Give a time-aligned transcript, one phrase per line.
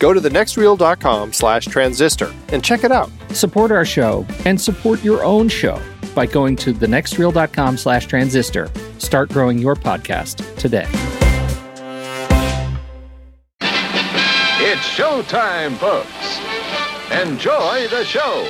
[0.00, 3.08] go to thenextreel.com slash transistor and check it out.
[3.30, 5.80] Support our show and support your own show
[6.14, 8.68] by going to thenextreel.com slash transistor.
[8.98, 10.88] Start growing your podcast today.
[14.62, 16.40] It's showtime, folks.
[17.12, 18.48] Enjoy the show.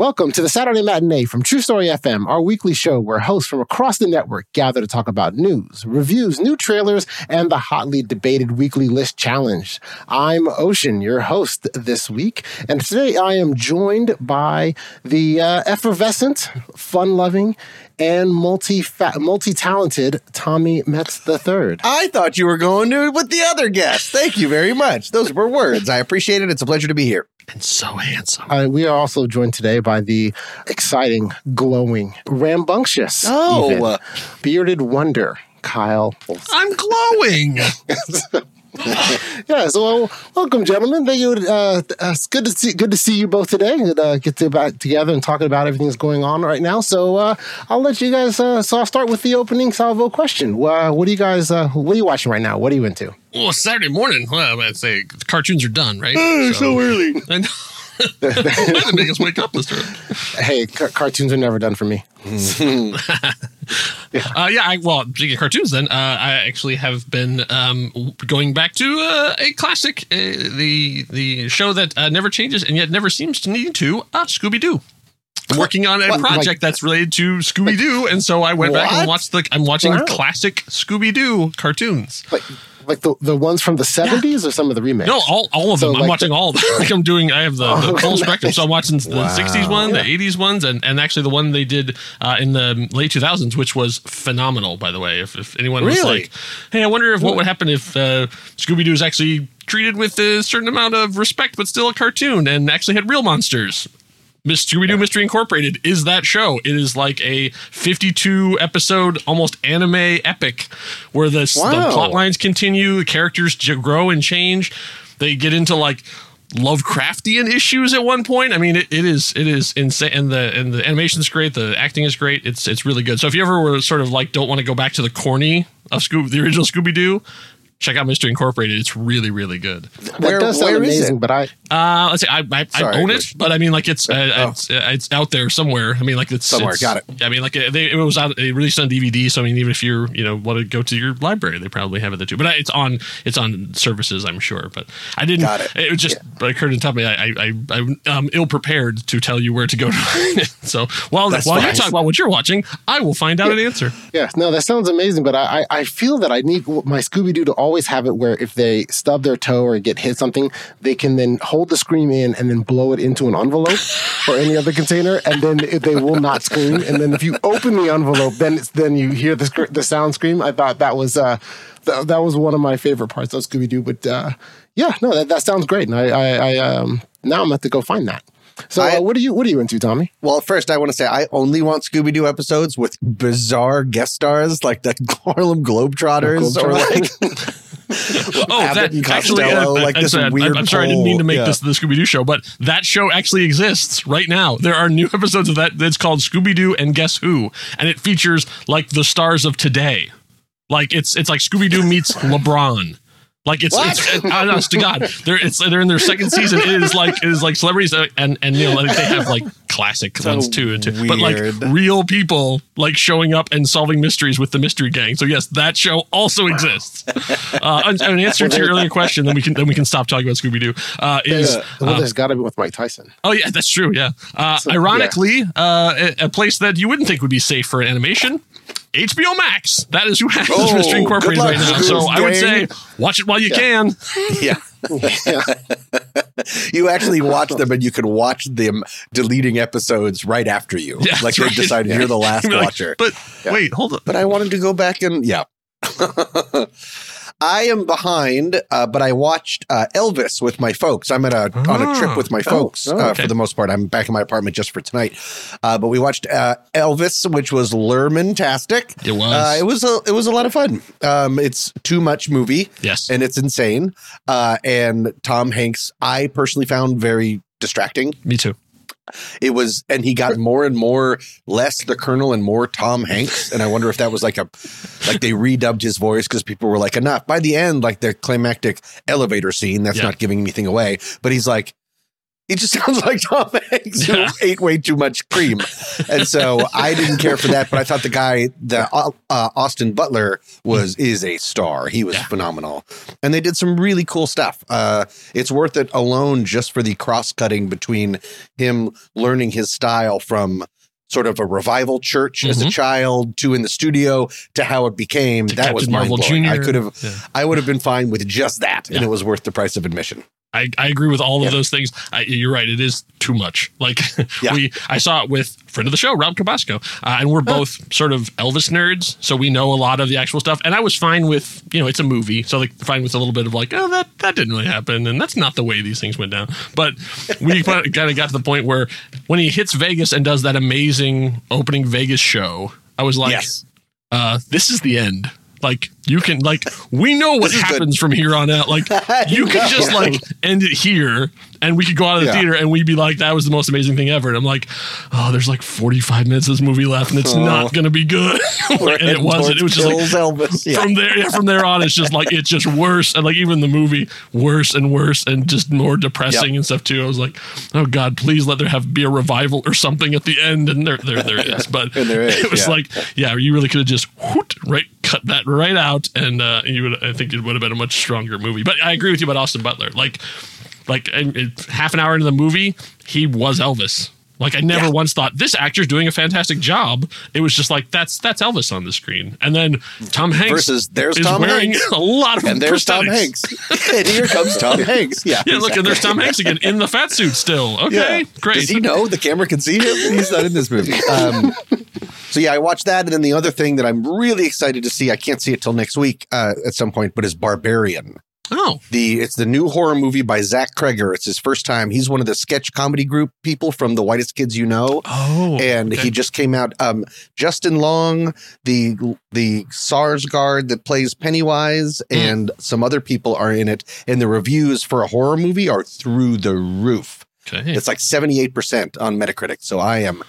[0.00, 3.60] Welcome to the Saturday Matinee from True Story FM, our weekly show where hosts from
[3.60, 8.52] across the network gather to talk about news, reviews, new trailers, and the hotly debated
[8.52, 9.78] weekly list challenge.
[10.08, 14.74] I'm Ocean, your host this week, and today I am joined by
[15.04, 17.54] the uh, effervescent, fun-loving,
[17.98, 18.82] and multi
[19.18, 21.76] multi-talented Tommy Metz III.
[21.84, 24.12] I thought you were going to with the other guest.
[24.12, 25.10] Thank you very much.
[25.10, 25.90] Those were words.
[25.90, 26.48] I appreciate it.
[26.48, 27.26] It's a pleasure to be here.
[27.52, 28.44] And so handsome.
[28.50, 30.32] Uh, we are also joined today by the
[30.68, 33.70] exciting, glowing, rambunctious, Oh.
[33.70, 33.98] even,
[34.42, 36.14] bearded wonder, Kyle.
[36.52, 37.58] I'm glowing.
[39.48, 41.04] Yeah, so well, welcome, gentlemen.
[41.06, 41.32] Thank you.
[41.32, 43.72] Uh, uh, it's good to see good to see you both today.
[43.72, 46.80] And uh, get to back together and talking about everything that's going on right now.
[46.80, 47.34] So uh,
[47.68, 48.38] I'll let you guys.
[48.38, 50.54] Uh, so I'll start with the opening salvo question.
[50.54, 51.50] Uh, what do you guys?
[51.50, 52.58] Uh, what are you watching right now?
[52.58, 53.14] What are you into?
[53.34, 54.26] Well, Saturday morning.
[54.30, 56.16] Well, I'd say cartoons are done, right?
[56.54, 57.14] So early.
[57.28, 57.79] And why
[58.20, 59.82] did make us wake up early?
[60.38, 62.04] Hey, ca- cartoons are never done for me.
[64.34, 67.92] Uh, yeah, I, well, speaking of cartoons, then uh, I actually have been um,
[68.26, 72.76] going back to uh, a classic, uh, the the show that uh, never changes and
[72.76, 74.80] yet never seems to need to, uh, Scooby Doo.
[75.52, 78.54] I'm working on a What, project like- that's related to Scooby Doo, and so I
[78.54, 79.46] went back and watched the.
[79.52, 80.04] I'm watching Wow.
[80.06, 82.24] classic Scooby Doo cartoons.
[82.32, 82.42] Like,
[82.90, 85.08] like the the ones from the seventies or some of the remakes.
[85.08, 85.96] No, all, all of So, them.
[85.96, 86.64] I'm like watching the- all of them.
[86.78, 87.32] like I'm doing.
[87.32, 88.20] I have the, the Oh, full nice.
[88.20, 88.52] spectrum.
[88.52, 89.28] So I'm watching the Wow.
[89.36, 92.88] 60s one, the 80s ones, and, and actually the one they did uh, in the
[92.92, 94.76] late 2000s, which was phenomenal.
[94.76, 96.30] By the way, if, if anyone was like,
[96.72, 98.26] "Hey, I wonder if what would happen if uh,
[98.56, 102.46] Scooby Doo is actually treated with a certain amount of respect, but still a cartoon,
[102.48, 103.88] and actually had real monsters."
[104.46, 106.58] Scooby Doo Mystery Incorporated is that show.
[106.64, 109.94] It is like a 52 episode, almost anime
[110.24, 110.66] epic,
[111.12, 111.92] where the, the Wow.
[111.92, 114.72] plot lines continue, the characters grow and change.
[115.18, 116.02] They get into like
[116.54, 118.52] Lovecraftian issues at one point.
[118.52, 121.54] I mean, it, it is it is insane, and the and the animation's great.
[121.54, 122.44] The acting is great.
[122.44, 123.20] It's it's really good.
[123.20, 125.10] So if you ever were sort of like don't want to go back to the
[125.10, 127.22] corny of Scoob, the original Scooby Doo,
[127.80, 128.78] check out Mystery Incorporated.
[128.78, 129.84] It's really really good.
[129.84, 131.20] That Where- does sound where is amazing, it?
[131.20, 132.28] but I Uh, let's see.
[132.28, 134.48] I I, I Sorry, own it, but I mean, like it's uh, Oh.
[134.50, 135.94] it's, uh, it's out there somewhere.
[135.98, 137.22] I mean, like it's Somewhere, it's- got it.
[137.22, 138.36] I mean, like it, they, it was out.
[138.36, 140.82] They released on DVD, so I mean, even if you're you know want to go
[140.82, 142.36] to your library, they probably have it there too.
[142.36, 144.70] But I- it's on it's on services, I'm sure.
[144.74, 144.86] But
[145.16, 145.42] I didn't.
[145.46, 145.90] Got it.
[145.90, 149.20] was just but occurred to tell me I I I I'm um, ill prepared to
[149.20, 150.48] tell you where to go to find it.
[150.62, 151.74] So while That's while you fine.
[151.74, 153.92] talk about what you're watching, I will find out an answer.
[154.12, 157.32] Yeah, no, that sounds amazing, but I, I I feel that I need my Scooby
[157.32, 160.50] Doo to always have it where if they stub their toe or get hit something,
[160.80, 163.78] they can then hold the scream in and then blow it into an envelope
[164.28, 166.82] or any other container, and then they will not scream.
[166.82, 170.14] And then if you open the envelope, then it's then you hear the the sound
[170.14, 170.42] scream.
[170.42, 171.38] I thought that was uh
[171.86, 174.30] th- that was one of my favorite parts of Scooby Doo, but uh,
[174.74, 177.60] yeah, no, that, that sounds great, and I I, I um now I'm gonna have
[177.62, 178.24] to go find that.
[178.68, 180.12] So I- uh, what are you what are you into, Tommy?
[180.22, 184.14] Well, first, I want to say I only want Scooby Doo episodes with bizarre guest
[184.14, 187.10] stars like the Harlem Globetrotters or like
[187.92, 190.88] Oh, Abbott that and actually, Costello, uh, like this said, weird I'm, I'm sorry, I
[190.90, 191.46] didn't mean to make Yeah.
[191.46, 194.56] this the Scooby Doo show, but that show actually exists right now.
[194.56, 197.98] There are new episodes of that It's called Scooby Doo and Guess Who, and it
[197.98, 200.10] features like the stars of today.
[200.68, 202.96] Like it's it's like Scooby Doo meets LeBron.
[203.46, 206.58] Like it's, it's it, honest to God, they're it's they're in their second season.
[206.58, 209.28] It is like it is like celebrities uh, and and you know like they have
[209.28, 211.38] like classic ones too, and too, but like
[211.72, 215.16] real people like showing up and solving mysteries with the mystery gang.
[215.16, 217.04] So yes, that show also exists.
[217.62, 220.06] Uh, an, an answer to your earlier question, then we can then we can stop
[220.06, 220.72] talking about Scooby Doo.
[220.98, 223.12] Uh, is Yeah, well, uh, there's got to be with Mike Tyson.
[223.24, 223.90] oh yeah, that's true.
[223.92, 227.66] Yeah, uh, So, ironically, uh, a, a place that you wouldn't think would be safe
[227.66, 228.40] for an animation.
[228.92, 229.84] HBO Max.
[229.90, 231.80] That is who has Oh, Mystery Incorporated luck, right now.
[231.80, 232.66] So I would say
[232.98, 233.94] watch it while you can.
[234.40, 234.56] yeah.
[236.72, 238.82] you actually watch them and you can watch them
[239.12, 240.98] deleting episodes right after you.
[241.10, 241.54] Yeah, like they've right.
[241.56, 242.94] decided you're the last You'd be like, watcher.
[242.98, 243.12] but
[243.46, 244.00] wait, hold on.
[244.04, 245.44] but I wanted to go back and yeah.
[247.40, 251.10] I am behind, uh, but I watched uh, Elvis with my folks.
[251.10, 253.70] I'm at a on a trip with my folks oh, uh, for the most part.
[253.70, 255.14] I'm back in my apartment just for tonight.
[255.62, 258.94] Uh, but we watched uh, Elvis, which was Luhrman-tastic.
[259.06, 259.32] It was.
[259.32, 260.82] Uh, it was a it was a lot of fun.
[261.02, 262.68] Um, it's too much movie.
[262.82, 263.10] Yes.
[263.10, 263.94] and it's insane.
[264.28, 268.14] Uh, and Tom Hanks, I personally found very distracting.
[268.24, 268.54] Me too.
[269.40, 273.52] It was, and he got more and more less the Colonel and more Tom Hanks.
[273.52, 274.48] And I wonder if that was like a,
[275.06, 277.26] like they redubbed his voice because people were like, enough.
[277.26, 280.04] By the end, like the climactic elevator scene, that's Yeah.
[280.04, 280.98] not giving anything away.
[281.22, 281.74] But he's like,
[282.50, 284.30] it just sounds like Tom Hanks who Yeah.
[284.42, 285.60] ate way too much cream.
[286.08, 287.70] And so I didn't care for that.
[287.70, 291.86] But I thought the guy, the uh, uh, Austin Butler, was is a star.
[291.88, 292.84] He was phenomenal,
[293.22, 294.62] and they did some really cool stuff.
[294.68, 295.04] Uh,
[295.34, 298.18] it's worth it alone just for the cross cutting between
[298.58, 300.64] him learning his style from
[301.08, 302.70] sort of a revival church as a Mhm.
[302.70, 305.48] child to in the studio to how it became.
[305.48, 306.46] To that was Captain Marvel mind blowing.
[306.46, 307.10] I could have, Yeah.
[307.34, 309.84] I would have been fine with just that, and it was worth the price of
[309.84, 310.22] admission.
[310.52, 311.46] I, I agree with all Yeah.
[311.48, 311.92] of those things.
[312.12, 312.68] I, you're right.
[312.68, 313.70] It is too much.
[313.78, 314.00] Like
[314.42, 314.52] Yeah.
[314.54, 317.92] we, I saw it with friend of the show, Rob Cabasco, uh, and we're both
[317.94, 320.60] sort of Elvis nerds, so we know a lot of the actual stuff.
[320.64, 323.18] And I was fine with, you know, it's a movie, so like fine with a
[323.18, 325.80] little bit of like, oh, that that didn't really happen, and that's not the way
[325.82, 326.48] these things went down.
[326.74, 326.94] But
[327.40, 328.88] we kind of got to the point where
[329.28, 333.64] when he hits Vegas and does that amazing opening Vegas show, I was like, yes.
[334.10, 335.30] uh, this is the end.
[335.62, 337.64] Like you can like we know what is good.
[337.64, 338.68] happens from here on out.
[338.68, 338.88] Like
[339.28, 341.30] you could just like end it here
[341.62, 342.32] and we could go out of the Yeah.
[342.32, 344.28] theater and we'd be like, that was the most amazing thing ever.
[344.28, 344.66] And I'm like,
[345.12, 347.44] oh, there's like 45 minutes of this movie left and it's oh.
[347.44, 348.40] not gonna be good.
[348.70, 349.58] and it wasn't.
[349.58, 350.64] It was just like Elvis.
[350.66, 350.82] Yeah.
[350.82, 353.60] from there, yeah, from there on, it's just like it's just worse, and like even
[353.60, 356.56] the movie worse and worse, and just more depressing Yep.
[356.56, 357.02] and stuff too.
[357.02, 357.36] I was like,
[357.74, 360.86] oh god, please let there have be a revival or something at the end, and
[360.86, 361.66] there, there, there is.
[361.70, 364.86] But And there is, it was like, yeah, you really could have just whoot, right,
[365.10, 367.76] cut that right out, and uh, you would, I think it would have been a
[367.76, 368.62] much stronger movie.
[368.62, 370.18] But I agree with you about Austin Butler, like,
[370.88, 372.74] like and it- half an hour into the movie,
[373.06, 374.10] he was Elvis.
[374.40, 374.90] Like I never Yeah.
[374.90, 377.08] once thought this actor's doing a fantastic job.
[377.34, 379.80] It was just like that's that's Elvis on the screen, and then
[380.10, 381.86] Tom Hanks Versus there's is Tom wearing Hanks.
[381.92, 383.06] a lot of and there's Tom.
[383.06, 383.44] Hanks.
[383.92, 385.24] and here comes Tom Hanks.
[385.24, 385.42] Yeah.
[385.46, 387.78] Yeah, look, and there's Tom Hanks again in the fat suit still.
[387.80, 388.22] Okay, Yeah.
[388.40, 388.60] great.
[388.60, 390.14] Does he know the camera can see him?
[390.14, 390.94] He's not in this movie.
[391.10, 391.52] Um,
[392.30, 394.90] so yeah, I watched that, and then the other thing that I'm really excited to
[394.90, 398.16] see, I can't see it till next week uh, at some point, but is Barbarian.
[398.50, 401.14] Oh, The it's the new horror movie by Zach Cregger.
[401.14, 401.90] It's his first time.
[401.90, 405.02] He's one of the sketch comedy group people from The Whitest Kids You Know.
[405.04, 406.02] oh, and okay.
[406.02, 406.72] he just came out.
[406.80, 407.04] Um,
[407.36, 408.96] Justin Long, the
[409.32, 412.16] the Skarsgård that plays Pennywise, Hmm.
[412.16, 413.84] and some other people are in it.
[414.06, 417.24] And the reviews for a horror movie are through the roof.
[417.48, 417.72] okay.
[417.72, 419.58] It's like seventy eight percent on Metacritic.
[419.60, 420.22] So I am.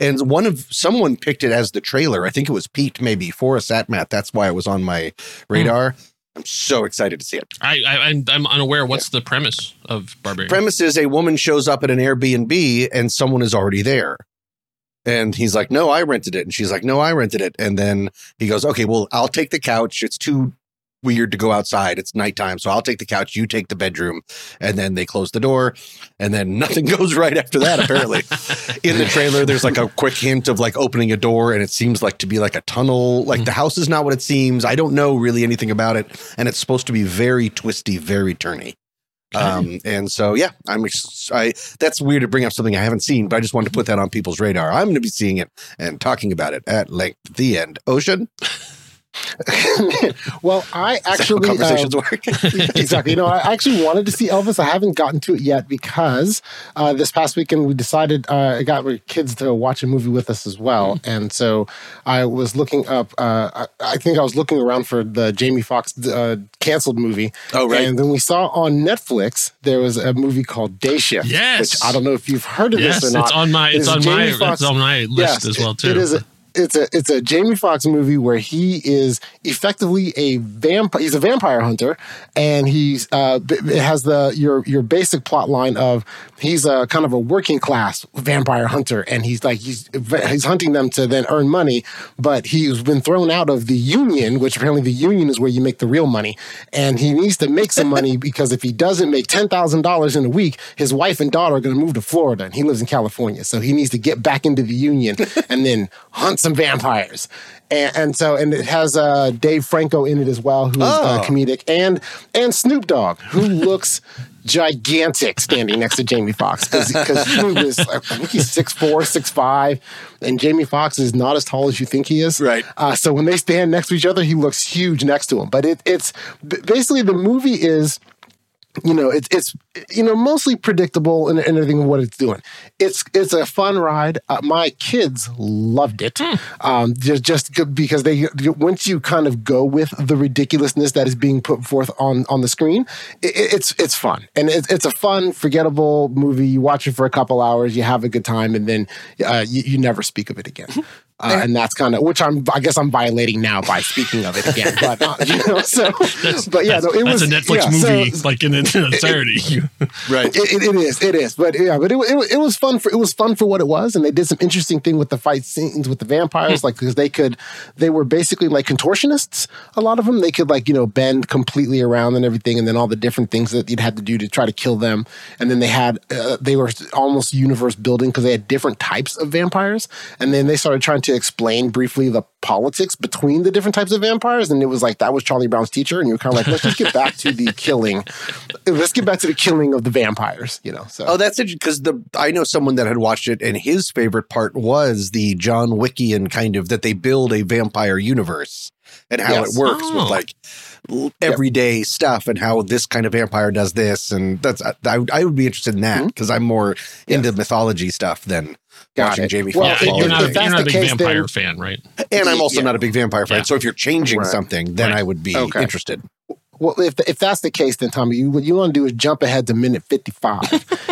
[0.00, 2.24] And one of someone picked it as the trailer.
[2.24, 4.10] I think it was Pete, maybe for a Satmat.
[4.10, 5.12] That's why it was on my
[5.50, 5.96] radar.
[6.38, 7.52] I'm so excited to see it.
[7.60, 8.86] I, I I'm- I'm unaware.
[8.86, 10.48] What's the premise of Barbarian?
[10.48, 14.16] premise is a woman shows up at an Airbnb and someone is already there.
[15.04, 16.42] And he's like, No, I rented it.
[16.42, 17.56] And she's like, No, I rented it.
[17.58, 20.02] And then he goes, Okay, well, I'll take the couch.
[20.04, 20.52] It's too
[21.02, 21.98] weird to go outside.
[21.98, 22.58] It's nighttime.
[22.58, 23.36] So I'll take the couch.
[23.36, 24.22] You take the bedroom.
[24.60, 25.74] And then they close the door.
[26.18, 28.20] And then nothing goes right after that, apparently.
[28.88, 31.70] In the trailer, there's like a quick hint of like opening a door and it
[31.70, 33.24] seems like to be like a tunnel.
[33.24, 34.64] Like the house is not what it seems.
[34.64, 36.34] I don't know really anything about it.
[36.36, 38.74] And it's supposed to be very twisty, very turny.
[39.34, 43.02] Um, and so, yeah, I'm, ex- I, that's weird to bring up something I haven't
[43.02, 44.72] seen, but I just wanted to put that on people's radar.
[44.72, 47.18] I'm going to be seeing it and talking about it at length.
[47.36, 47.78] The end.
[47.86, 48.28] Ocean,
[50.42, 52.26] well, I Is that how actually uh, conversations work.
[52.76, 53.12] exactly.
[53.12, 54.58] You know, I actually wanted to see Elvis.
[54.58, 56.42] I haven't gotten to it yet because
[56.76, 60.08] uh, this past weekend we decided uh, I got my kids to watch a movie
[60.10, 61.10] with us as well, Mm-hmm.
[61.10, 61.66] and so
[62.06, 63.12] I was looking up.
[63.18, 67.32] Uh, I, I think I was looking around for the Jamie Foxx uh, canceled movie.
[67.52, 67.82] Oh, right.
[67.86, 71.26] And then we saw on Netflix there was a movie called Day Shift.
[71.28, 71.60] Yes.
[71.60, 73.26] Which I don't know if you've heard of yes, this or not.
[73.26, 75.46] it's on my It it's is on my Jamie Foxx- it's on my list Yes,
[75.46, 75.90] as well it- too.
[75.90, 76.12] It is.
[76.14, 76.24] A,
[76.58, 81.00] it's a it's a Jamie Foxx movie where he is effectively a vampire.
[81.00, 81.96] He's a vampire hunter,
[82.36, 86.04] and he's uh, it has the your your basic plot line of
[86.38, 89.88] he's a kind of a working class vampire hunter, and he's like he's
[90.28, 91.84] he's hunting them to then earn money,
[92.18, 95.60] but he's been thrown out of the union, which apparently the union is where you
[95.60, 96.36] make the real money,
[96.72, 100.16] and he needs to make some money because if he doesn't make ten thousand dollars
[100.16, 102.62] in a week, his wife and daughter are going to move to Florida, and he
[102.62, 105.16] lives in California, so he needs to get back into the union
[105.48, 107.28] and then hunt some vampires.
[107.70, 110.88] And, and so, and it has uh, Dave Franco in it as well, who is
[110.88, 111.24] uh, Oh.
[111.26, 112.00] comedic, and
[112.34, 114.00] and Snoop Dogg, who looks
[114.46, 119.28] gigantic standing next to Jamie Foxx because Snoop is, I think he's six four, six
[119.28, 119.78] five,
[120.22, 122.40] and Jamie Foxx is not as tall as you think he is.
[122.40, 122.64] Right.
[122.78, 125.50] Uh, so when they stand next to each other, he looks huge next to him.
[125.50, 128.00] But it, it's basically the movie is
[128.84, 129.54] you know, it's it's
[129.90, 132.42] you know mostly predictable and, everything what it's doing.
[132.78, 134.18] It's it's a fun ride.
[134.28, 136.20] Uh, my kids loved it,
[136.60, 138.26] um, just just because they
[138.58, 142.40] once you kind of go with the ridiculousness that is being put forth on on
[142.40, 142.86] the screen,
[143.22, 146.46] it, it's it's fun and it's it's a fun, forgettable movie.
[146.46, 148.86] You watch it for a couple hours, you have a good time, and then
[149.24, 150.68] uh, you, you never speak of it again.
[151.20, 152.44] Uh, and that's kind of which I'm.
[152.54, 154.74] I guess I'm violating now by speaking of it again.
[154.80, 155.90] But uh, you know, so
[156.50, 159.40] but yeah, no, it That's was a Netflix yeah, so- movie, like in, in entirety.
[160.10, 160.26] right.
[160.34, 162.92] it, it, it is, it is, but yeah, but it, it, it was fun for
[162.92, 165.18] it was fun for what it was, and they did some interesting thing with the
[165.18, 167.36] fight scenes with the vampires, like because they could,
[167.76, 169.48] they were basically like contortionists.
[169.76, 172.68] A lot of them, they could like you know bend completely around and everything, and
[172.68, 175.04] then all the different things that you'd have to do to try to kill them,
[175.40, 179.16] and then they had uh, they were almost universe building because they had different types
[179.16, 179.88] of vampires,
[180.20, 184.00] and then they started trying to explain briefly the politics between the different types of
[184.00, 186.46] vampires, and it was like that was Charlie Brown's teacher, and you're kind of like
[186.46, 188.04] let's just get back to the killing,
[188.66, 190.84] let's get back to the killing of the vampires, you know.
[190.88, 193.90] So Oh, that's interesting because the I know someone that had watched it, and his
[193.90, 198.70] favorite part was the John Wickian kind of that they build a vampire universe
[199.10, 199.54] and how Yes.
[199.56, 199.96] it works Oh.
[200.02, 200.34] with like
[200.90, 204.74] l- everyday stuff and how this kind of vampire does this, and that's I,
[205.12, 206.06] I would- be interested in that hmm?
[206.08, 206.74] because I'm more
[207.06, 208.56] into mythology stuff than
[208.96, 209.28] Got watching it.
[209.28, 209.98] Jamie Well, yeah, Foxx.
[209.98, 211.80] you're not, a, you're not a big case, vampire then- fan, right?
[212.10, 212.64] and I'm also Yeah.
[212.64, 213.38] not a big vampire fan.
[213.38, 213.42] Yeah.
[213.44, 214.26] So if you're changing Right.
[214.28, 214.98] something, then Right.
[214.98, 215.62] I would be Okay.
[215.62, 216.02] interested.
[216.58, 218.92] Well, if if that's the case, then Tommy, you what you want to do is
[218.92, 220.42] jump ahead to minute fifty five,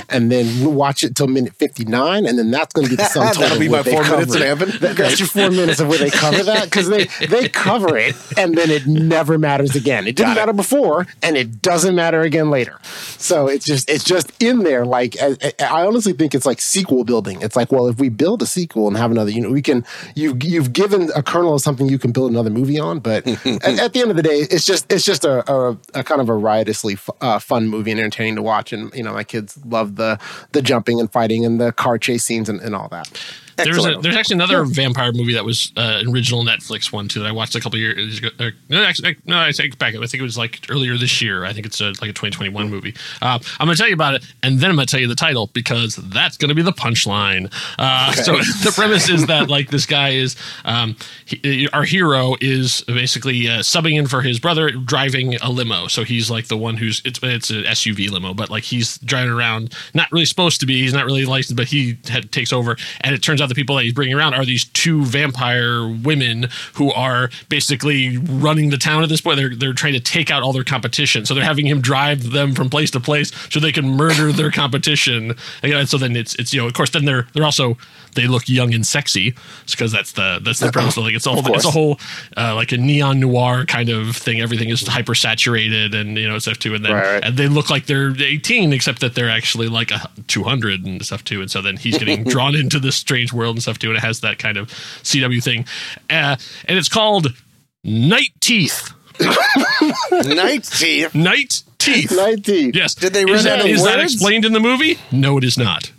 [0.09, 2.97] and then we'll watch it till minute fifty nine, and then that's going to be
[2.97, 3.43] the sum total.
[3.43, 4.45] That'll be of my four minutes in cover.
[4.45, 4.69] heaven.
[4.81, 8.15] That- that's your four minutes of where they cover that because they they cover it,
[8.37, 10.07] and then it never matters again.
[10.07, 12.79] It didn't matter before, and it doesn't matter again later.
[13.19, 14.85] So it's just it's just in there.
[14.85, 17.43] Like I, I I honestly think it's like sequel building.
[17.43, 19.85] It's like, well, if we build a sequel and have another, you know, we can
[20.15, 23.01] you you've given a kernel of something you can build another movie on.
[23.01, 25.56] But at, at the end of the day, it's just it's just a, a,
[25.95, 28.73] a kind of a riotously uh, fun movie and entertaining to watch.
[28.73, 30.19] And you know, my kids love the
[30.53, 33.21] the jumping and fighting and the car chase scenes and, and all that.
[33.65, 37.21] There's a, there's actually another vampire movie that was uh, an original Netflix one too
[37.21, 38.29] that I watched a couple years ago.
[38.39, 39.95] Uh, no, actually, no, I take it back.
[39.95, 41.45] I think it was like earlier this year.
[41.45, 42.95] I think it's a, like a 2021 movie.
[43.23, 45.09] Uh, I'm going to tell you about it, and then I'm going to tell you
[45.09, 47.53] the title because that's going to be the punchline.
[47.79, 48.33] Uh, So
[48.65, 53.61] the premise is that like this guy is um, he, our hero is basically uh,
[53.61, 55.87] subbing in for his brother driving a limo.
[55.87, 59.33] So he's like the one who's it's it's an SUV limo, but like he's driving
[59.33, 60.83] around, not really supposed to be.
[60.83, 63.77] He's not really licensed, but he had, takes over, and it turns out the people
[63.77, 69.03] that he's bringing around are these two vampire women who are basically running the town
[69.03, 69.37] at this point.
[69.37, 72.55] They're they're trying to take out all their competition, so they're having him drive them
[72.55, 75.35] from place to place so they can murder their competition.
[75.63, 77.77] And, so then it's it's you know of course then they're they're also
[78.17, 79.35] they look young and sexy
[79.71, 80.97] because that's the that's the premise.
[81.07, 82.01] Like it's all it's a whole
[82.37, 84.41] uh, like a neon noir kind of thing.
[84.41, 86.75] Everything is hyper saturated and you know stuff too.
[86.75, 87.25] And then Right, right.
[87.25, 91.23] and they look like they're 18 except that they're actually like a 200 and stuff
[91.23, 91.41] too.
[91.41, 93.89] And so then he's getting drawn into this strange world and stuff too.
[93.91, 95.65] And it has that kind of CW thing,
[96.11, 97.29] uh, and it's called
[97.85, 98.93] Night Teeth.
[100.11, 101.15] Night Teeth.
[101.15, 102.13] Night Teeth.
[102.15, 102.73] 19.
[102.75, 102.95] Yes.
[102.95, 104.99] Did they is run that, out of is that explained in the movie?
[105.13, 105.93] No, it is not.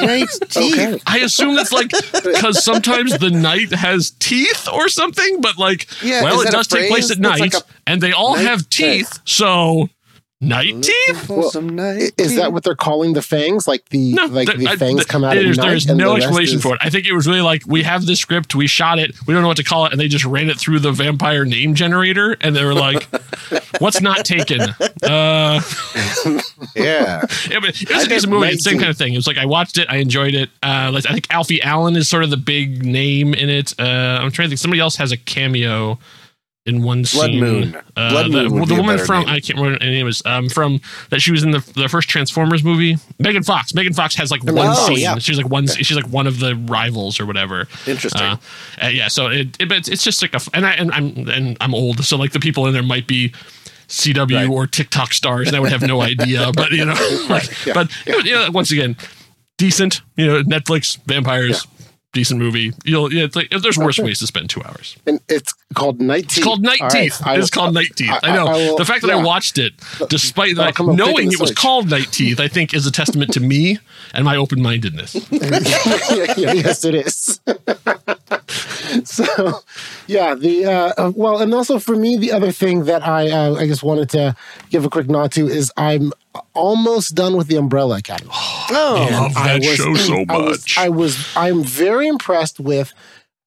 [0.00, 0.78] Night Teeth.
[0.78, 1.00] Okay.
[1.06, 6.22] I assume that's like because sometimes the night has teeth or something, but like, Yeah,
[6.22, 9.20] well, it does take place at That's night, like and they all night have teeth.
[9.24, 9.88] So,
[10.40, 11.26] night teeth.
[11.26, 13.66] For some night Is that what they're calling the fangs?
[13.66, 15.68] Like the No, like th- the I- fangs come out there's, night?
[15.70, 16.80] There's and the no explanation is- for it.
[16.82, 19.42] I think it was really like we have this script, we shot it, we don't
[19.42, 22.36] know what to call it, and they just ran it through the vampire name generator,
[22.40, 23.04] and they were like,
[23.78, 24.60] "What's not taken?"
[25.02, 25.60] Uh,
[26.76, 27.24] Yeah.
[27.48, 28.48] Yeah, but it was a decent movie.
[28.48, 29.12] It's the same kind of thing.
[29.14, 30.50] It was like I watched it, I enjoyed it.
[30.62, 33.72] Uh, like, I think Alfie Allen is sort of the big name in it.
[33.78, 34.58] Uh, I'm trying to think.
[34.58, 35.98] Somebody else has a cameo
[36.66, 37.40] in one Blood scene.
[37.40, 37.76] Moon.
[37.96, 39.28] Uh, Blood the, Moon would well, be the woman from name.
[39.34, 40.22] I can't remember her name was.
[40.24, 40.80] Um, from
[41.10, 42.96] that she was in the the first Transformers movie.
[43.18, 43.74] Megan Fox.
[43.74, 44.98] Megan Fox has like one Oh, scene.
[44.98, 45.18] yeah.
[45.18, 45.66] She's like one.
[45.66, 47.68] She's like one of the rivals or whatever.
[47.86, 48.22] Interesting.
[48.82, 51.28] Uh, yeah, so it, it but it's, it's just like a and I and I'm
[51.28, 53.32] and I'm old, so like the people in there might be
[53.88, 54.48] CW Right.
[54.48, 56.50] or TikTok stars, and I would have no idea.
[56.54, 56.94] But you know,
[57.28, 58.96] like, yeah, but know, you know, once again,
[59.58, 60.00] decent.
[60.16, 61.66] You know, Netflix vampires.
[62.14, 62.72] Decent movie.
[62.84, 63.24] You'll yeah.
[63.24, 64.96] It's like, there's worse ways to spend two hours.
[65.06, 66.38] And it's called Night Teeth.
[66.38, 67.20] It's called Night All right, Teeth.
[67.26, 68.10] I- it's called Night Teeth.
[68.10, 68.46] I, I- know.
[68.46, 69.74] I will- the fact that I watched it,
[70.08, 71.58] despite That'll like come up quick in knowing it was search.
[71.58, 73.78] called Night Teeth, I think is a testament to me
[74.14, 75.14] and my open mindedness.
[75.30, 75.40] yeah,
[76.36, 77.40] yeah, yes, it is.
[79.04, 79.60] so,
[80.06, 83.54] yeah, the uh, uh, well, and also for me, the other thing that I uh,
[83.56, 84.36] I just wanted to
[84.70, 86.12] give a quick nod to is I'm
[86.54, 88.30] almost done with the Umbrella Academy.
[88.32, 89.08] Oh.
[89.10, 90.78] love I that was- show so I was, much.
[90.78, 92.92] I was I'm very impressed with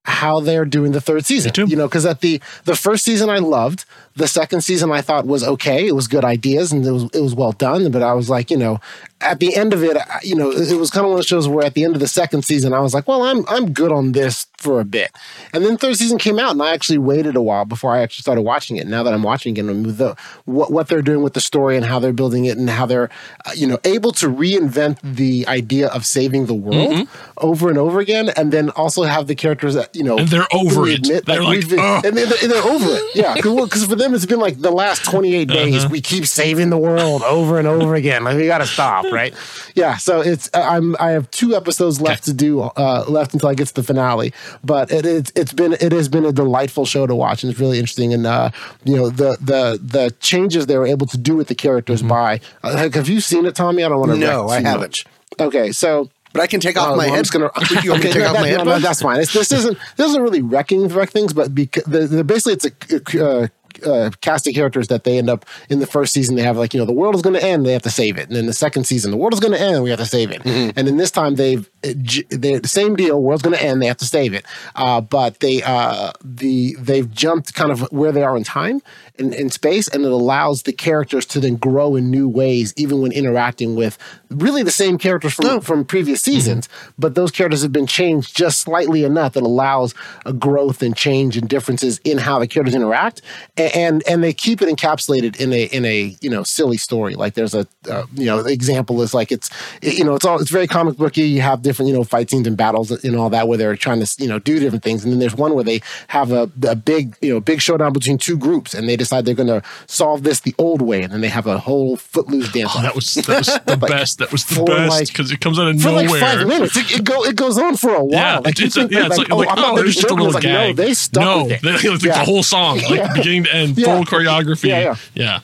[0.05, 1.51] how they're doing the third season.
[1.51, 1.65] too.
[1.65, 3.83] You know, because at the the first season I loved,
[4.15, 5.85] the second season I thought was okay.
[5.85, 7.91] It was good ideas and it was it was well done.
[7.91, 8.79] But I was like, you know,
[9.21, 11.25] at the end of it, I- you know, it was kind of one of those
[11.27, 13.71] shows where at the end of the second season I was like, well, I'm I'm
[13.73, 15.11] good on this for a bit.
[15.53, 18.23] And then third season came out, and I actually waited a while before I actually
[18.23, 18.87] started watching it.
[18.87, 21.85] Now that I'm watching it, and the what what they're doing with the story and
[21.85, 23.09] how they're building it and how they're
[23.45, 27.99] uh, you know able to reinvent the idea of saving the world over and over
[27.99, 30.19] again, and then also have the characters that you know Mm-hmm.
[30.19, 31.25] And they're over it.
[31.25, 33.15] They're like, and they're, they're over it.
[33.15, 35.59] Yeah, because for them it's been like the last 28 Uh-huh.
[35.65, 38.23] days we keep saving the world over and over again.
[38.23, 39.33] Like we got to stop, right?
[39.75, 39.97] Yeah.
[39.97, 43.53] So it's uh, I'm I have two episodes left to do uh, left until I
[43.55, 47.07] get to the finale, but it, it's it's been it has been a delightful show
[47.07, 48.49] to watch and it's really interesting and uh,
[48.83, 52.07] you know the the the changes they were able to do with the characters Mm-hmm.
[52.09, 53.83] by uh, like, have you seen it, Tommy?
[53.83, 55.03] I don't want to No, I haven't.
[55.39, 57.27] Okay, so But I can take off uh, my well, head.
[57.31, 57.45] gonna.
[57.55, 58.83] want to take no, off that- my no, no, headphones?
[58.83, 59.19] that's fine.
[59.21, 59.77] It's, this isn't.
[59.95, 63.25] This isn't really wrecking wreck things, but because the, the, basically it's a.
[63.25, 63.47] Uh,
[63.85, 66.73] uh, cast of characters that they end up in the first season they have like
[66.73, 68.27] you know the world is going to end they have to save it.
[68.27, 70.31] And then the second season the world is going to end we have to save
[70.31, 70.43] it.
[70.43, 70.77] Mm-hmm.
[70.77, 73.97] and then this time they've they're the same deal world's going to end they have
[73.97, 74.45] to save it.
[74.75, 78.81] Uh, but they uh, the they've jumped kind of where they are in time
[79.17, 83.01] in, in space and it allows the characters to then grow in new ways even
[83.01, 83.97] when interacting with
[84.29, 86.69] really the same characters from, from previous seasons.
[86.97, 89.93] But those characters have been changed just slightly enough that allows
[90.25, 93.21] a growth and change and differences in how the characters interact.
[93.57, 97.15] A- and and they keep it encapsulated in a in a you know silly story
[97.15, 99.49] like there's a uh, you know the example is like it's
[99.81, 102.47] you know it's all it's very comic booky you have different you know fight scenes
[102.47, 105.11] and battles and all that where they're trying to you know do different things and
[105.11, 108.37] then there's one where they have a, a big you know big showdown between two
[108.37, 111.27] groups and they decide they're going to solve this the old way and then they
[111.29, 114.19] have a whole footloose dance Oh, that was that was the best.
[114.19, 116.07] That was the best like- because it comes out of for nowhere.
[116.07, 116.75] like five minutes.
[116.77, 118.11] It, it go it goes on for a while.
[118.11, 120.13] Yeah, like, it's, it's, think yeah, it's like, like, I'm oh, not there's just a
[120.13, 120.75] little It's like, gag.
[120.77, 121.61] No, they stuck no, with it.
[121.61, 122.19] they, like Yeah.
[122.19, 123.13] the whole song, like Yeah.
[123.13, 123.85] beginning to end, Yeah.
[123.85, 124.69] full choreography.
[124.69, 124.95] Yeah, yeah.
[125.13, 125.39] yeah.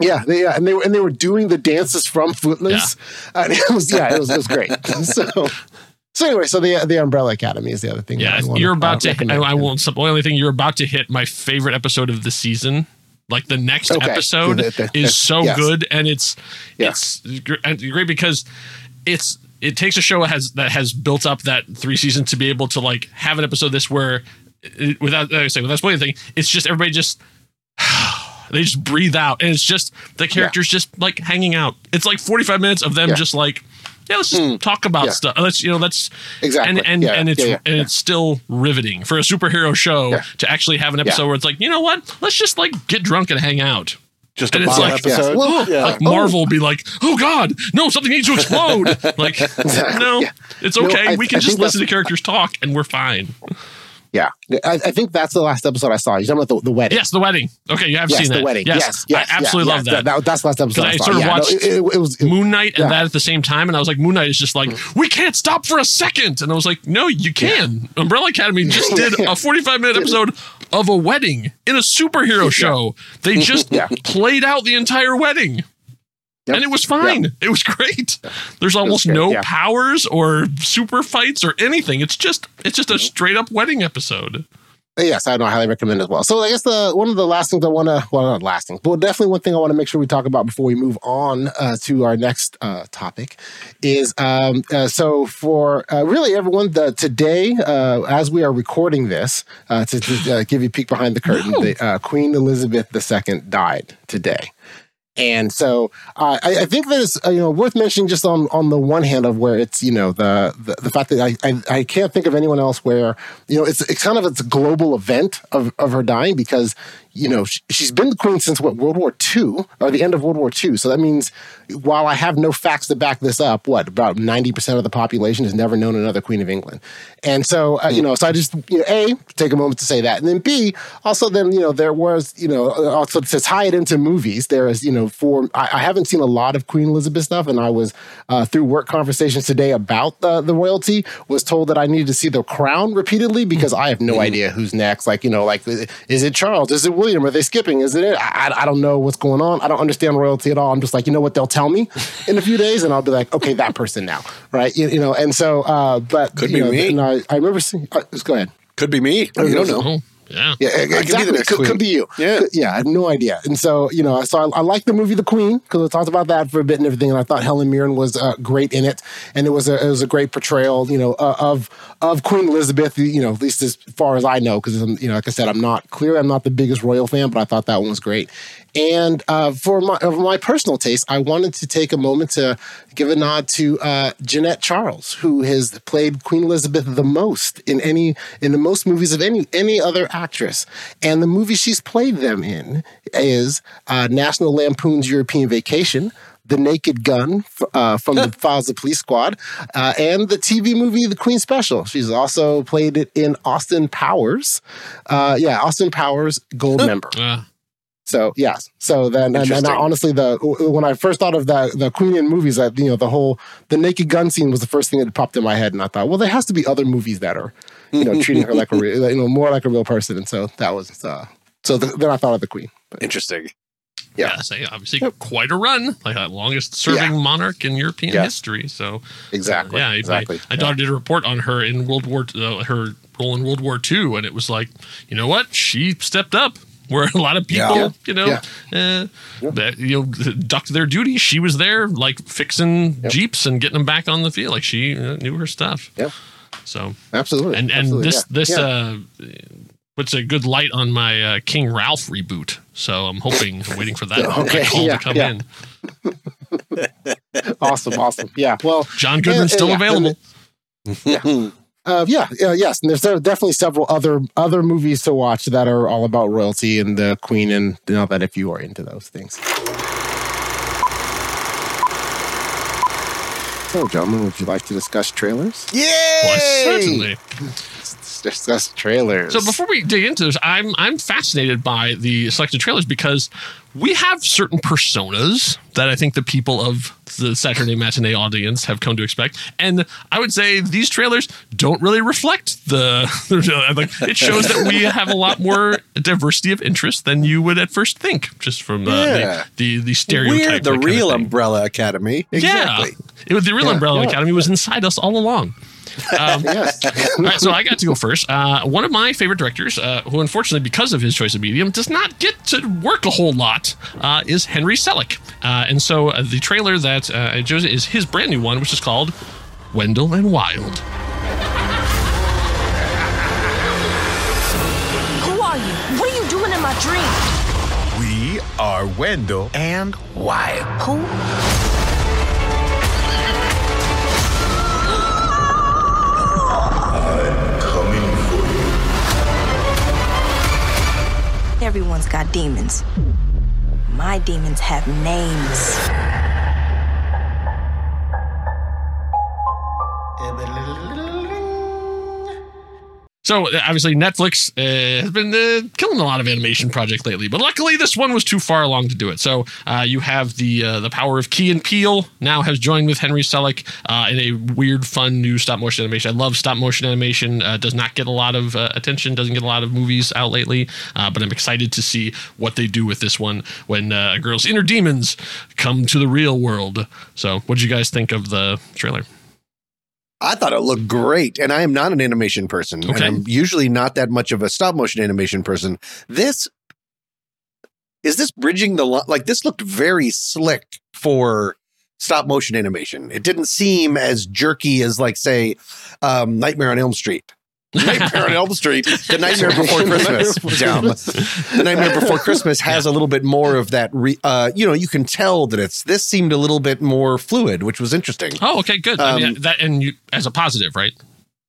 [0.00, 2.96] Yeah, they, yeah, and they were and they were doing the dances from Footloose,
[3.36, 4.70] and it was yeah, it was it was great.
[5.04, 5.46] So
[6.14, 8.18] So anyway, so the the Umbrella Academy is the other thing.
[8.20, 9.32] Yeah, you're about uh, to.
[9.32, 9.36] I.
[9.52, 9.78] I won't.
[9.80, 12.86] The only thing you're about to hit my favorite episode of the season.
[13.30, 14.10] Like the next Okay.
[14.10, 15.56] episode The- the- the- is so yes.
[15.56, 16.34] good, and it's
[16.78, 16.88] Yeah.
[16.90, 17.22] it's
[17.64, 18.44] and great because
[19.06, 22.36] it's it takes a show that has that has built up that three seasons to
[22.36, 24.22] be able to like have an episode this where
[24.64, 27.20] it, without like I say without spoiling anything, it's just everybody just
[28.50, 31.74] they just breathe out, and it's just the characters just like hanging out.
[31.92, 33.14] It's like 45 minutes of them Yeah.
[33.14, 33.62] just like.
[34.10, 34.56] Yeah, let's just hmm.
[34.56, 35.10] talk about Yeah.
[35.12, 35.38] stuff.
[35.38, 36.10] Let's you know, let's
[36.42, 36.70] Exactly.
[36.78, 37.82] and and, Yeah, and it's yeah, yeah, and yeah.
[37.82, 40.22] it's still riveting for a superhero show Yeah.
[40.38, 41.26] to actually have an episode Yeah.
[41.28, 42.16] where it's like, you know what?
[42.20, 43.96] Let's just like get drunk and hang out.
[44.34, 45.36] Just a And it's like- episode.
[45.36, 45.84] Well, yeah.
[45.84, 46.10] Like oh.
[46.10, 48.86] Marvel will be like, oh god, no, something needs to explode.
[49.18, 49.38] like,
[50.00, 50.30] no, Yeah.
[50.60, 51.10] it's No, okay.
[51.10, 53.28] I- we can I just listen to that's- characters talk and we're fine.
[54.12, 54.28] Yeah,
[54.62, 56.16] I, I think that's the last episode I saw.
[56.18, 56.98] You're talking about the, the wedding.
[56.98, 57.48] Yes, the wedding.
[57.70, 58.44] Okay, you have yes, seen the that.
[58.44, 58.66] wedding.
[58.66, 60.24] Yes, yes, I absolutely yeah, love yes, that.
[60.26, 60.68] That's the last episode.
[60.68, 61.04] Because I I, saw.
[61.04, 62.20] sort of yeah, no, watched it, it, it was.
[62.22, 62.88] Moon Knight and Yeah.
[62.90, 65.08] that at the same time, and I was like, Moon Knight is just like, we
[65.08, 67.88] can't stop for a second, and I was like, no, you can.
[67.96, 70.34] Umbrella Academy just did a 45 minute episode
[70.74, 72.94] of a wedding in a superhero show.
[73.22, 73.88] They just Yeah.
[74.04, 75.64] played out the entire wedding.
[76.46, 76.56] Yep.
[76.56, 77.26] And it was fine.
[77.40, 78.18] It was great.
[78.60, 79.42] There's almost no yeah.
[79.44, 82.00] powers or super fights or anything.
[82.00, 84.44] It's just it's just a straight up wedding episode.
[84.98, 85.46] Yes, I know.
[85.46, 86.22] I highly recommend as well.
[86.22, 88.68] So I guess the one of the last things I want to, well, not last
[88.68, 90.74] thing, but definitely one thing I want to make sure we talk about before we
[90.74, 93.38] move on uh, to our next uh, topic
[93.82, 99.08] is um, uh, so for uh, really everyone the, today uh, as we are recording
[99.08, 102.34] this uh, to, to uh, give you a peek behind the curtain, the, uh, Queen
[102.34, 104.50] Elizabeth II died today.
[105.16, 108.48] And so uh, I, I think that it's uh, you know worth mentioning just on
[108.50, 111.36] on the one hand of where it's you know the the, the fact that I,
[111.46, 113.14] I I can't think of anyone else where
[113.46, 116.74] you know it's it's kind of it's a global event of of her dying because
[117.14, 120.14] you know she, she's been the queen since what World War II or the end
[120.14, 120.76] of World War II.
[120.76, 121.30] So that means
[121.82, 124.90] while I have no facts to back this up, what about ninety percent of the
[124.90, 126.80] population has never known another queen of England,
[127.22, 129.84] and so uh, you know so I just you know a take a moment to
[129.84, 133.40] say that, and then b also then you know there was you know also to
[133.40, 136.56] tie it into movies there is you know for I, I haven't seen a lot
[136.56, 137.94] of Queen Elizabeth stuff, and I was
[138.28, 142.14] uh, through work conversations today about the the royalty was told that I needed to
[142.14, 145.06] see The Crown repeatedly because I have no idea who's next.
[145.06, 146.70] Like you know like is it Charles?
[146.70, 147.24] Is it William?
[147.26, 147.80] Are they skipping?
[147.80, 148.16] Is it?
[148.18, 149.60] I, I- don't know what's going on.
[149.60, 150.72] I don't understand royalty at all.
[150.72, 151.88] I'm just like you know what they'll tell me
[152.28, 154.20] in a few days, and I'll be like okay that person now,
[154.52, 154.74] right?
[154.76, 156.88] You, you know, and so uh, but Could you be know, me.
[156.90, 157.88] and I, I remember seeing.
[157.92, 158.50] Uh, just go ahead.
[158.76, 159.30] Could be me.
[159.36, 159.98] You don't know.
[160.32, 160.54] Yeah.
[160.60, 161.32] Yeah, be the exactly.
[161.32, 161.68] next could, queen.
[161.68, 162.08] could be you.
[162.18, 162.38] Yeah.
[162.38, 162.72] Could- yeah.
[162.72, 163.40] I have no idea.
[163.44, 166.08] And so, you know, so I, I like the movie The Queen because I talked
[166.08, 167.10] about that for a bit and everything.
[167.10, 169.02] And I thought Helen Mirren was uh, great in it,
[169.34, 171.68] and it was a it was a great portrayal, you know, uh, of
[172.00, 172.98] of Queen Elizabeth.
[172.98, 175.48] You know, at least as far as I know, because you know, like I said,
[175.48, 176.16] I'm not clear.
[176.16, 178.30] I'm not the biggest royal fan, but I thought that one was great.
[178.74, 182.56] And uh, for my of my personal taste, I wanted to take a moment to
[182.94, 187.80] give a nod to uh, Jeanette Charles, who has played Queen Elizabeth the most in
[187.80, 190.64] any in the most movies of any any other actress.
[191.02, 192.82] And the movie she's played them in
[193.12, 196.12] is uh, National Lampoon's European Vacation.
[196.44, 199.38] The Naked Gun uh, from the Files of Police Squad,
[199.76, 201.84] uh, and the TV movie The Queen Special.
[201.84, 204.60] She's also played it in Austin Powers.
[205.06, 207.10] Uh, yeah, Austin Powers Gold member.
[208.04, 209.76] Uh, So yes, so then and, and Interesting.
[209.76, 210.36] honestly, the
[210.70, 213.38] when I first thought of the the Queen in movies, that you know the whole
[213.68, 215.88] the Naked Gun scene was the first thing that popped in my head, and I
[215.88, 217.52] thought, well, there has to be other movies that are
[217.92, 220.28] you know treating her like a real, you know more like a real person, and
[220.28, 221.26] so that was uh,
[221.64, 222.68] so th- then I thought of the Queen.
[222.90, 223.48] But, Interesting.
[224.16, 224.34] Yeah.
[224.34, 224.42] yeah.
[224.42, 228.24] say obviously quite a run, like the longest serving monarch in European Yeah.
[228.24, 228.68] history.
[228.68, 229.00] So
[229.32, 230.36] exactly, yeah, exactly.
[230.36, 232.88] My, my daughter did a report on her in World War uh, her
[233.18, 234.68] role in World War II, and it was like,
[235.08, 236.58] you know what, she stepped up.
[236.92, 237.88] Where a lot of people, Yeah.
[238.06, 239.06] you know, Yeah.
[239.42, 241.16] uh, that you know, ducked their duty.
[241.18, 244.52] She was there, like fixing jeeps and getting them back on the field.
[244.52, 245.90] Like she uh, knew her stuff.
[245.96, 246.10] Yeah.
[246.64, 248.60] So absolutely, and and absolutely, this yeah, this yeah.
[248.60, 248.98] uh
[249.96, 252.58] puts a good light on my uh, King Ralph reboot.
[252.72, 255.38] So I'm hoping, I'm waiting for that, Okay, that call yeah, to come yeah.
[257.42, 257.56] in.
[257.60, 258.56] awesome, awesome, yeah.
[258.64, 260.16] Well, John Goodman's Yeah, still yeah, available.
[261.84, 262.80] Uh, yeah, yeah, yes.
[262.80, 266.30] And there's there are definitely several other other movies to watch that are all about
[266.30, 269.34] royalty and the Queen, and you know that if you are into those things.
[273.72, 275.66] So, gentlemen, would you like to discuss trailers?
[275.72, 276.20] Yay!
[276.24, 277.16] Well, certainly.
[278.22, 279.32] Discuss trailers.
[279.32, 283.30] So before we dig into this, I'm I'm fascinated by the selected trailers because
[283.74, 288.80] we have certain personas that I think the people of the Saturday matinee audience have
[288.80, 293.06] come to expect, and I would say these trailers don't really reflect the.
[293.76, 297.58] like, it shows that we have a lot more diversity of interest than you would
[297.58, 299.44] at first think, just from uh, Yeah.
[299.56, 300.64] the, the the stereotype.
[300.64, 301.10] We're the real.
[301.10, 302.26] Umbrella Academy.
[302.30, 302.90] Exactly.
[302.90, 304.08] Yeah, it was the real Yeah, Umbrella yeah.
[304.08, 305.54] Academy was inside us all along.
[306.18, 306.84] Um, Yes.
[307.18, 308.28] all right, so I got to go first.
[308.28, 311.70] Uh, one of my favorite directors, uh, who unfortunately, because of his choice of medium,
[311.70, 315.18] does not get to work a whole lot, uh, is Henry Selick.
[315.42, 318.60] Uh, and so uh, the trailer that uh, I chose is his brand new one,
[318.60, 319.12] which is called
[319.74, 320.78] Wendell and Wild.
[325.24, 325.98] Who are you?
[325.98, 327.10] What are you doing in my dream?
[328.00, 330.64] We are Wendell and Wild.
[330.82, 331.71] Who?
[341.62, 342.82] Everyone's got demons.
[343.90, 345.78] My demons have names.
[353.32, 357.28] So uh, obviously Netflix uh, has been uh, killing a lot of animation projects lately,
[357.28, 359.20] but luckily this one was too far along to do it.
[359.20, 362.88] So uh, you have the uh, the power of Key and Peele now has joined
[362.88, 366.14] with Henry Selick uh, in a weird, fun new stop motion animation.
[366.14, 367.38] I love stop motion animation.
[367.58, 369.14] Does not get a lot of attention.
[369.14, 370.68] Doesn't get a lot of movies out lately.
[370.94, 374.62] But I'm excited to see what they do with this one when a girl's inner
[374.62, 375.16] demons
[375.56, 376.86] come to the real world.
[377.14, 379.04] So what did you guys think of the trailer?
[380.22, 382.92] I thought it looked great, and I am not an animation person, Okay.
[382.94, 385.78] and I'm usually not that much of a stop motion animation person.
[386.08, 386.48] This
[388.02, 391.56] is this bridging the li- like this looked very slick for
[391.98, 393.10] stop motion animation.
[393.10, 395.56] It didn't seem as jerky as like say
[396.02, 397.32] um, Nightmare on Elm Street.
[397.74, 400.34] Nightmare on Elm Street, The Nightmare Before Christmas.
[400.60, 400.84] Dumb.
[401.56, 403.90] The Nightmare Before Christmas has a little bit more of that.
[403.92, 407.18] Re- uh, you know, you can tell that it's this seemed a little bit more
[407.18, 408.32] fluid, which was interesting.
[408.42, 409.00] Oh, okay, good.
[409.00, 410.92] I mean, Um, that and you as a positive, right?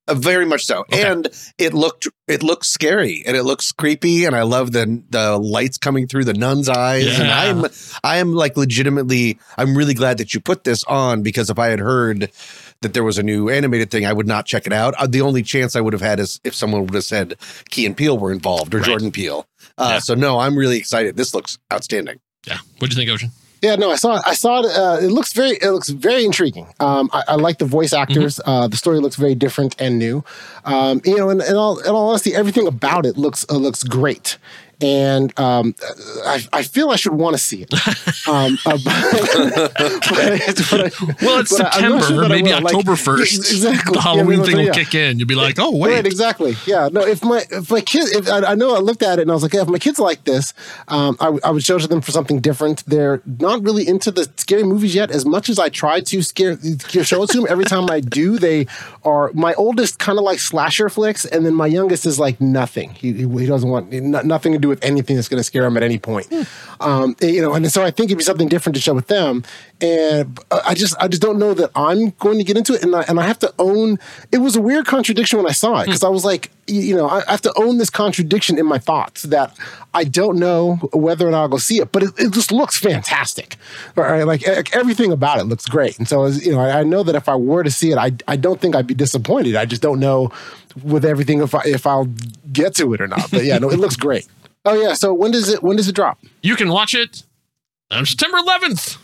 [0.06, 1.02] Uh, very much so, Okay.
[1.10, 5.38] and it looked it looks scary and it looks creepy, and I love the the
[5.38, 7.66] lights coming through the nun's eyes, and I'm
[8.04, 11.68] I am like legitimately I'm really glad that you put this on because if I
[11.68, 12.30] had heard
[12.84, 14.94] that there was a new animated thing, I would not check it out.
[15.00, 17.36] Uh, the only chance I would have had is if someone would have said
[17.70, 18.86] Key and Peele were involved or Right.
[18.86, 19.46] Jordan Peele.
[19.78, 20.00] Uh, Yeah.
[20.00, 21.18] So no, I'm really excited.
[21.18, 22.20] This looks outstanding.
[22.46, 22.58] Yeah.
[22.80, 23.32] What do you think, Ocean?
[23.62, 24.24] Yeah, no, I saw it.
[24.26, 24.66] I saw it.
[24.66, 26.68] Uh, it looks very, it looks very intriguing.
[26.82, 28.42] Um, I, I like the voice actors.
[28.46, 30.22] Uh, the story looks very different and new.
[30.66, 33.82] Um, you know, and in all, in all honesty, everything about it looks uh, looks
[33.82, 34.38] great.
[34.82, 35.76] And um,
[36.26, 37.74] I, I feel I should want to see it.
[38.26, 38.84] Um, uh, but,
[39.74, 42.52] but- I- Well, it's but I- I'm September, sure maybe.
[42.52, 43.36] Like, October first.
[43.52, 43.94] exactly.
[43.96, 44.72] The Halloween we- thing will yeah.
[44.72, 45.20] kick in.
[45.20, 46.56] You'll be like, oh wait, Right, exactly.
[46.66, 46.88] Yeah.
[46.92, 49.32] No, if my if my kid, if I, I know I looked at it and
[49.32, 50.54] I was like, yeah, if my kids like this,
[50.88, 52.86] um, I, I would show it to them for something different.
[52.86, 55.12] They're not really into the scary movies yet.
[55.12, 56.58] As much as I try to scare
[57.04, 58.68] show it to them, every time I do, they
[59.04, 59.32] are.
[59.34, 62.92] My oldest kind of like slasher flicks, and then my youngest is like nothing.
[62.92, 65.64] He he, he doesn't want no- nothing to do with anything that's going to scare
[65.64, 66.32] them at any point.
[66.80, 69.44] Um, you know, and so I think it'd be something different to show with them.
[69.82, 72.96] And I just I just don't know that I'm going to get into it, and
[72.96, 74.00] I, and I have to own.
[74.32, 77.10] It was a weird contradiction when I saw it because I was like, you, know,
[77.10, 79.58] I, have to own this contradiction in my thoughts that
[79.94, 82.78] I don't know whether or not I'll go see it, but it, it just looks
[82.80, 83.58] fantastic.
[83.96, 84.24] Right?
[84.24, 87.28] Like everything about it looks great, and so you know, I, I know that if
[87.28, 89.56] I were to see it, I I don't think I'd be disappointed.
[89.56, 90.32] I just don't know
[90.82, 92.08] with everything if I if I'll
[92.52, 93.30] get to it or not.
[93.32, 94.28] But yeah, no, it looks great.
[94.66, 96.20] Oh yeah, so when does it when does it drop?
[96.42, 97.24] You can watch it
[97.92, 98.98] on September 11th.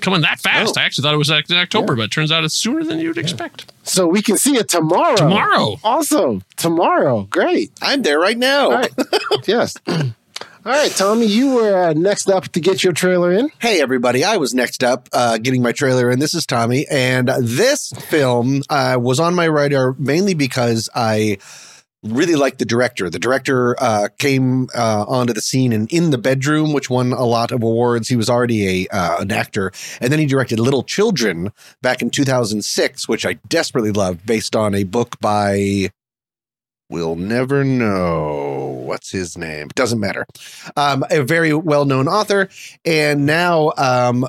[0.00, 0.76] Coming that fast.
[0.76, 0.80] Oh.
[0.80, 3.16] I actually thought it was in October, but it turns out it's sooner than you'd
[3.16, 3.72] expect.
[3.84, 5.14] So we can see it tomorrow.
[5.14, 5.76] Tomorrow.
[5.84, 6.42] Awesome.
[6.56, 7.28] Tomorrow.
[7.30, 7.70] Great.
[7.80, 8.64] I'm there right now.
[8.64, 8.92] All right.
[9.46, 9.76] yes.
[9.86, 13.50] All right, Tommy, you were uh, next up to get your trailer in.
[13.60, 14.24] Hey, everybody.
[14.24, 16.18] I was next up uh, getting my trailer, in.
[16.18, 16.86] this is Tommy.
[16.90, 21.38] And this film uh, was on my radar mainly because I
[22.04, 23.08] really liked the director.
[23.08, 27.24] The director uh, came uh, onto the scene and In the Bedroom, which won a
[27.24, 28.08] lot of awards.
[28.08, 29.72] He was already a uh, an actor.
[30.00, 34.74] And then he directed Little Children back in 2006, which I desperately loved, based on
[34.74, 35.90] a book by.
[36.90, 39.68] We'll never know what's his name.
[39.74, 40.26] Doesn't matter.
[40.76, 42.50] Um, a very well known author,
[42.84, 44.26] and now um,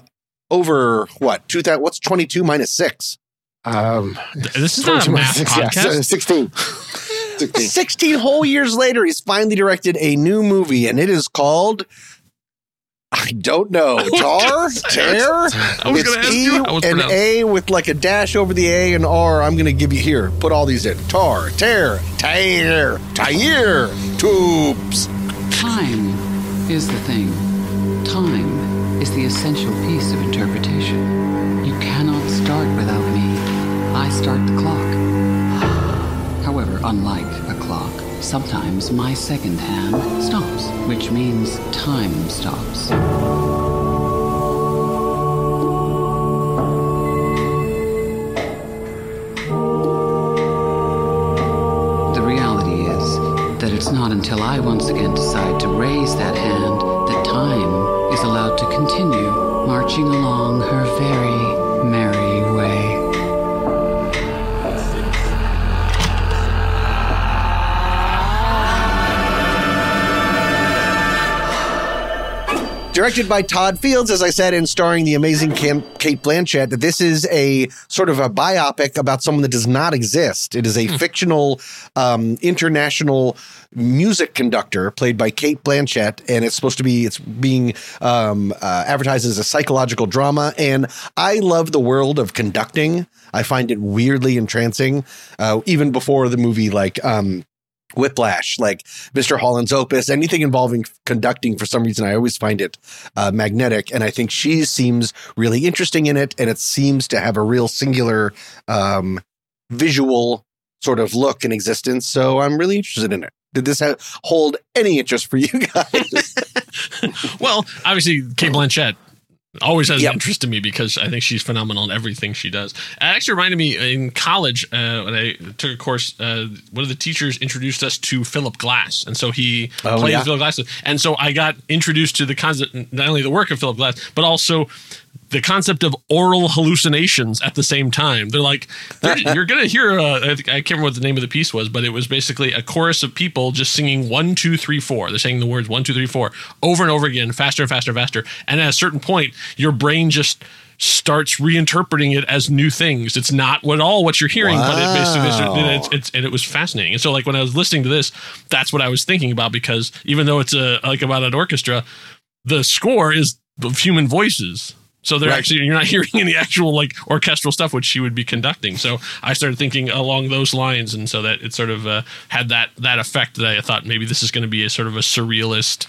[0.50, 1.84] over what two thousand?
[1.84, 3.18] What's twenty two minus six?
[3.66, 5.84] Um, This is not a math 22, yeah, podcast.
[7.40, 7.62] 16.
[7.68, 7.70] 16.
[7.70, 11.86] 16 whole years later, he's finally directed a new movie, and it is called.
[13.12, 13.98] I don't know.
[14.18, 14.70] Tar?
[14.90, 15.24] Tear?
[15.24, 17.02] I It's E you how it's and.
[17.02, 19.42] A with like a dash over the A and R.
[19.42, 20.32] I'm going to give you here.
[20.40, 20.98] Put all these in.
[21.08, 25.08] Tar, tear, tear, tire, tubes.
[25.52, 26.10] Time
[26.70, 27.32] is the thing.
[28.04, 31.64] Time is the essential piece of interpretation.
[31.64, 33.38] You cannot start without me.
[33.96, 34.85] I start the clock.
[36.88, 42.90] Unlike a clock, sometimes my second hand stops, which means time stops.
[52.14, 53.18] The reality is
[53.60, 58.20] that it's not until I once again decide to raise that hand that time is
[58.22, 59.32] allowed to continue
[59.66, 61.55] marching along her very
[72.96, 76.70] Directed by Todd Fields, as I said, and starring the amazing Cam- Cate Blanchett.
[76.70, 80.56] That this is a sort of a biopic about someone that does not exist.
[80.56, 81.60] It is a fictional
[81.98, 83.36] um, international
[83.74, 88.86] music conductor played by Cate Blanchett, and it's supposed to be it's being um, uh,
[88.88, 90.54] advertised as a psychological drama.
[90.58, 93.08] And I love the world of conducting.
[93.34, 95.04] I find it weirdly entrancing,
[95.38, 97.04] uh, even before the movie, like.
[97.04, 97.44] Um,
[97.96, 99.40] Whiplash, like Mr.
[99.40, 102.78] Holland's Opus, anything involving conducting for some reason, I always find it
[103.16, 103.94] uh, magnetic.
[103.94, 106.36] And I think she seems really interesting in it.
[106.38, 108.34] And it seems to have a real singular
[108.68, 109.22] um,
[109.70, 110.46] visual
[110.82, 112.08] sort of look and existence.
[112.08, 113.32] So I'm really interested in it.
[113.54, 116.36] Did this ha- hold any interest for you guys?
[117.40, 118.96] Well, obviously, Cate Blanchett
[119.62, 120.10] always has Yep.
[120.10, 122.72] an interest in me because I think she's phenomenal in everything she does.
[122.74, 126.20] It actually reminded me in college uh, when I took a course.
[126.20, 130.12] Uh, one of the teachers introduced us to Philip Glass, and so he Oh, played
[130.12, 130.24] yeah.
[130.24, 133.60] Philip Glass, and so I got introduced to the concept, not only the work of
[133.60, 134.68] Philip Glass, but also
[135.30, 138.30] the concept of oral hallucinations at the same time.
[138.30, 138.68] They're like,
[139.02, 141.28] they're, you're going to hear, I think- I can't remember what the name of the
[141.28, 144.80] piece was, but it was basically a chorus of people just singing one, two, three,
[144.80, 145.10] four.
[145.10, 147.92] They're saying the words one, two, three, four over and over again, faster and faster
[147.92, 148.24] and faster.
[148.48, 150.44] And at a certain point, your brain just
[150.78, 153.16] starts reinterpreting it as new things.
[153.16, 155.70] It's not what all what you're hearing, but it basically Wow.
[155.76, 156.92] it's, it's and it was fascinating.
[156.94, 158.12] And so like when I was listening to this,
[158.50, 161.86] that's what I was thinking about because even though it's a like about an orchestra,
[162.44, 164.76] the score is of human voices.
[165.06, 165.38] So they're Right.
[165.38, 168.76] actually you're not hearing any actual like orchestral stuff which she would be conducting.
[168.76, 172.50] So I started thinking along those lines, and so that it sort of uh, had
[172.50, 174.96] that that effect that I thought maybe this is going to be a sort of
[174.98, 175.88] a surrealist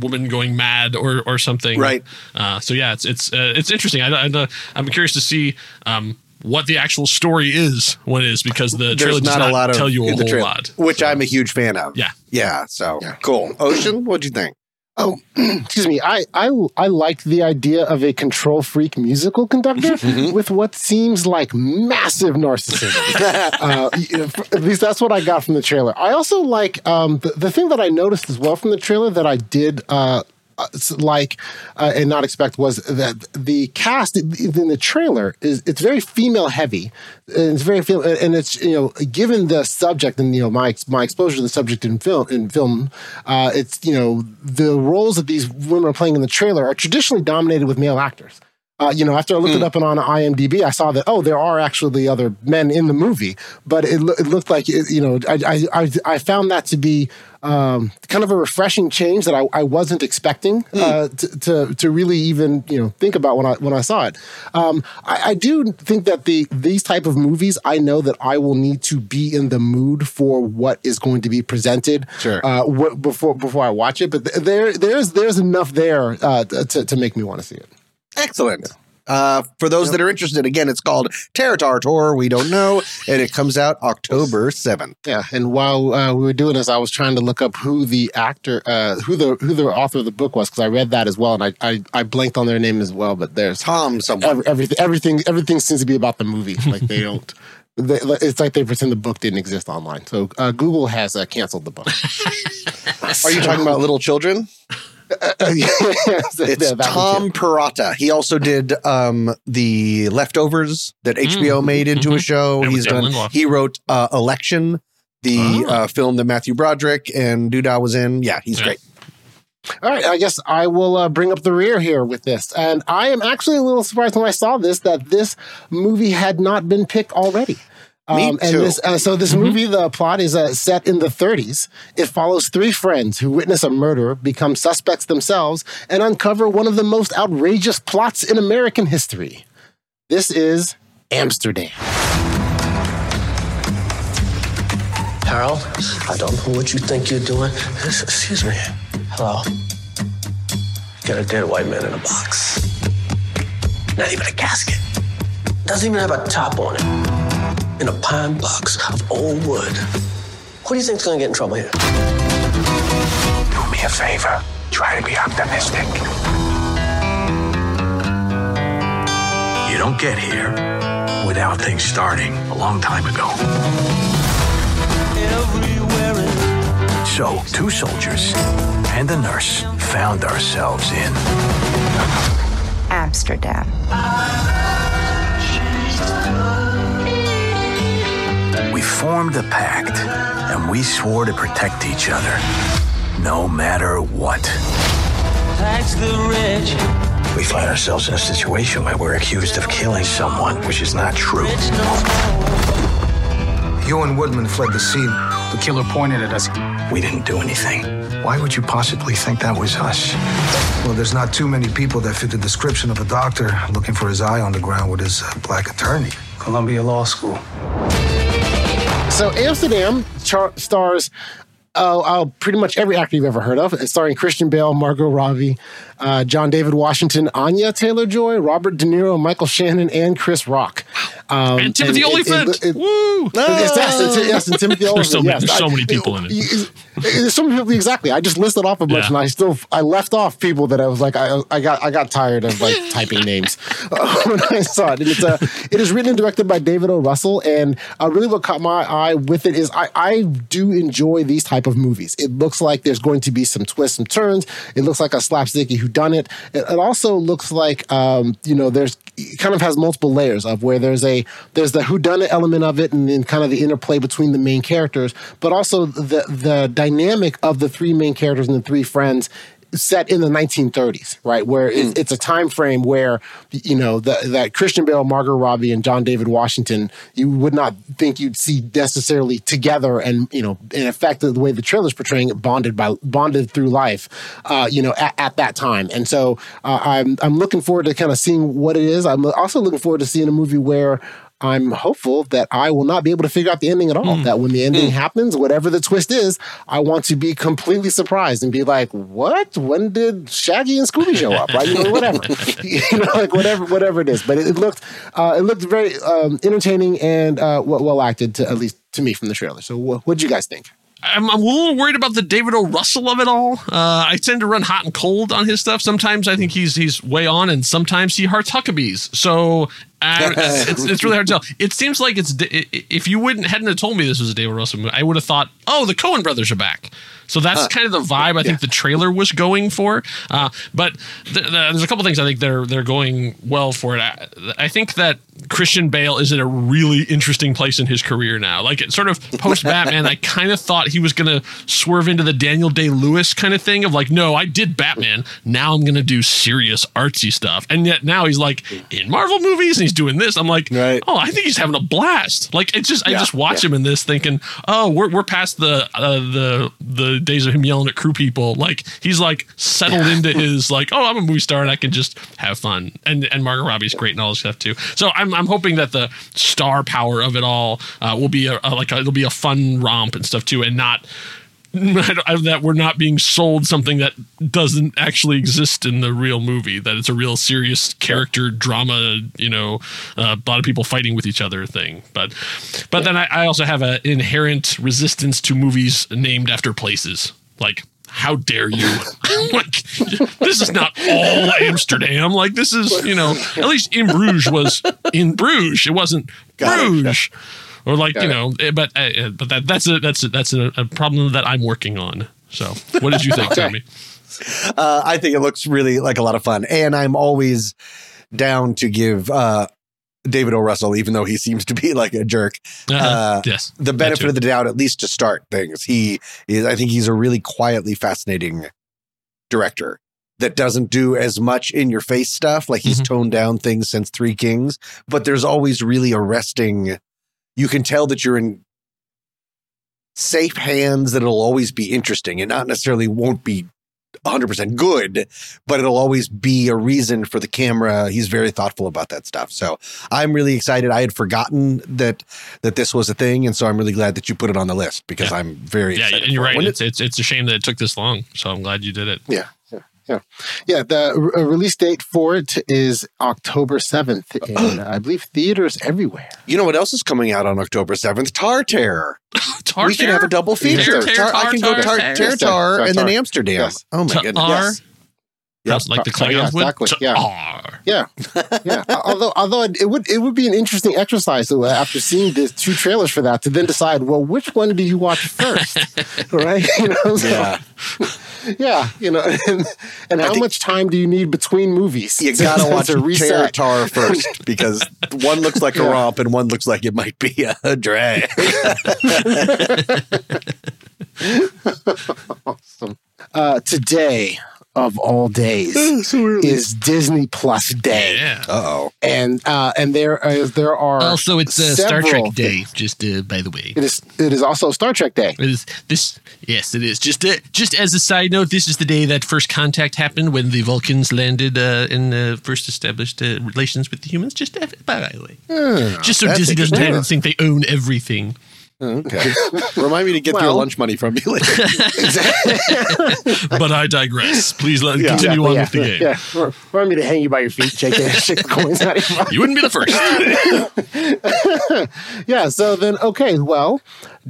[0.00, 1.80] woman going mad or or something.
[1.80, 2.04] Right.
[2.34, 4.02] Uh, so yeah, it's it's uh, it's interesting.
[4.02, 5.56] I, I, I'm curious to see.
[5.84, 9.38] Um, what the actual story is, when it is, because the trailer There's does not,
[9.40, 10.68] not a lot of tell you a whole trailer, lot.
[10.76, 11.96] which I'm a huge fan of.
[11.96, 12.10] Yeah.
[12.30, 12.64] Yeah.
[12.68, 13.56] So cool.
[13.58, 14.54] Ocean, what'd you think?
[15.00, 16.00] Oh, excuse me.
[16.00, 19.96] I, I I liked the idea of a control freak musical conductor
[20.32, 22.98] with what seems like massive narcissism.
[23.60, 23.90] uh,
[24.56, 25.96] at least that's what I got from the trailer.
[25.96, 29.10] I also like um, the, the thing that I noticed as well from the trailer
[29.10, 29.82] that I did.
[29.88, 30.22] Uh, uh,
[30.98, 31.40] like
[31.76, 36.48] uh, and not expect was that the cast in the trailer is it's very female
[36.48, 36.90] heavy
[37.28, 40.74] and it's very fem- and it's you know given the subject and you know my
[40.88, 42.90] my exposure to the subject in film in film
[43.26, 46.74] uh, it's you know the roles that these women are playing in the trailer are
[46.74, 48.40] traditionally dominated with male actors
[48.80, 51.20] uh, you know, after I looked it up and on IMDb, I saw that oh,
[51.22, 53.36] there are actually other men in the movie,
[53.66, 56.76] but it, loo- it looked like it, you know, I, I I found that to
[56.76, 57.08] be
[57.42, 61.90] um, kind of a refreshing change that I, I wasn't expecting uh, to, to to
[61.90, 64.16] really even you know think about when I when I saw it.
[64.54, 68.38] Um, I, I do think that the these type of movies, I know that I
[68.38, 72.40] will need to be in the mood for what is going to be presented Sure.
[72.44, 74.10] uh, wh- before before I watch it.
[74.10, 77.56] But th- there there's there's enough there uh, to to make me want to see
[77.56, 77.68] it.
[78.16, 78.68] Excellent.
[79.08, 83.32] Uh, for those that are interested, again, it's called Territar We don't know, and it
[83.32, 84.98] comes out October seventh.
[85.06, 87.86] Yeah, and while uh, we were doing this, I was trying to look up who
[87.86, 90.90] the actor, uh, who the who the author of the book was, because I read
[90.90, 93.16] that as well, and I, I I blanked on their name as well.
[93.16, 94.28] But there's Tom, someone.
[94.28, 96.56] every, everything everything everything seems to be about the movie.
[96.70, 97.32] Like they don't.
[97.80, 100.04] They, it's like they pretend the book didn't exist online.
[100.06, 101.86] So uh, Google has uh, canceled the book.
[103.24, 104.48] Are you talking about Little Children?
[105.40, 107.94] it's It's Tom Perrotta.
[107.94, 112.62] He also did um, the Leftovers that HBO made into a show.
[112.62, 113.04] And He's done.
[113.04, 113.30] Lindelof.
[113.32, 114.80] He wrote uh, Election,
[115.22, 115.66] the Oh.
[115.68, 118.22] uh, film that Matthew Broderick and Duda was in.
[118.22, 118.64] Yeah, he's Yeah.
[118.64, 118.78] great.
[119.82, 122.52] All right, I guess I will uh, bring up the rear here with this.
[122.52, 125.36] And I am actually a little surprised when I saw this that this
[125.68, 127.58] movie had not been picked already.
[128.16, 128.60] Me and too.
[128.60, 131.68] this, uh, so this movie, the plot is uh, set in the 30s.
[131.96, 136.76] It follows three friends who witness a murder, become suspects themselves, and uncover one of
[136.76, 139.44] the most outrageous plots in American history.
[140.08, 140.74] This is
[141.10, 141.70] Amsterdam.
[145.26, 145.58] Harold,
[146.08, 147.52] I don't know what you think you're doing.
[147.84, 148.54] Excuse me.
[149.10, 149.42] Hello.
[151.06, 152.64] Got a dead white man in a box.
[153.98, 154.78] Not even a casket.
[155.66, 157.17] Doesn't even have a top on it.
[157.80, 159.72] In a pine box of old wood.
[160.66, 161.70] Who do you think's gonna get in trouble here?
[161.70, 161.78] Do
[163.70, 164.42] me a favor.
[164.72, 165.86] Try to be optimistic.
[169.70, 170.50] You don't get here
[171.24, 173.28] without things starting a long time ago.
[177.06, 178.32] So, two soldiers
[178.96, 181.12] and a nurse found ourselves in
[182.90, 183.70] Amsterdam.
[188.98, 189.96] Formed a pact,
[190.50, 192.34] and we swore to protect each other,
[193.22, 194.42] no matter what.
[195.56, 196.74] Tax the rich.
[197.36, 201.14] We find ourselves in a situation where we're accused of killing someone, which is not
[201.14, 201.46] true.
[203.86, 205.06] You and Woodman fled the scene.
[205.06, 206.48] The killer pointed at us.
[206.92, 207.84] We didn't do anything.
[208.24, 210.12] Why would you possibly think that was us?
[210.84, 214.08] Well, there's not too many people that fit the description of a doctor looking for
[214.08, 216.10] his eye on the ground with his uh, black attorney.
[216.40, 217.38] Columbia Law School.
[219.10, 221.10] So Amsterdam char- stars
[221.78, 223.72] uh, uh, pretty much every actor you've ever heard of.
[223.88, 225.56] Starring Christian Bale, Margot Robbie,
[226.00, 230.84] uh, John David Washington, Anya Taylor Joy, Robert De Niro, Michael Shannon, and Chris Rock.
[231.30, 232.64] Um, And Timothy it- Olyphant.
[232.64, 233.30] it- Woo!
[233.34, 235.24] Yes, and Timothy There's so Olyphant.
[235.24, 235.40] yes.
[235.44, 236.70] there's so many people in it.
[237.00, 238.10] There's so many people exactly.
[238.10, 239.08] I just listed off a bunch, Yeah.
[239.08, 241.90] and I still I left off people that I was like I, I got I
[241.90, 243.56] got tired of like typing names
[243.90, 245.00] when I saw it.
[245.00, 245.38] And it's a
[245.70, 246.98] it is written and directed by David O.
[246.98, 251.22] Russell, and uh, really what caught my eye with it is I I do enjoy
[251.24, 252.16] these type of movies.
[252.18, 254.46] It looks like there's going to be some twists, some turns.
[254.74, 256.26] It looks like a slapsticky whodunit.
[256.52, 260.44] It, it also looks like um, you know there's it kind of has multiple layers
[260.44, 263.62] of where there's a there's the whodunit element of it and then kind of the
[263.62, 268.48] interplay between the main characters, but also the the dynamic of the three main characters
[268.48, 269.30] and the three friends
[269.74, 271.46] set in the 1930s, right?
[271.46, 275.72] Where it, it's a time frame where you know the, that Christian Bale, Margot Robbie,
[275.72, 280.58] and John David Washington you would not think you'd see necessarily together, and you know,
[280.72, 284.08] in effect, the way the trailer's portraying it, bonded by bonded through life,
[284.44, 285.88] uh, you know, at, at that time.
[285.92, 289.06] And so uh, I'm I'm looking forward to kind of seeing what it is.
[289.06, 291.00] I'm also looking forward to seeing a movie where.
[291.40, 294.16] I'm hopeful that I will not be able to figure out the ending at all.
[294.16, 298.42] That when the ending happens, whatever the twist is, I want to be completely surprised
[298.42, 299.56] and be like, "What?
[299.56, 301.68] When did Shaggy and Scooby show up?" Right?
[301.68, 302.18] You know, whatever.
[302.62, 304.22] you know, like whatever, whatever it is.
[304.22, 304.82] But it, it looked,
[305.14, 309.02] uh, it looked very um, entertaining and uh, well, well acted, to, at least to
[309.02, 309.60] me from the trailer.
[309.60, 310.70] So, what did you guys think?
[311.02, 312.66] I'm, I'm a little worried about the David O.
[312.66, 313.54] Russell of it all.
[313.70, 315.80] Uh, I tend to run hot and cold on his stuff.
[315.80, 319.14] Sometimes I think he's he's way on, and sometimes he hearts Huckabees.
[319.14, 319.68] So
[320.02, 321.42] uh, it's, it's really hard to tell.
[321.58, 324.54] It seems like it's if you wouldn't hadn't have told me this was a David.
[324.54, 326.90] Russell movie, I would have thought, oh, the Coen brothers are back.
[327.28, 327.68] So that's Huh.
[327.68, 330.02] kind of the vibe I think the trailer was going for.
[330.30, 333.96] Uh, but th- th- there's a couple things I think they're they're going well for
[333.96, 334.00] it.
[334.00, 335.18] I, I think that
[335.48, 338.60] Christian Bale is in a really interesting place in his career now.
[338.62, 342.08] Like it sort of post Batman, I kind of thought he was going to swerve
[342.08, 345.24] into the Daniel Day Lewis kind of thing of like, no, I did Batman.
[345.44, 347.66] Now I'm going to do serious artsy stuff.
[347.70, 350.36] And yet now he's like in Marvel movies and he's doing this.
[350.36, 350.68] I'm like,
[351.06, 352.52] oh, I think he's having a blast.
[352.52, 353.68] Like it's just I just watch yeah.
[353.68, 357.64] him in this thinking, oh, we're we're past the uh, the the days of him
[357.64, 358.54] yelling at crew people.
[358.54, 361.90] Like he's like settled into his like, oh, I'm a movie star and I can
[361.90, 362.92] just have fun.
[363.04, 364.74] And and Margot Robbie's great and all this stuff too.
[364.94, 368.60] So I'm I'm hoping that the star power of it all uh, will be a,
[368.62, 371.06] a like a, it'll be a fun romp and stuff too, and not.
[371.74, 371.78] I
[372.14, 374.12] don't- I- that we're not being sold something that
[374.50, 376.78] doesn't actually exist in the real movie.
[376.78, 379.80] That it's a real serious character drama, you know,
[380.16, 382.02] uh, a lot of people fighting with each other thing.
[382.14, 382.32] But,
[382.90, 387.32] but then I, I also have an inherent resistance to movies named after places.
[387.60, 388.86] Like, how dare you?
[389.52, 389.82] like,
[390.38, 392.32] this is not all Amsterdam.
[392.32, 395.86] Like, this is, you know, at least in Bruges was in Bruges.
[395.86, 397.30] It wasn't Got it.
[397.88, 398.32] Or like Got you it.
[398.32, 401.46] know, eh, but uh, but that that's a that's a, that's a, a problem that
[401.46, 402.28] I'm working on.
[402.50, 402.66] So,
[403.00, 403.62] what did you think, Okay.
[403.62, 403.82] Tommy?
[404.76, 407.74] Uh, I think it looks really like a lot of fun, and I'm always
[408.34, 409.66] down to give uh,
[410.24, 410.58] David O.
[410.58, 412.54] Russell, even though he seems to be like a jerk,
[412.90, 413.04] Uh-huh.
[413.04, 415.82] uh, yes, the benefit of the doubt, at least to start things.
[415.84, 418.66] He is, I think, he's a really quietly fascinating
[419.50, 419.98] director
[420.38, 422.68] that doesn't do as much in your face stuff.
[422.68, 423.04] Like he's Mhm.
[423.04, 424.78] toned down things since Three Kings,
[425.08, 426.98] but there's always really arresting.
[427.58, 428.64] You can tell that you're in
[430.14, 431.12] safe hands.
[431.12, 433.66] That it'll always be interesting, and not necessarily won't be
[434.24, 435.28] 100% good,
[435.66, 438.10] but it'll always be a reason for the camera.
[438.10, 439.52] He's very thoughtful about that stuff.
[439.52, 439.78] So
[440.10, 440.90] I'm really excited.
[440.90, 442.24] I had forgotten that
[442.62, 444.66] that this was a thing, and so I'm really glad that you put it on
[444.66, 446.24] the list because I'm very Yeah, excited.
[446.24, 446.56] and you're right.
[446.64, 448.24] It's, it's it's a shame that it took this long.
[448.34, 449.20] So I'm glad you did it.
[449.28, 449.48] Yeah.
[449.70, 449.80] Yeah.
[450.08, 450.20] Yeah.
[450.66, 450.82] Yeah.
[450.82, 454.36] The re- uh, release date for it is October 7th.
[454.56, 456.28] And I believe theaters everywhere.
[456.46, 458.32] You know what else is coming out on October 7th?
[458.32, 459.18] Tar Terror.
[459.64, 461.02] Tar we can have a double feature.
[461.02, 463.54] Tar- Tar- I can go Tar- Tar Tar- Tar Tar- Tar and then Amsterdam.
[463.60, 463.84] Yes.
[463.92, 464.44] Oh my goodness.
[464.48, 464.82] Yes.
[465.70, 466.62] How's- like the Oh, yeah, Klingons would?
[466.62, 466.88] exactly.
[467.00, 467.14] Yeah.
[467.14, 467.80] Char.
[467.84, 468.06] Yeah,
[468.64, 468.84] yeah.
[469.04, 472.48] although, although it would it would be an interesting exercise to, uh, after seeing the
[472.48, 475.78] two trailers for that to then decide, well, which one do you watch first,
[476.32, 476.66] right?
[476.78, 477.60] You know, so- Yeah.
[478.58, 478.88] yeah.
[479.00, 479.64] You know, and,
[480.10, 482.20] and how much time do you need between movies?
[482.20, 483.54] You gotta watch to Chair reset.
[483.54, 484.84] Tar first because
[485.22, 485.90] one looks like a Yeah.
[485.90, 488.28] romp and one looks like it might be a drag.
[492.46, 492.98] awesome.
[493.34, 494.38] Uh, today
[494.78, 495.76] of all days
[496.54, 498.16] is Disney Plus Day.
[498.16, 498.44] Yeah.
[498.48, 498.92] Uh oh.
[499.02, 502.58] and uh, and there is there are Also, it's uh, Star Trek several Day.
[502.58, 502.72] things.
[502.72, 505.34] Just uh, by the way, It is it is also Star Trek Day.
[505.38, 506.18] It is this?
[506.46, 506.98] Yes, it is.
[506.98, 510.32] Just uh, just as a side note, this is the day that first contact happened
[510.32, 514.34] when the Vulcans landed uh, and uh, first established uh, relations with the humans.
[514.34, 515.36] Just uh, by the way,
[516.02, 516.94] just so that's Disney doesn't interesting.
[516.94, 518.36] have to think they own everything.
[518.80, 519.32] Okay.
[519.76, 521.62] Remind me to get your lunch money from you later.
[523.50, 524.52] But I digress.
[524.52, 525.10] Please let Yeah.
[525.16, 526.02] continue on yeah, with the game.
[526.02, 526.50] Yeah, yeah.
[526.72, 529.08] Remind me to hang you by your feet, shake the, shake the coins out of
[529.10, 529.32] your mouth.
[529.32, 529.94] You wouldn't be the first.
[532.28, 533.80] Yeah, so then okay, well,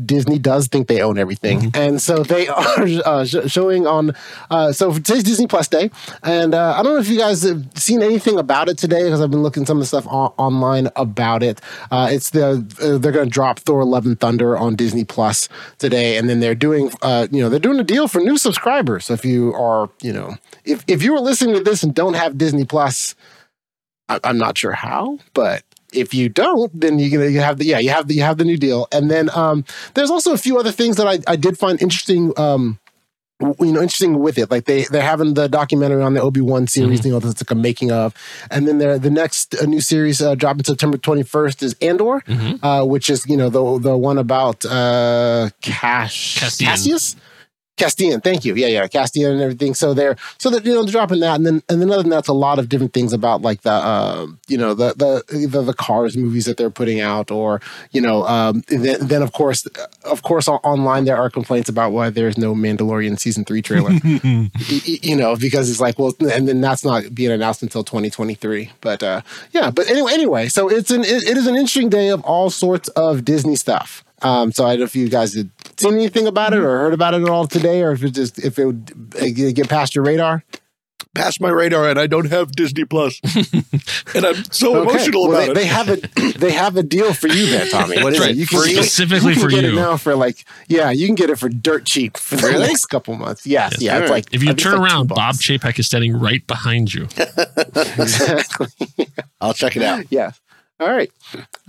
[0.05, 4.13] Disney does think they own everything, and so they are uh, sh- showing on.
[4.51, 5.91] Uh, so today's Disney Plus Day,
[6.23, 9.21] and uh, I don't know if you guys have seen anything about it today because
[9.21, 11.61] I've been looking some of the stuff on- online about it.
[11.91, 15.49] Uh, it's the uh, they're going to drop Thor: Love and Thunder on Disney Plus
[15.79, 19.07] today, and then they're doing uh, you know they're doing a deal for new subscribers.
[19.07, 22.15] So if you are you know if if you are listening to this and don't
[22.15, 23.15] have Disney Plus.
[24.11, 27.79] I, I'm not sure how, but if you don't, then you you have the yeah
[27.79, 29.65] you have the you have the new deal, and then um,
[29.95, 32.33] there's also a few other things that I, I did find interesting.
[32.39, 32.79] Um,
[33.41, 34.51] you know, interesting with it.
[34.51, 37.05] Like they they're having the documentary on the Obi Wan series.
[37.05, 38.15] You know, that's like a making of,
[38.51, 42.23] and then there the next uh, new series uh, dropping September twenty first is Andor,
[42.63, 46.67] uh, which is you know the the one about uh, Cash Cassian.
[46.67, 47.17] Cassius.
[47.79, 48.55] Cassian, thank you.
[48.55, 49.75] Yeah, yeah, Cassian and everything.
[49.75, 52.21] So they're so that you know dropping that, and then and then other than that,
[52.21, 55.63] it's a lot of different things about like the uh, you know the the the,
[55.63, 57.61] the Cars movies that they're putting out, or
[57.93, 59.67] you know um, then, then of course
[60.05, 63.93] of course online there are complaints about why there's no Mandalorian season three trailer.
[64.05, 64.51] Y-
[65.03, 68.71] you know because it's like well, and then that's not being announced until 2023.
[68.81, 69.21] But uh,
[69.53, 72.51] yeah, but anyway, anyway, so it's an it, it is an interesting day of all
[72.51, 74.05] sorts of Disney stuff.
[74.23, 76.95] Um, so I don't know if you guys had seen anything about it or heard
[76.95, 79.95] about it at all today, or if it just if it would uh, get past
[79.95, 80.45] your radar.
[81.15, 83.19] Past my radar, and I don't have Disney Plus,
[84.15, 84.91] and I'm so Okay.
[84.91, 85.55] emotional Well, about they, it.
[85.55, 85.97] They have a
[86.39, 88.01] they have a deal for you there, Tommy.
[88.03, 88.37] What is That's it?
[88.37, 88.75] You can Free.
[88.75, 89.71] Specifically you can for get you.
[89.73, 92.67] it now for like yeah, you can get it for dirt cheap for the Really?
[92.69, 93.47] next couple months.
[93.47, 95.09] Yes, yeah, it's like If you I think it's turn like around.
[95.09, 97.09] Bob Chapek is standing right behind you.
[97.77, 98.69] exactly.
[99.41, 100.05] I'll check it out.
[100.11, 100.33] yeah.
[100.81, 101.11] All right.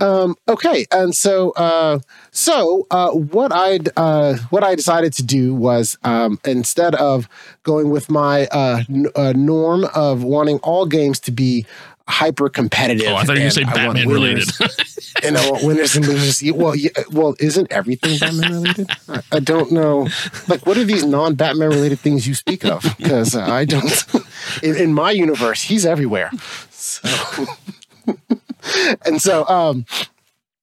[0.00, 0.86] Um, okay.
[0.92, 1.98] And so, uh,
[2.30, 7.28] so uh, what I uh, what I decided to do was um, instead of
[7.64, 11.66] going with my uh, n- uh, norm of wanting all games to be
[12.10, 13.06] hyper competitive.
[13.08, 14.48] Oh, I thought you were say Batman related.
[15.22, 16.52] and I want winners and losers.
[16.52, 18.90] Well, yeah, well, isn't everything Batman related?
[19.08, 20.08] I, I don't know.
[20.48, 22.82] Like, what are these non-Batman related things you speak of?
[22.98, 24.04] Because uh, I don't.
[24.62, 26.30] In, in my universe, he's everywhere.
[26.70, 27.08] So,
[29.04, 29.86] and so, um,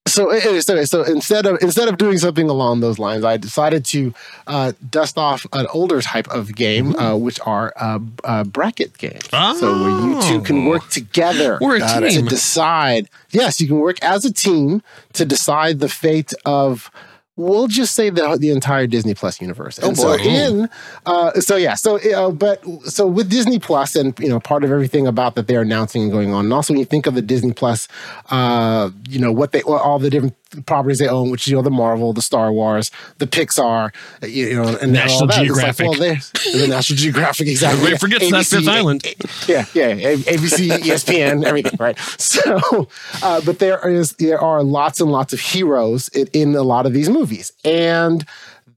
[0.07, 3.85] so, anyway, so, so instead of instead of doing something along those lines, I decided
[3.85, 4.13] to
[4.47, 9.27] uh, dust off an older type of game, uh, which are uh, uh, bracket games.
[9.29, 12.23] So where you two can work together We're a uh, team.
[12.23, 13.09] to decide.
[13.31, 14.81] Yes, you can work as a team
[15.13, 16.89] to decide the fate of.
[17.37, 19.77] We'll just say the the entire Disney Plus universe.
[19.77, 20.23] And so boy.
[20.23, 20.69] in,
[21.05, 24.71] uh, so yeah, so uh, but so with Disney Plus and you know part of
[24.71, 27.21] everything about that they're announcing and going on, and also when you think of the
[27.21, 27.87] Disney Plus,
[28.31, 30.35] uh, you know what they all the different
[30.65, 33.93] properties they own, which is you know the Marvel, the Star Wars, the Pixar,
[34.23, 35.27] you know, and National.
[35.27, 35.87] Geographic.
[35.87, 37.79] Like, well, there's the National Geographic exactly.
[37.79, 39.03] Everybody forgets that Fifth Island.
[39.47, 41.97] Yeah, yeah, ABC, ESPN, everything, right?
[42.17, 42.87] So,
[43.23, 46.85] uh, but there is there are lots and lots of heroes in, in a lot
[46.85, 48.25] of these movies, and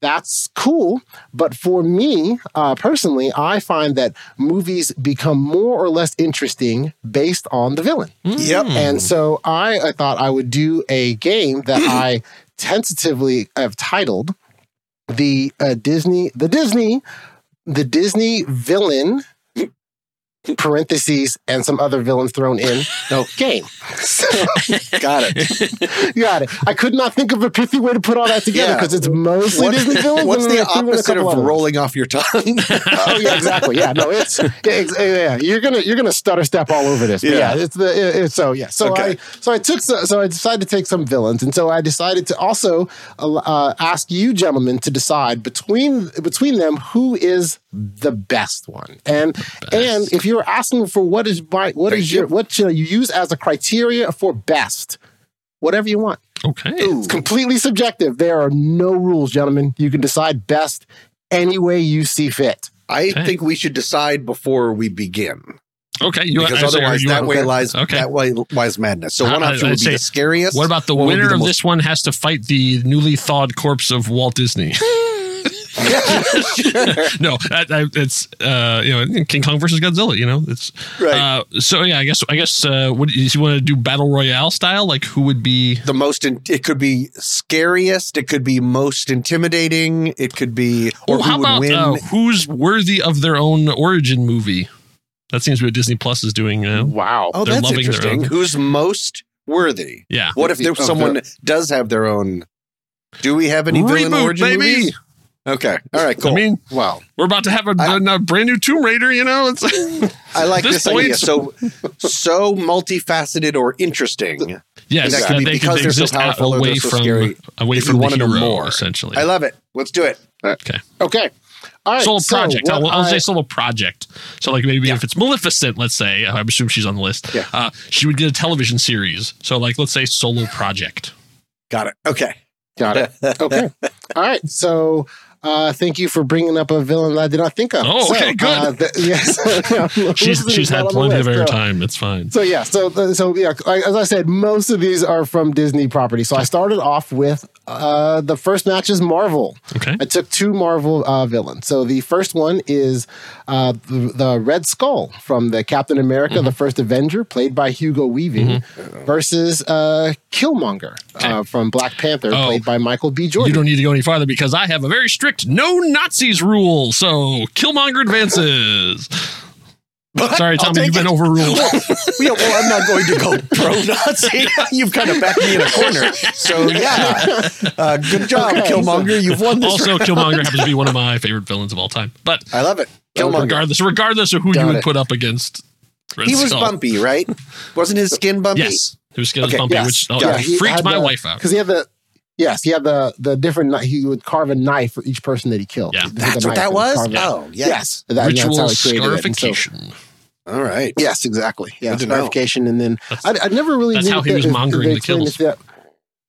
[0.00, 1.00] that's cool.
[1.32, 7.46] But for me uh, personally, I find that movies become more or less interesting based
[7.50, 8.10] on the villain.
[8.24, 8.66] Yep.
[8.66, 12.22] And so I, I thought I would do a game that I
[12.56, 14.34] tentatively have titled
[15.08, 17.02] the uh, Disney, the Disney,
[17.66, 19.22] the Disney villain
[20.56, 22.82] parentheses and some other villains thrown in.
[23.10, 23.24] No.
[23.36, 23.64] game.
[23.96, 24.26] So,
[25.00, 26.14] Got it.
[26.16, 26.50] got it.
[26.66, 28.76] I could not think of a pithy way to put all that together Yeah.
[28.76, 30.26] because it's mostly What- Disney villains.
[30.26, 31.48] What's the I threw in a opposite of couple other ones.
[31.48, 32.22] rolling off your tongue?
[32.34, 33.76] oh yeah, exactly.
[33.76, 37.22] Yeah, no, it's yeah, yeah, you're gonna you're gonna stutter step all over this.
[37.22, 37.32] Yeah.
[37.32, 38.68] yeah, it's the it's so yeah.
[38.68, 39.10] So Okay.
[39.12, 41.80] I so I took so, so I decided to take some villains, and so I
[41.80, 42.88] decided to also
[43.18, 49.36] uh, ask you gentlemen to decide between between them who is the best one, and
[49.72, 53.10] and if you're asking for what is by what is your what should you use
[53.10, 54.96] as a criteria for best,
[55.58, 56.20] whatever you want.
[56.44, 56.70] Okay.
[56.74, 58.16] It's completely subjective.
[58.18, 59.74] There are no rules, gentlemen.
[59.76, 60.86] You can decide best
[61.30, 62.70] any way you see fit.
[62.88, 63.24] I Okay.
[63.26, 65.42] think we should decide before we begin.
[66.02, 66.22] Okay.
[66.24, 67.44] You because I say, otherwise, you that want- way okay.
[67.44, 67.96] lies Okay.
[67.98, 69.14] that way lies madness.
[69.16, 70.56] So one I- option I'd would be say- the scariest.
[70.56, 72.46] What about the What would be winner the of most- this one has to fight
[72.46, 74.72] the newly thawed corpse of Walt Disney?
[77.20, 80.16] no, that, that, it's uh, you know King Kong versus Godzilla.
[80.16, 81.14] You know, it's Right.
[81.14, 84.50] Uh, so yeah, I guess I guess uh, what you want to do battle royale
[84.50, 84.86] style?
[84.86, 85.76] Like who would be?
[85.76, 86.24] the most?
[86.24, 88.16] In, it could be scariest.
[88.16, 90.08] It could be most intimidating.
[90.18, 91.72] It could be or Well, who how would about win.
[91.72, 94.68] uh, who's worthy of their own origin movie?
[95.30, 96.84] That seems to be what Disney Plus is doing now.
[96.84, 97.30] Wow.
[97.34, 98.20] oh, they're that's loving their interesting.
[98.22, 98.24] own.
[98.24, 100.04] Who's most worthy?
[100.08, 100.32] Yeah.
[100.34, 102.44] What if there, Oh, someone the- does have their own?
[103.22, 104.58] Do we have any villain Reboot, origin baby.
[104.58, 104.98] movies?
[105.48, 106.32] Okay, all right, cool.
[106.32, 107.00] I mean, Wow.
[107.16, 109.10] we're about to have a, I- a brand new Tomb Raider.
[109.10, 109.64] You know, it's
[110.34, 111.14] I like this this, idea.
[111.16, 111.54] So,
[111.98, 114.60] so multifaceted or interesting.
[114.88, 116.90] yes, that could that be they because could they're so powerful or away they're so
[116.90, 117.36] from scary.
[117.58, 118.68] away from the wanted them hero, more.
[118.68, 119.16] essentially.
[119.16, 119.54] I love it.
[119.74, 120.18] Let's do it.
[120.44, 120.78] okay.
[121.00, 121.30] Okay.
[121.86, 122.02] All right.
[122.02, 122.66] solo project.
[122.68, 124.08] what I'll, I'll I- say solo project.
[124.40, 127.34] So like maybe if it's Maleficent, let's say, I assume she's on the list.
[127.34, 127.46] Yeah.
[127.54, 129.32] Uh, she would get a television series.
[129.42, 131.14] So like let's say solo project.
[131.70, 131.94] Got it.
[132.06, 132.34] Okay.
[132.78, 133.12] Got it.
[133.40, 133.70] Okay.
[134.16, 134.46] All right.
[134.48, 135.06] So
[135.42, 137.84] uh, thank you for bringing up a villain that I did not think of.
[137.86, 138.48] Oh, So, okay, good.
[138.48, 139.38] Uh, th- yes.
[140.18, 141.82] She's she's had plenty of air airtime.
[141.82, 142.30] It's fine.
[142.30, 146.24] So yeah, so so yeah, as I said, most of these are from Disney property.
[146.24, 149.56] So I started off with uh, the first match is Marvel.
[149.76, 149.96] Okay.
[150.00, 151.66] I took two Marvel uh, villains.
[151.66, 153.06] So the first one is
[153.48, 156.44] uh, the, the Red Skull from the Captain America, Mm-hmm.
[156.44, 158.62] the First Avenger, played by Hugo Weaving,
[159.06, 162.46] versus uh, Killmonger uh, from Black Panther, Oh.
[162.46, 163.28] played by Michael B.
[163.28, 163.48] Jordan.
[163.50, 166.42] You don't need to go any farther because I have a very strict no Nazis
[166.42, 166.92] rule.
[166.92, 169.08] So Killmonger advances.
[170.36, 171.12] Sorry, Tommy, you've been it.
[171.12, 171.56] overruled.
[172.20, 174.44] yeah, well, I'm not going to go pro Nazi.
[174.72, 176.12] You've kind of backed me in a corner.
[176.34, 179.22] So yeah, uh, good job, Okay, Killmonger.
[179.22, 179.70] You've won this.
[179.70, 182.10] also, Killmonger happens to be one of my favorite villains of all time.
[182.24, 182.88] But I love it.
[183.16, 183.42] Killmonger.
[183.42, 184.84] regardless, regardless of who Got you would it.
[184.84, 185.64] put up against,
[186.16, 186.60] Red He was Skull.
[186.60, 187.28] bumpy, right?
[187.76, 188.62] Wasn't his skin bumpy?
[188.62, 189.86] Yes, his skin was bumpy, yes.
[189.86, 191.38] which oh, Yeah, freaked my the- wife out.
[191.38, 191.86] because he had the
[192.40, 193.78] yes, he had the the different.
[193.82, 195.94] He would carve a knife for each person that he killed.
[195.94, 196.02] Yeah.
[196.04, 196.96] He'd take a That's what that was?
[197.16, 197.68] Oh, yes.
[197.68, 199.02] yes, that, that's Ritual how he created it.
[199.02, 199.92] So- scarification.
[200.46, 200.92] All right.
[200.98, 201.70] Yes, exactly.
[201.80, 204.46] Yeah, Good scarification, and then I, I never really that's knew how he that- was
[204.48, 205.36] mongering the kills.
[205.36, 205.58] that-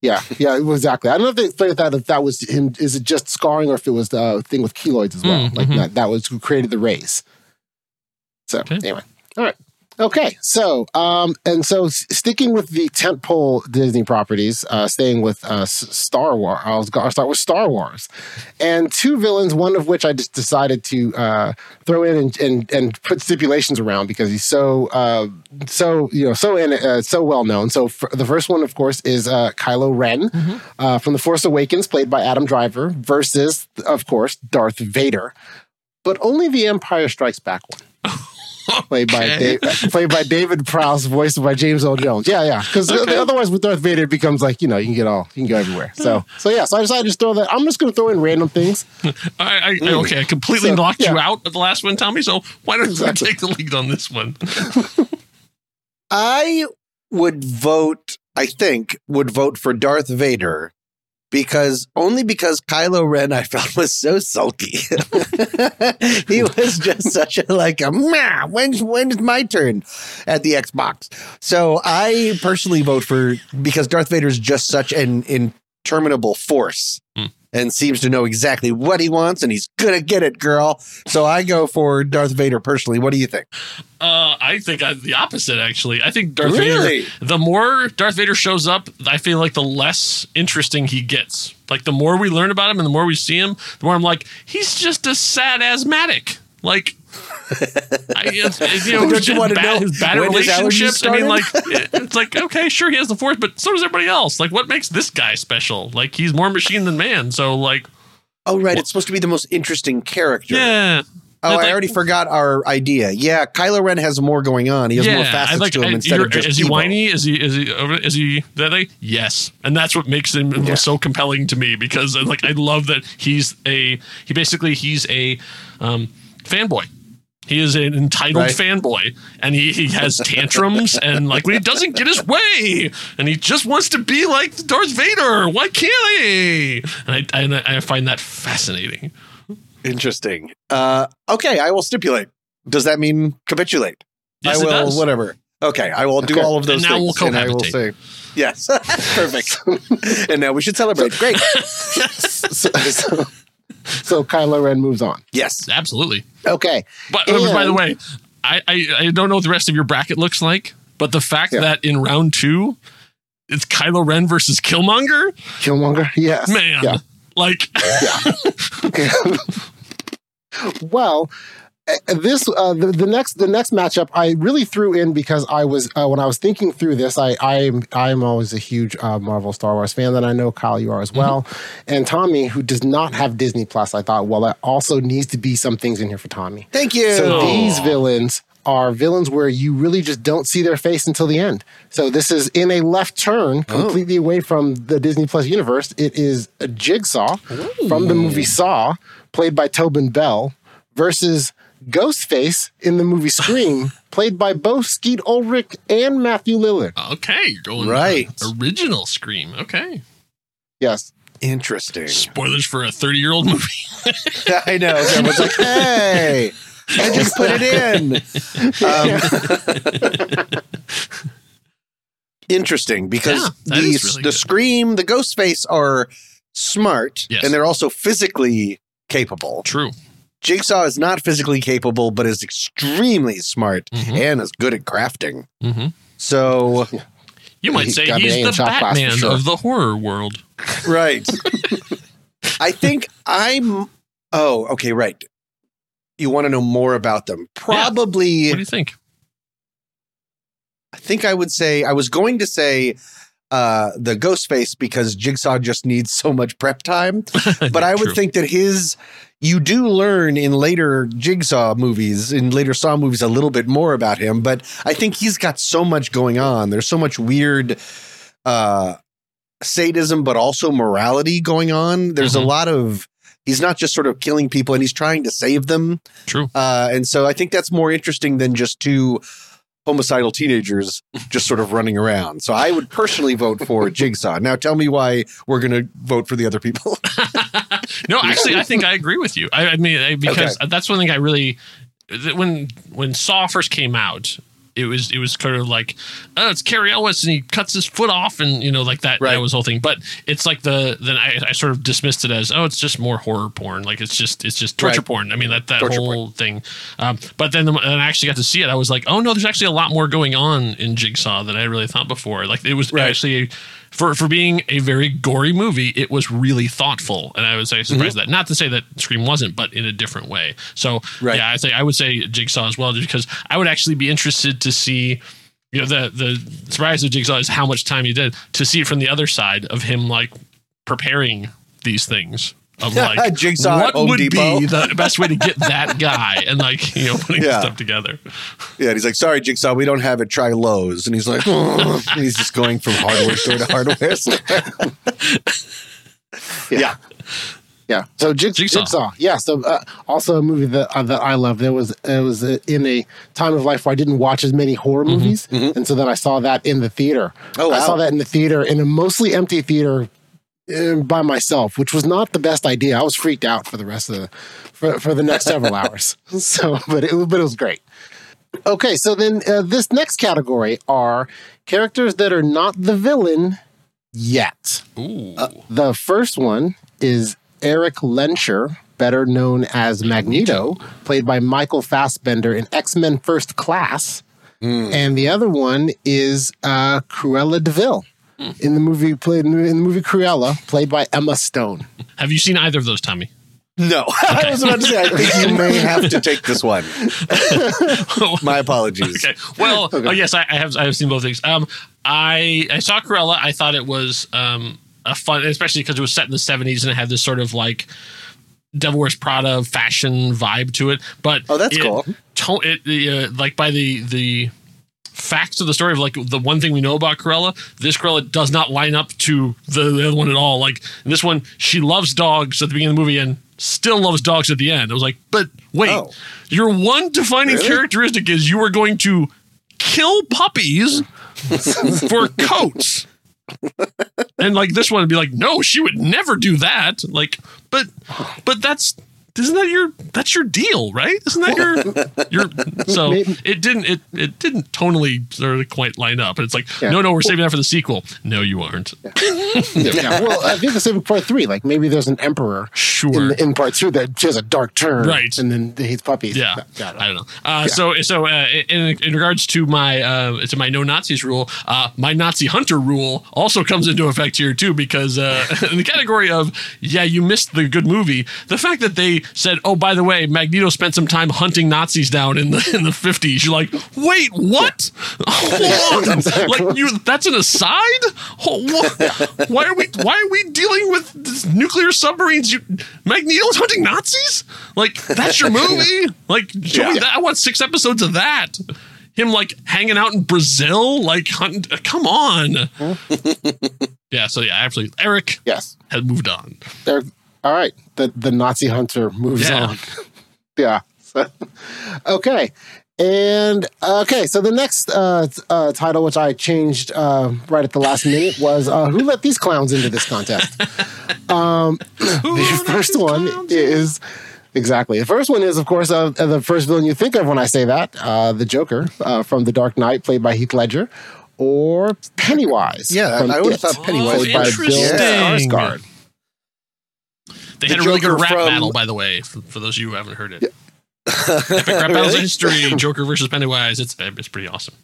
[0.02, 1.10] yeah, yeah, exactly.
[1.12, 2.74] I don't know if they explained that if that was him.
[2.80, 5.50] Is it just scarring, or if it was the thing with keloids as well?
[5.50, 5.76] Mm, like mhm.
[5.78, 7.24] that, that was who created the rays.
[8.48, 8.78] So Okay.
[8.84, 9.02] anyway,
[9.38, 9.56] all right.
[10.02, 15.68] Okay, so um, and so sticking with the tentpole Disney properties, uh, staying with uh,
[15.68, 18.10] Star Wars, I'll, I'll start with Star Wars,
[18.60, 21.54] and two villains, one of which I just decided to uh,
[21.86, 25.28] throw in and, and and put stipulations around because he's so uh,
[25.68, 27.70] so you know so in, uh, so well known.
[27.70, 30.32] So f- the first one, of course, is uh, Kylo Ren
[30.80, 35.36] uh, from The Force Awakens, played by Adam Driver, versus, of course, Darth Vader,
[36.04, 37.91] but only the Empire Strikes Back one
[38.90, 39.58] played by Okay.
[39.58, 42.28] Dave, played by David Prowse, voiced by James Earl Jones.
[42.28, 42.62] Yeah, yeah.
[42.62, 43.16] Because uh, Okay.
[43.16, 45.48] otherwise, with Darth Vader, it becomes like you know you can get all you can
[45.50, 45.92] go everywhere.
[45.96, 46.66] So so yeah.
[46.66, 47.52] So I decided to just throw that.
[47.54, 48.86] I'm just going to throw in random things.
[49.04, 49.10] I,
[49.40, 52.22] I, I- okay, I completely So, knocked you out at the last one, Tommy.
[52.22, 53.28] So why don't Exactly.
[53.28, 54.36] you take the lead on this one?
[56.10, 56.66] I
[57.10, 60.74] would vote, I think, would vote for Darth Vader
[61.32, 64.78] because only because Kylo Ren I felt was so sulky.
[66.28, 69.84] he was just such a like a "Meh, when's when's my turn
[70.28, 71.10] at the Xbox.
[71.42, 77.02] So I personally vote for because Darth Vader is just such an interminable force.
[77.16, 77.28] Hmm.
[77.54, 80.80] And seems to know exactly what he wants, and he's gonna get it, girl.
[81.08, 82.98] So I go for Darth Vader personally.
[82.98, 83.46] What do you think?
[84.00, 86.02] Uh, I think I'm the opposite, actually.
[86.02, 87.02] I think Darth Really?
[87.02, 91.54] Vader, the more Darth Vader shows up, I feel like the less interesting he gets.
[91.70, 93.96] Like, the more we learn about him and the more we see him, the more
[93.96, 96.38] I'm like, he's just a sad asthmatic.
[96.64, 96.96] Like,
[98.16, 101.06] I, it's, you know, Don't you his wanna bad, know his bad relationships.
[101.06, 104.08] I mean, like, it's like, okay, sure, he has the force, but so does everybody
[104.08, 104.40] else.
[104.40, 105.90] Like, what makes this guy special?
[105.90, 107.32] Like, he's more machine than man.
[107.32, 107.88] So, like,
[108.46, 108.76] Oh, right.
[108.78, 110.56] It's supposed to be the most interesting character.
[110.56, 111.04] yeah.
[111.44, 113.10] Oh, Like- I already forgot our idea.
[113.12, 114.90] Yeah, Kylo Ren has more going on.
[114.92, 116.74] He has more facets like- to him instead of just is he evil.
[116.76, 117.06] whiny?
[117.08, 118.88] Is he is he is he that?
[119.00, 123.06] Yes, and that's what makes him so compelling to me because like I love that
[123.18, 125.40] he's a he basically he's a
[125.80, 126.10] um,
[126.44, 126.88] fanboy.
[127.48, 128.52] He is an entitled Right.
[128.56, 133.28] fanboy, and he, he has tantrums, and like when he doesn't get his way, and
[133.28, 135.50] he just wants to be like Darth Vader.
[135.50, 136.84] Why can't he?
[137.08, 139.12] And I and I find that fascinating.
[139.84, 140.52] Interesting.
[140.70, 142.30] Uh, okay, I will stipulate.
[142.70, 144.04] Does that mean capitulate?
[144.44, 144.96] Yes, I will.
[144.96, 145.36] Whatever.
[145.64, 146.44] Okay, I will do Okay.
[146.44, 147.20] all of those And now things.
[147.22, 147.92] we'll and I will say,
[148.36, 148.68] yes,
[149.16, 149.60] perfect.
[150.30, 151.12] and now we should celebrate.
[151.20, 151.38] Great.
[151.38, 153.24] so, so,
[154.04, 155.22] so Kylo Ren moves on.
[155.32, 155.68] Yes.
[155.70, 156.24] Absolutely.
[156.46, 156.84] Okay.
[157.12, 157.96] But uh, by the way,
[158.44, 161.22] I, I I don't know what the rest of your bracket looks like, but the
[161.22, 161.62] fact Yeah.
[161.62, 162.78] that in round two,
[163.50, 166.50] it's Kylo Ren versus Killmonger, Killmonger, yes.
[166.50, 166.98] man, Yeah.
[167.36, 167.70] like
[168.86, 169.10] Okay.
[170.82, 171.30] well,
[172.08, 175.90] this uh, the, the next the next matchup I really threw in because I was
[175.96, 179.52] uh, when I was thinking through this I I'm I'm always a huge uh, Marvel
[179.52, 181.46] Star Wars fan that I know Kyle you are as well
[181.88, 185.38] and Tommy who does not have Disney Plus I thought well that also needs to
[185.38, 187.14] be some things in here for Tommy Thank you.
[187.16, 191.40] so these villains are villains where you really just don't see their face until the
[191.40, 191.64] end.
[191.90, 195.96] So this is in a left turn, completely away from the Disney Plus universe.
[195.98, 197.38] It is a Jigsaw
[197.88, 198.98] from the movie Saw,
[199.32, 200.54] played by Tobin Bell,
[200.96, 201.54] versus
[201.90, 206.94] Ghostface in the movie Scream, played by both Skeet Ulrich and Matthew Lillard.
[207.14, 208.30] okay, you're going Right.
[208.60, 209.54] original Scream.
[209.60, 210.02] Okay,
[210.80, 211.12] Yes.
[211.42, 212.08] Interesting.
[212.08, 213.66] spoilers for a 30 year old movie.
[214.68, 214.96] I know.
[214.96, 216.52] Everyone's like, hey,
[216.90, 218.22] I just put it in.
[220.54, 220.62] Um,
[222.50, 224.34] interesting because Yeah, the, is really the good.
[224.34, 226.10] Scream, the Ghostface are
[226.54, 227.44] smart Yes.
[227.44, 228.80] and they're also physically
[229.10, 229.64] capable.
[229.64, 229.92] True.
[230.42, 234.18] Jigsaw is not physically capable, but is extremely smart Mhm.
[234.18, 235.46] and is good at crafting.
[235.62, 235.88] hmm
[236.18, 236.88] So,
[237.62, 239.32] You might He's say he's the shop class for Batman sure.
[239.34, 240.44] of the horror world.
[240.88, 241.28] right.
[242.60, 243.88] I think I'm.
[244.34, 245.22] Oh, okay, right.
[246.18, 247.48] You want to know more about them?
[247.56, 248.48] Probably.
[248.50, 248.94] What do you think?
[250.94, 252.96] I think I would say I was going to say
[253.52, 257.24] uh the ghost face because Jigsaw just needs so much prep time.
[257.72, 258.14] But I would True.
[258.16, 258.96] think that his
[259.42, 263.94] you do learn in later Jigsaw movies, in later Saw movies, a little bit more
[263.94, 264.42] about him.
[264.42, 266.70] But I think he's got so much going on.
[266.70, 267.78] There's so much weird
[268.46, 268.96] uh
[269.64, 272.16] sadism, but also morality going on.
[272.16, 272.42] There's Mhm.
[272.44, 273.08] a lot of
[273.46, 276.00] he's not just sort of killing people and he's trying to save them.
[276.28, 276.50] True.
[276.56, 279.20] Uh, and so I think that's more interesting than just two
[279.88, 282.44] homicidal teenagers just sort of running around.
[282.44, 284.38] So I would personally vote for Jigsaw.
[284.40, 286.98] Now tell me why we're going to vote for the other people.
[288.10, 289.50] no, actually, I think I agree with you.
[289.54, 291.58] I, I mean, I, because that's one thing I really
[292.36, 294.38] when when Saw first came out.
[294.74, 295.96] It was it was kind of like
[296.38, 299.20] oh it's Cary Elwes and he cuts his foot off and you know like that
[299.20, 299.32] Right.
[299.34, 299.98] that was the whole thing but
[300.28, 303.18] it's like the then I, I sort of dismissed it as oh it's just more
[303.18, 305.06] horror porn like it's just it's just torture Right.
[305.06, 306.64] porn I mean that that Torture whole thing
[307.00, 309.34] um, but then when I actually got to see it I was like oh no
[309.34, 312.64] there's actually a lot more going on in Jigsaw than I really thought before like
[312.64, 313.10] it was Right.
[313.10, 313.50] actually
[313.92, 317.84] for for being a very gory movie, it was really thoughtful, and I was actually
[317.84, 317.94] mm-hmm.
[317.96, 318.32] surprised at that.
[318.32, 320.56] Not to say that Scream wasn't, but in a different way.
[320.76, 321.38] So Right.
[321.38, 324.10] yeah, I say I would say Jigsaw as well, just because I would actually be
[324.10, 325.22] interested to see.
[325.74, 328.82] You know the the surprise of Jigsaw is how much time he did to see
[328.82, 330.32] it from the other side of him like
[330.84, 331.48] preparing
[331.86, 332.54] these things
[332.84, 334.60] of like Jigsaw what Home would Depot.
[334.60, 337.62] be the best way to get that guy and like you know putting Yeah.
[337.62, 338.20] stuff together.
[338.78, 340.30] yeah, and he's like, "Sorry, Jigsaw, we don't have it.
[340.30, 344.16] Try Lowe's." And he's like, "Oh." And he's just going from hardware store to hardware
[344.16, 344.38] store.
[346.70, 346.96] yeah.
[347.88, 348.06] Yeah.
[348.18, 348.80] So Jig- Jigsaw.
[348.82, 349.12] Jigsaw.
[349.18, 349.36] Yeah.
[349.38, 351.58] So uh, also a movie that uh, that I love.
[351.58, 354.54] There was it was uh, in a time of life where I didn't watch as
[354.54, 357.34] many horror movies, and so then I saw that in the theater.
[357.52, 360.08] Mm-hmm, Oh, I saw that in the theater in a mostly empty theater.
[360.74, 362.98] Uh, By myself, which was not the best idea.
[363.00, 364.28] I was freaked out for the rest of the
[364.74, 366.18] for, for the next several hours.
[366.28, 367.82] So, but it was but it was great.
[368.66, 371.28] Okay, so then uh, this next category are
[371.66, 373.58] characters that are not the villain
[374.14, 374.84] yet.
[375.00, 375.36] Ooh,
[375.70, 382.68] The first one is Erik Lehnsherr, better known as Magneto, played by Michael Fassbender in
[382.74, 384.22] X Men First Class.
[384.64, 388.06] And the other one is uh, Cruella de Vil
[388.60, 391.86] in the movie played in the movie Cruella, played by Emma Stone.
[392.18, 393.30] have you seen either of those, Tommy?
[393.78, 396.84] No, I was about to say, I think you may have to take this one.
[398.44, 399.24] My apologies.
[399.26, 399.36] Okay.
[399.58, 400.76] Well, oh yes, I, I have.
[400.76, 401.42] I have seen both things.
[401.44, 401.68] Um,
[402.06, 403.38] I I saw Cruella.
[403.42, 406.84] I thought it was um a fun, especially because it was set in the seventies
[406.84, 407.88] and it had this sort of like
[408.78, 411.02] Devil Wears Prada fashion vibe to it.
[411.22, 412.06] But Oh, that's it, cool.
[412.36, 414.50] To, it uh, like by the the
[415.14, 418.30] facts of the story of like the one thing we know about Cruella, this Cruella
[418.30, 420.60] does not line up to the, the other one at all.
[420.60, 424.00] Like in this one, she loves dogs at the beginning of the movie and still
[424.00, 424.92] loves dogs at the end.
[424.92, 426.12] I was like, but wait, Oh.
[426.50, 427.68] your one defining Really?
[427.68, 429.28] characteristic is you are going to
[429.78, 431.02] kill puppies
[432.10, 433.06] for coats.
[434.40, 437.04] and like this one would be like, no, she would never do that.
[437.08, 437.38] Like,
[437.70, 437.88] but
[438.46, 438.96] but that's
[439.38, 441.20] isn't that your that's your deal, right?
[441.28, 441.58] Isn't that
[442.32, 446.38] your your so Maybe- it didn't it it didn't tonally sort of quite line up.
[446.38, 446.90] And it's like, Yeah.
[446.92, 448.04] no, no, we're saving that for the sequel.
[448.24, 448.94] No, you aren't.
[449.76, 450.22] yeah.
[450.22, 451.46] Well, I think the same with part three.
[451.46, 452.70] Like maybe there's an emperor
[453.02, 453.32] Sure.
[453.34, 455.38] in, in part two that she has a dark turn, Right.
[455.38, 456.36] And then he hates puppies.
[456.38, 457.02] Yeah, Got it.
[457.02, 457.26] I don't know.
[457.44, 461.50] Uh, So, so uh, in, in regards to my uh, to my no Nazis rule,
[461.68, 465.84] uh, my Nazi hunter rule also comes into effect here too, because uh, in the
[465.84, 468.26] category of yeah, you missed the good movie.
[468.48, 472.10] The fact that they said, oh, by the way, Magneto spent some time hunting Nazis
[472.10, 473.46] down in the in the fifties.
[473.46, 474.92] You're like, wait, what?
[475.28, 476.18] Hold on.
[476.68, 478.04] Like you, that's an aside.
[478.40, 482.52] Wh- Why are we why are we dealing with nuclear submarines?
[482.52, 482.62] You
[483.06, 484.44] Magneto's hunting Nazis?
[484.76, 486.08] Like that's your movie?
[486.28, 487.14] Like show me that.
[487.16, 488.58] I want six episodes of that.
[489.14, 491.66] Him like hanging out in Brazil, like hunting.
[491.72, 492.70] uh, Come on.
[494.12, 494.28] yeah.
[494.28, 494.94] So yeah, absolutely.
[495.04, 495.76] Eric Yes.
[495.90, 496.56] Had moved on.
[496.86, 497.02] There.
[497.44, 497.74] All right.
[497.98, 499.66] The the Nazi hunter moves Yeah.
[499.68, 499.78] on.
[500.58, 500.80] yeah.
[502.08, 502.52] Okay.
[503.00, 507.80] And okay, so the next uh, uh, title, which I changed uh, right at the
[507.80, 510.60] last minute, was uh, "Who Let These Clowns Into This Contest?"
[511.32, 514.00] um, the first one is
[514.54, 517.40] exactly the first one is, of course, uh, the first villain you think of when
[517.40, 520.88] I say that, uh, the Joker uh, from The Dark Knight, played by Heath Ledger,
[521.38, 522.92] or Pennywise.
[522.92, 525.50] Yeah, from I would've thought Pennywise played by would be Bill interesting.
[525.50, 525.86] Skarsgård.
[527.60, 529.78] They The had a really good rap from- battle, by the way, for, for those
[529.78, 530.54] of you who haven't heard it.
[531.08, 533.80] Epic rap battles in history, Joker versus Pennywise.
[533.80, 534.76] It's it's pretty awesome.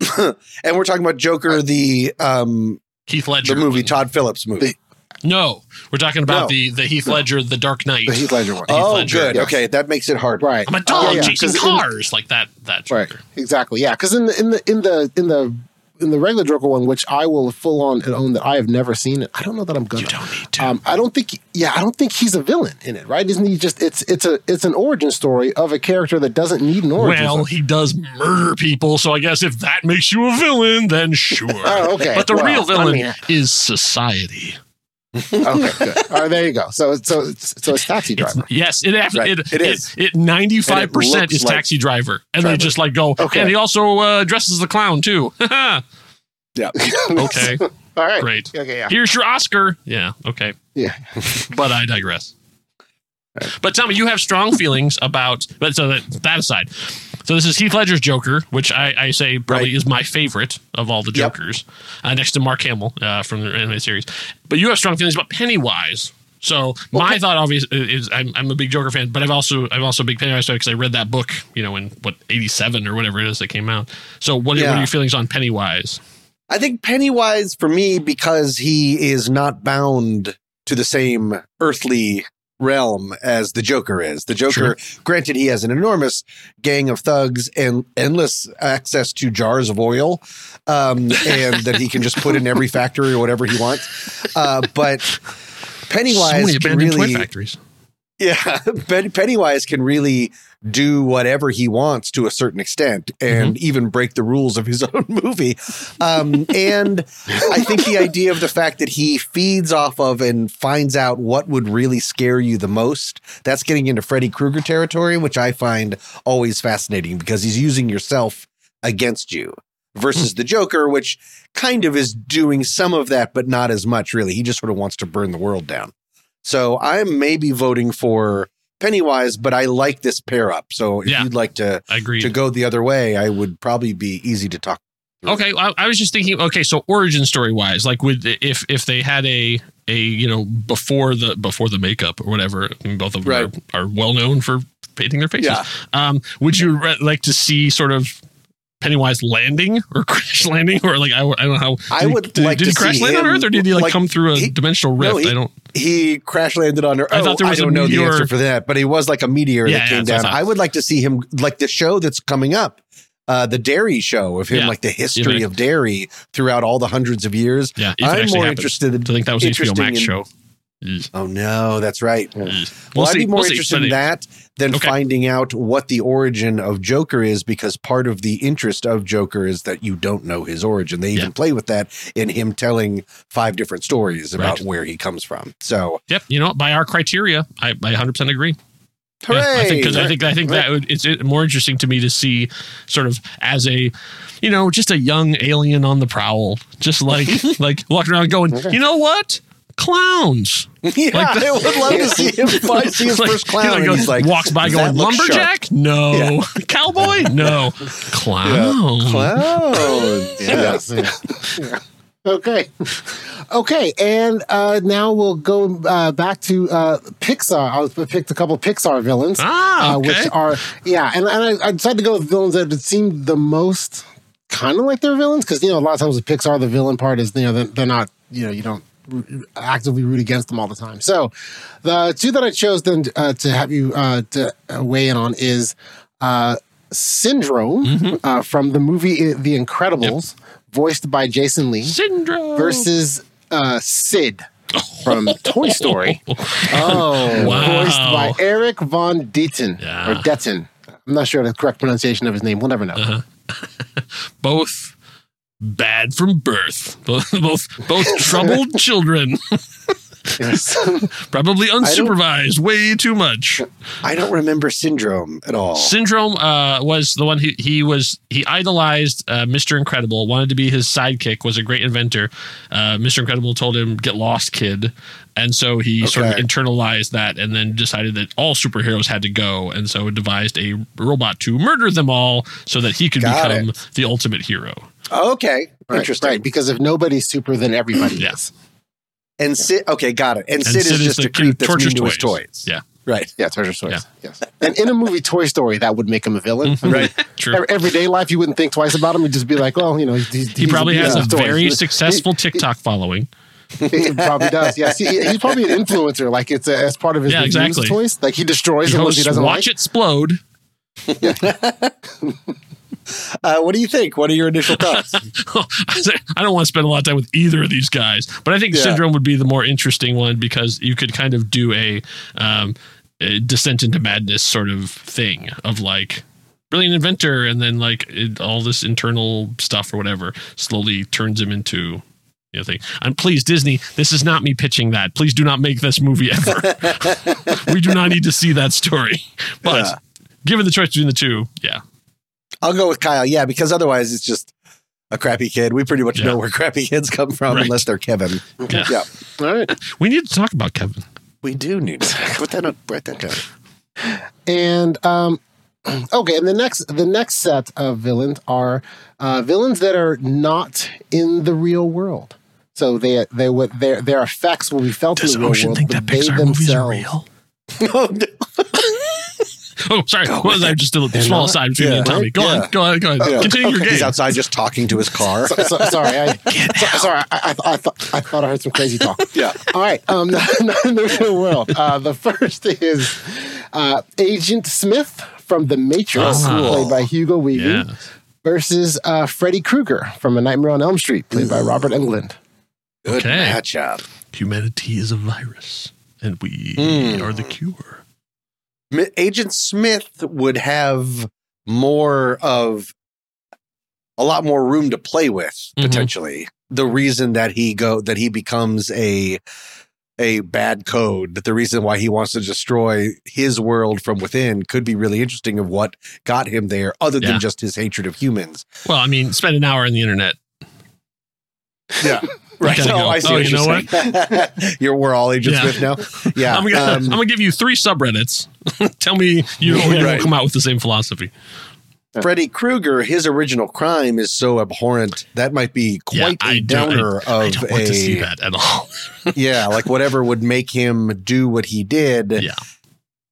[0.64, 3.84] and we're talking about Joker, the um, Heath Ledger the movie one.
[3.84, 4.76] Todd Phillips movie.
[5.24, 6.46] No, we're talking about No.
[6.48, 8.06] the the Heath Ledger, the Dark Knight.
[8.08, 8.64] The Heath Ledger one.
[8.70, 9.34] oh, Ledger, good.
[9.36, 9.44] yes.
[9.46, 10.42] Okay, that makes it hard.
[10.42, 10.64] Right.
[10.66, 12.48] I'm a dog Yeah, yeah, chasing 'cause in- cars, like that.
[12.64, 13.12] That Right.
[13.36, 13.80] Exactly.
[13.80, 13.92] Yeah.
[13.92, 15.54] Because in the in the in the in the
[16.02, 18.94] in the regular Joker one, which I will full on own that I have never
[18.94, 19.30] seen it.
[19.34, 20.02] I don't know that I'm gonna.
[20.02, 20.64] You don't need to.
[20.64, 21.40] Um, I don't think.
[21.54, 23.06] Yeah, I don't think he's a villain in it.
[23.06, 23.28] Right?
[23.28, 23.82] Isn't he just?
[23.82, 27.24] It's it's a it's an origin story of a character that doesn't need an origin.
[27.24, 27.50] well, story.
[27.50, 31.48] he does murder people, so I guess if that makes you a villain, then sure.
[31.64, 32.14] Oh, okay.
[32.14, 34.54] But the Well, real I villain mean- is society.
[35.14, 35.28] Okay.
[35.78, 36.10] Good.
[36.10, 36.28] All right.
[36.30, 36.70] There you go.
[36.70, 38.42] So so it's, so it's taxi driver.
[38.48, 39.38] Yes, it it, Right.
[39.38, 39.94] it, It is.
[39.98, 43.14] It ninety five percent is like taxi driver, and they just like go.
[43.18, 43.40] Okay.
[43.40, 45.32] And he also uh, dresses a clown too.
[46.54, 46.70] Yeah.
[47.10, 47.56] okay,
[47.96, 48.20] All right.
[48.20, 48.50] great.
[48.54, 48.76] Okay.
[48.76, 48.88] Yeah.
[48.90, 49.78] Here's your Oscar.
[49.84, 50.12] Yeah.
[50.26, 50.52] Okay.
[50.74, 50.92] Yeah.
[51.56, 52.34] but I digress.
[53.62, 55.46] But tell me, you have strong feelings about.
[55.58, 56.68] But so that, that aside,
[57.24, 59.74] so this is Heath Ledger's Joker, which I, I say probably Right.
[59.74, 61.34] is my favorite of all the Yep.
[61.36, 61.64] Jokers,
[62.04, 64.04] uh, next to Mark Hamill uh, from the animated series.
[64.48, 66.12] But you have strong feelings about Pennywise.
[66.40, 69.84] So my thought, obviously, is I'm, I'm a big Joker fan, but I've also I'm
[69.84, 72.88] also a big Pennywise fan because I read that book, you know, in what '87
[72.88, 73.88] or whatever it is that came out.
[74.18, 76.00] So what, are- what are your feelings on Pennywise?
[76.48, 82.26] I think Pennywise for me because he is not bound to the same earthly
[82.62, 84.24] realm as the Joker is.
[84.24, 86.24] The Joker, granted, he has an enormous
[86.62, 90.22] gang of thugs and endless access to jars of oil,
[90.66, 94.34] um, and that he can just put in every factory or whatever he wants.
[94.36, 95.00] Uh, but
[95.88, 97.56] Pennywise so can really, factories.
[98.22, 100.32] Yeah, Pen- Pennywise can really
[100.68, 104.82] do whatever he wants to a certain extent and even break the rules of his
[104.94, 105.58] own movie.
[106.00, 110.50] Um, and I think the idea of the fact that he feeds off of and
[110.50, 115.16] finds out what would really scare you the most, that's getting into Freddy Krueger territory,
[115.16, 118.46] which I find always fascinating because he's using yourself
[118.84, 119.54] against you
[119.96, 121.18] versus the Joker, which
[121.54, 124.32] kind of is doing some of that, but not as much really.
[124.34, 125.92] He just sort of wants to burn the world down.
[126.44, 128.48] So I'm maybe voting for
[128.80, 130.66] Pennywise, but I like this pair up.
[130.72, 131.22] So if Yeah.
[131.22, 132.20] you'd like to agree.
[132.20, 134.80] to go the other way, I would probably be easy to talk.
[135.24, 136.40] Okay, I, I was just thinking.
[136.40, 140.44] Okay, so origin story wise, like would if if they had a a you know
[140.44, 143.56] before the before the makeup or whatever, both of them Right.
[143.72, 144.58] are, are well known for
[144.96, 145.46] painting their faces.
[145.46, 145.64] Yeah.
[145.92, 148.20] Um, would you re- like to see sort of
[148.82, 152.44] Pennywise landing or crash landing or like I, I don't know how I would did,
[152.44, 154.34] like did to he crash land on Earth or did he like, like, come through
[154.34, 155.12] a he- dimensional rift?
[155.14, 155.50] No, he- I don't.
[155.74, 157.08] He crash landed on Earth.
[157.12, 158.84] I Oh, thought there was I a don't know the answer for that, but he
[158.84, 160.26] was like a meteor Yeah, that yeah, came I down.
[160.26, 162.80] I would like to see him like the show that's coming up.
[163.28, 164.66] Uh, the Derry show of him, Yeah.
[164.68, 167.72] like the history of Derry throughout all the hundreds of years.
[167.76, 168.58] Yeah, I'm more happens.
[168.58, 168.94] interested.
[168.94, 170.24] I think that was HBO Max in- show.
[170.82, 171.10] Mm.
[171.14, 172.30] Oh no, that's right.
[172.32, 172.36] Mm.
[172.36, 172.48] Well,
[172.96, 173.18] We'll I'd see.
[173.20, 174.26] be more We'll interested But in that
[174.58, 174.86] than Okay.
[174.88, 179.46] finding out what the origin of Joker is, because part of the interest of Joker
[179.46, 181.00] is that you don't know his origin.
[181.00, 181.30] They even Yeah.
[181.30, 184.66] play with that in him telling five different stories about Right.
[184.66, 185.54] where he comes from.
[185.60, 186.24] So, Yep.
[186.28, 188.56] You know, by our criteria, I, I 100% agree.
[189.24, 189.38] hooray!
[189.38, 192.00] Yeah, I think because I think I think that would, it's more interesting to me
[192.00, 192.48] to see
[192.86, 193.92] sort of as a,
[194.42, 197.28] you know, just a young alien on the prowl, just like
[197.60, 199.40] like walking around going, you know what,
[199.76, 200.68] clowns.
[200.82, 203.50] yeah, Like the- I would love to see him find, see his Like, first he,
[203.50, 203.70] clown.
[203.70, 209.00] like, and he's like, walks by going that sharp?" lumberjack, no cowboy, no clown.
[209.10, 209.72] Clown.
[210.40, 210.90] Yes.
[211.58, 211.78] yeah.
[212.24, 212.68] Okay.
[213.50, 213.92] Okay.
[213.98, 217.58] And uh, now we'll go uh, back to uh, Pixar.
[217.70, 219.38] I was picked a couple of Pixar villains.
[219.40, 220.08] Ah, uh, okay.
[220.08, 220.54] which are,
[220.84, 221.10] yeah.
[221.16, 224.04] And, and I, I decided to go with villains that seemed the most
[224.48, 226.68] kind of like they're villains because, you know, a lot of times with Pixar, the
[226.68, 228.91] villain part is, you know, they're, they're not, you know, you don't r-
[229.56, 231.00] actively root against them all the time.
[231.00, 231.30] So
[231.82, 235.16] the two that I chose then uh, to have you uh, to uh, weigh in
[235.16, 235.74] on is
[236.20, 236.56] uh,
[236.92, 238.14] Syndrome Mm-hmm.
[238.24, 240.34] uh, from the movie The Incredibles,
[240.72, 244.42] voiced by Jason Lee, Syndrome versus uh, Sid
[245.04, 247.82] from Toy Story, Oh, Wow.
[247.84, 250.10] voiced by Erik von Detten Yeah.
[250.10, 250.68] or Detten.
[251.06, 252.58] I'm not sure the correct pronunciation of his name.
[252.60, 252.94] We'll never know.
[252.94, 253.22] Uh-huh.
[254.42, 254.96] both
[255.62, 259.38] bad from birth, both both, both troubled children,
[260.38, 260.76] Yes.
[261.30, 263.60] probably unsupervised, way too much.
[264.02, 265.74] I don't remember Syndrome at all.
[265.74, 269.76] Syndrome uh, was the one he he was he idolized uh, Mr.
[269.78, 272.30] Incredible, wanted to be his sidekick, was a great inventor.
[272.70, 273.18] Uh, Mr.
[273.18, 274.92] Incredible told him, "Get lost, kid,"
[275.36, 279.28] and so he sort of internalized that, and then decided that all superheroes had to
[279.30, 283.48] go, and so devised a robot to murder them all, so that he could Got
[283.48, 283.88] become it.
[283.94, 284.74] the ultimate hero.
[285.10, 286.28] Okay, Right, interesting.
[286.30, 288.32] Right, because if nobody's super, then everybody Yeah.
[288.32, 288.52] is.
[289.38, 290.44] And Sid, okay, got it.
[290.48, 292.46] And, And Sid, is just the a creep that's torture mean to his toys.
[292.46, 292.64] toys.
[292.68, 293.32] Yeah, Right.
[293.36, 293.90] Yeah, Treasure Toys.
[293.92, 294.30] Yeah.
[294.30, 294.40] Yes.
[294.60, 296.76] And in a movie Toy Story, that would make him a villain.
[296.82, 297.26] I mean, right.
[297.36, 297.54] True.
[297.56, 299.22] ev- Everyday life, you wouldn't think twice about him.
[299.22, 301.78] You'd just be like, well, you know, he's, He probably has a very toys.
[301.78, 303.26] successful TikTok following.
[303.78, 304.76] He, he probably does.
[304.78, 306.30] Yes, he, he's probably an influencer.
[306.30, 307.88] Like it's a, as part of his Yeah, exactly.
[307.88, 308.18] toys.
[308.22, 309.66] Like he destroys He the ones he doesn't Watch like.
[309.66, 310.32] It Explode.
[313.44, 314.16] Uh, what do you think?
[314.16, 315.12] What are your initial thoughts?
[316.36, 318.54] I don't want to spend a lot of time with either of these guys, but
[318.54, 318.82] I think Yeah.
[318.82, 322.02] Syndrome would be the more interesting one because you could kind of do a,
[322.36, 322.74] um,
[323.20, 326.22] a descent into madness sort of thing of like
[326.70, 331.50] brilliant inventor and then like it, all this internal stuff or whatever slowly turns him
[331.50, 332.00] into
[332.52, 332.78] you know thing.
[333.02, 335.14] And please Disney, this is not me pitching that.
[335.14, 336.74] Please do not make this movie ever.
[337.72, 339.22] we do not need to see that story.
[339.62, 339.94] But Yeah.
[340.46, 341.80] given the choice between the two, yeah.
[342.62, 343.26] I'll go with Kyle.
[343.26, 344.52] Yeah, because otherwise it's just
[345.10, 345.72] a crappy kid.
[345.72, 346.26] We pretty much Yeah.
[346.26, 347.64] know where crappy kids come from Right.
[347.64, 348.40] unless they're Kevin.
[348.70, 348.84] Yeah.
[348.90, 349.02] Yeah.
[349.40, 349.70] All right.
[349.98, 351.02] We need to talk about Kevin.
[351.42, 354.20] We do need to put that up, write that down.
[354.46, 355.40] And um,
[356.12, 358.82] okay, and the next the next set of villains are
[359.20, 362.36] uh, villains that are not in the real world.
[362.74, 365.68] So they they would their their effects will be felt Does in the real Ocean
[365.70, 365.78] world.
[365.78, 367.26] think but that they Pixar movies are real?
[367.92, 368.26] Oh, no.
[369.90, 370.28] Oh, sorry.
[370.28, 370.76] What was that?
[370.76, 371.50] Just a They're small not?
[371.50, 372.30] aside between me and Tommy.
[372.30, 372.62] Go Yeah.
[372.62, 372.70] on.
[372.70, 372.98] Go on.
[372.98, 373.18] Go on.
[373.18, 373.40] Yeah.
[373.42, 373.88] Continue your game.
[373.90, 375.48] He's outside just talking to his car.
[375.48, 376.36] So- so- sorry, I,
[376.76, 377.22] so- sorry.
[377.30, 379.20] I, I, I thought I thought I heard some crazy talk.
[379.34, 379.52] Yeah.
[379.74, 380.02] All right.
[380.08, 380.48] Um, not
[380.84, 381.70] in the real world.
[381.76, 383.18] Uh, the first is
[383.72, 387.94] uh, Agent Smith from The Matrix, Oh, played by Hugo Weaving, Yeah.
[388.44, 392.32] versus uh, Freddy Krueger from A Nightmare on Elm Street, played by Robert Englund.
[393.04, 393.28] Good Okay.
[393.52, 394.06] matchup.
[394.34, 397.20] Humanity is a virus, and we Hmm.
[397.22, 398.01] are the cure.
[398.92, 401.28] Mi- Agent Smith would have
[401.66, 402.92] more of
[404.18, 405.82] a lot more room to play with Mhm.
[405.82, 406.48] potentially.
[406.70, 409.38] The reason that he go that he becomes a
[410.18, 414.62] a bad code, that the reason why he wants to destroy his world from within
[414.62, 418.16] could be really interesting of what got him there, other than just his hatred of
[418.16, 418.64] humans.
[418.86, 420.34] Well, I mean, spend an hour on the internet.
[422.04, 422.20] Yeah.
[422.62, 422.76] Right.
[422.76, 424.76] kinda Oh, I see "Oh, what you you're know saying.
[424.80, 425.62] you're we're all Agent Yeah.
[425.72, 425.80] Smith
[426.24, 426.32] now.
[426.36, 426.56] Yeah.
[426.56, 428.46] I'm gonna, um, I'm gonna give you three subreddits.
[428.98, 430.04] Tell me you don't, you Right.
[430.04, 431.30] won't come out with the same philosophy.
[432.20, 436.90] Freddy Krueger, his original crime is so abhorrent that might be quite I a don't-
[436.90, 438.88] downer I, I of don't a want to see that at all.
[439.34, 442.52] yeah, like whatever would make him do what he did Yeah.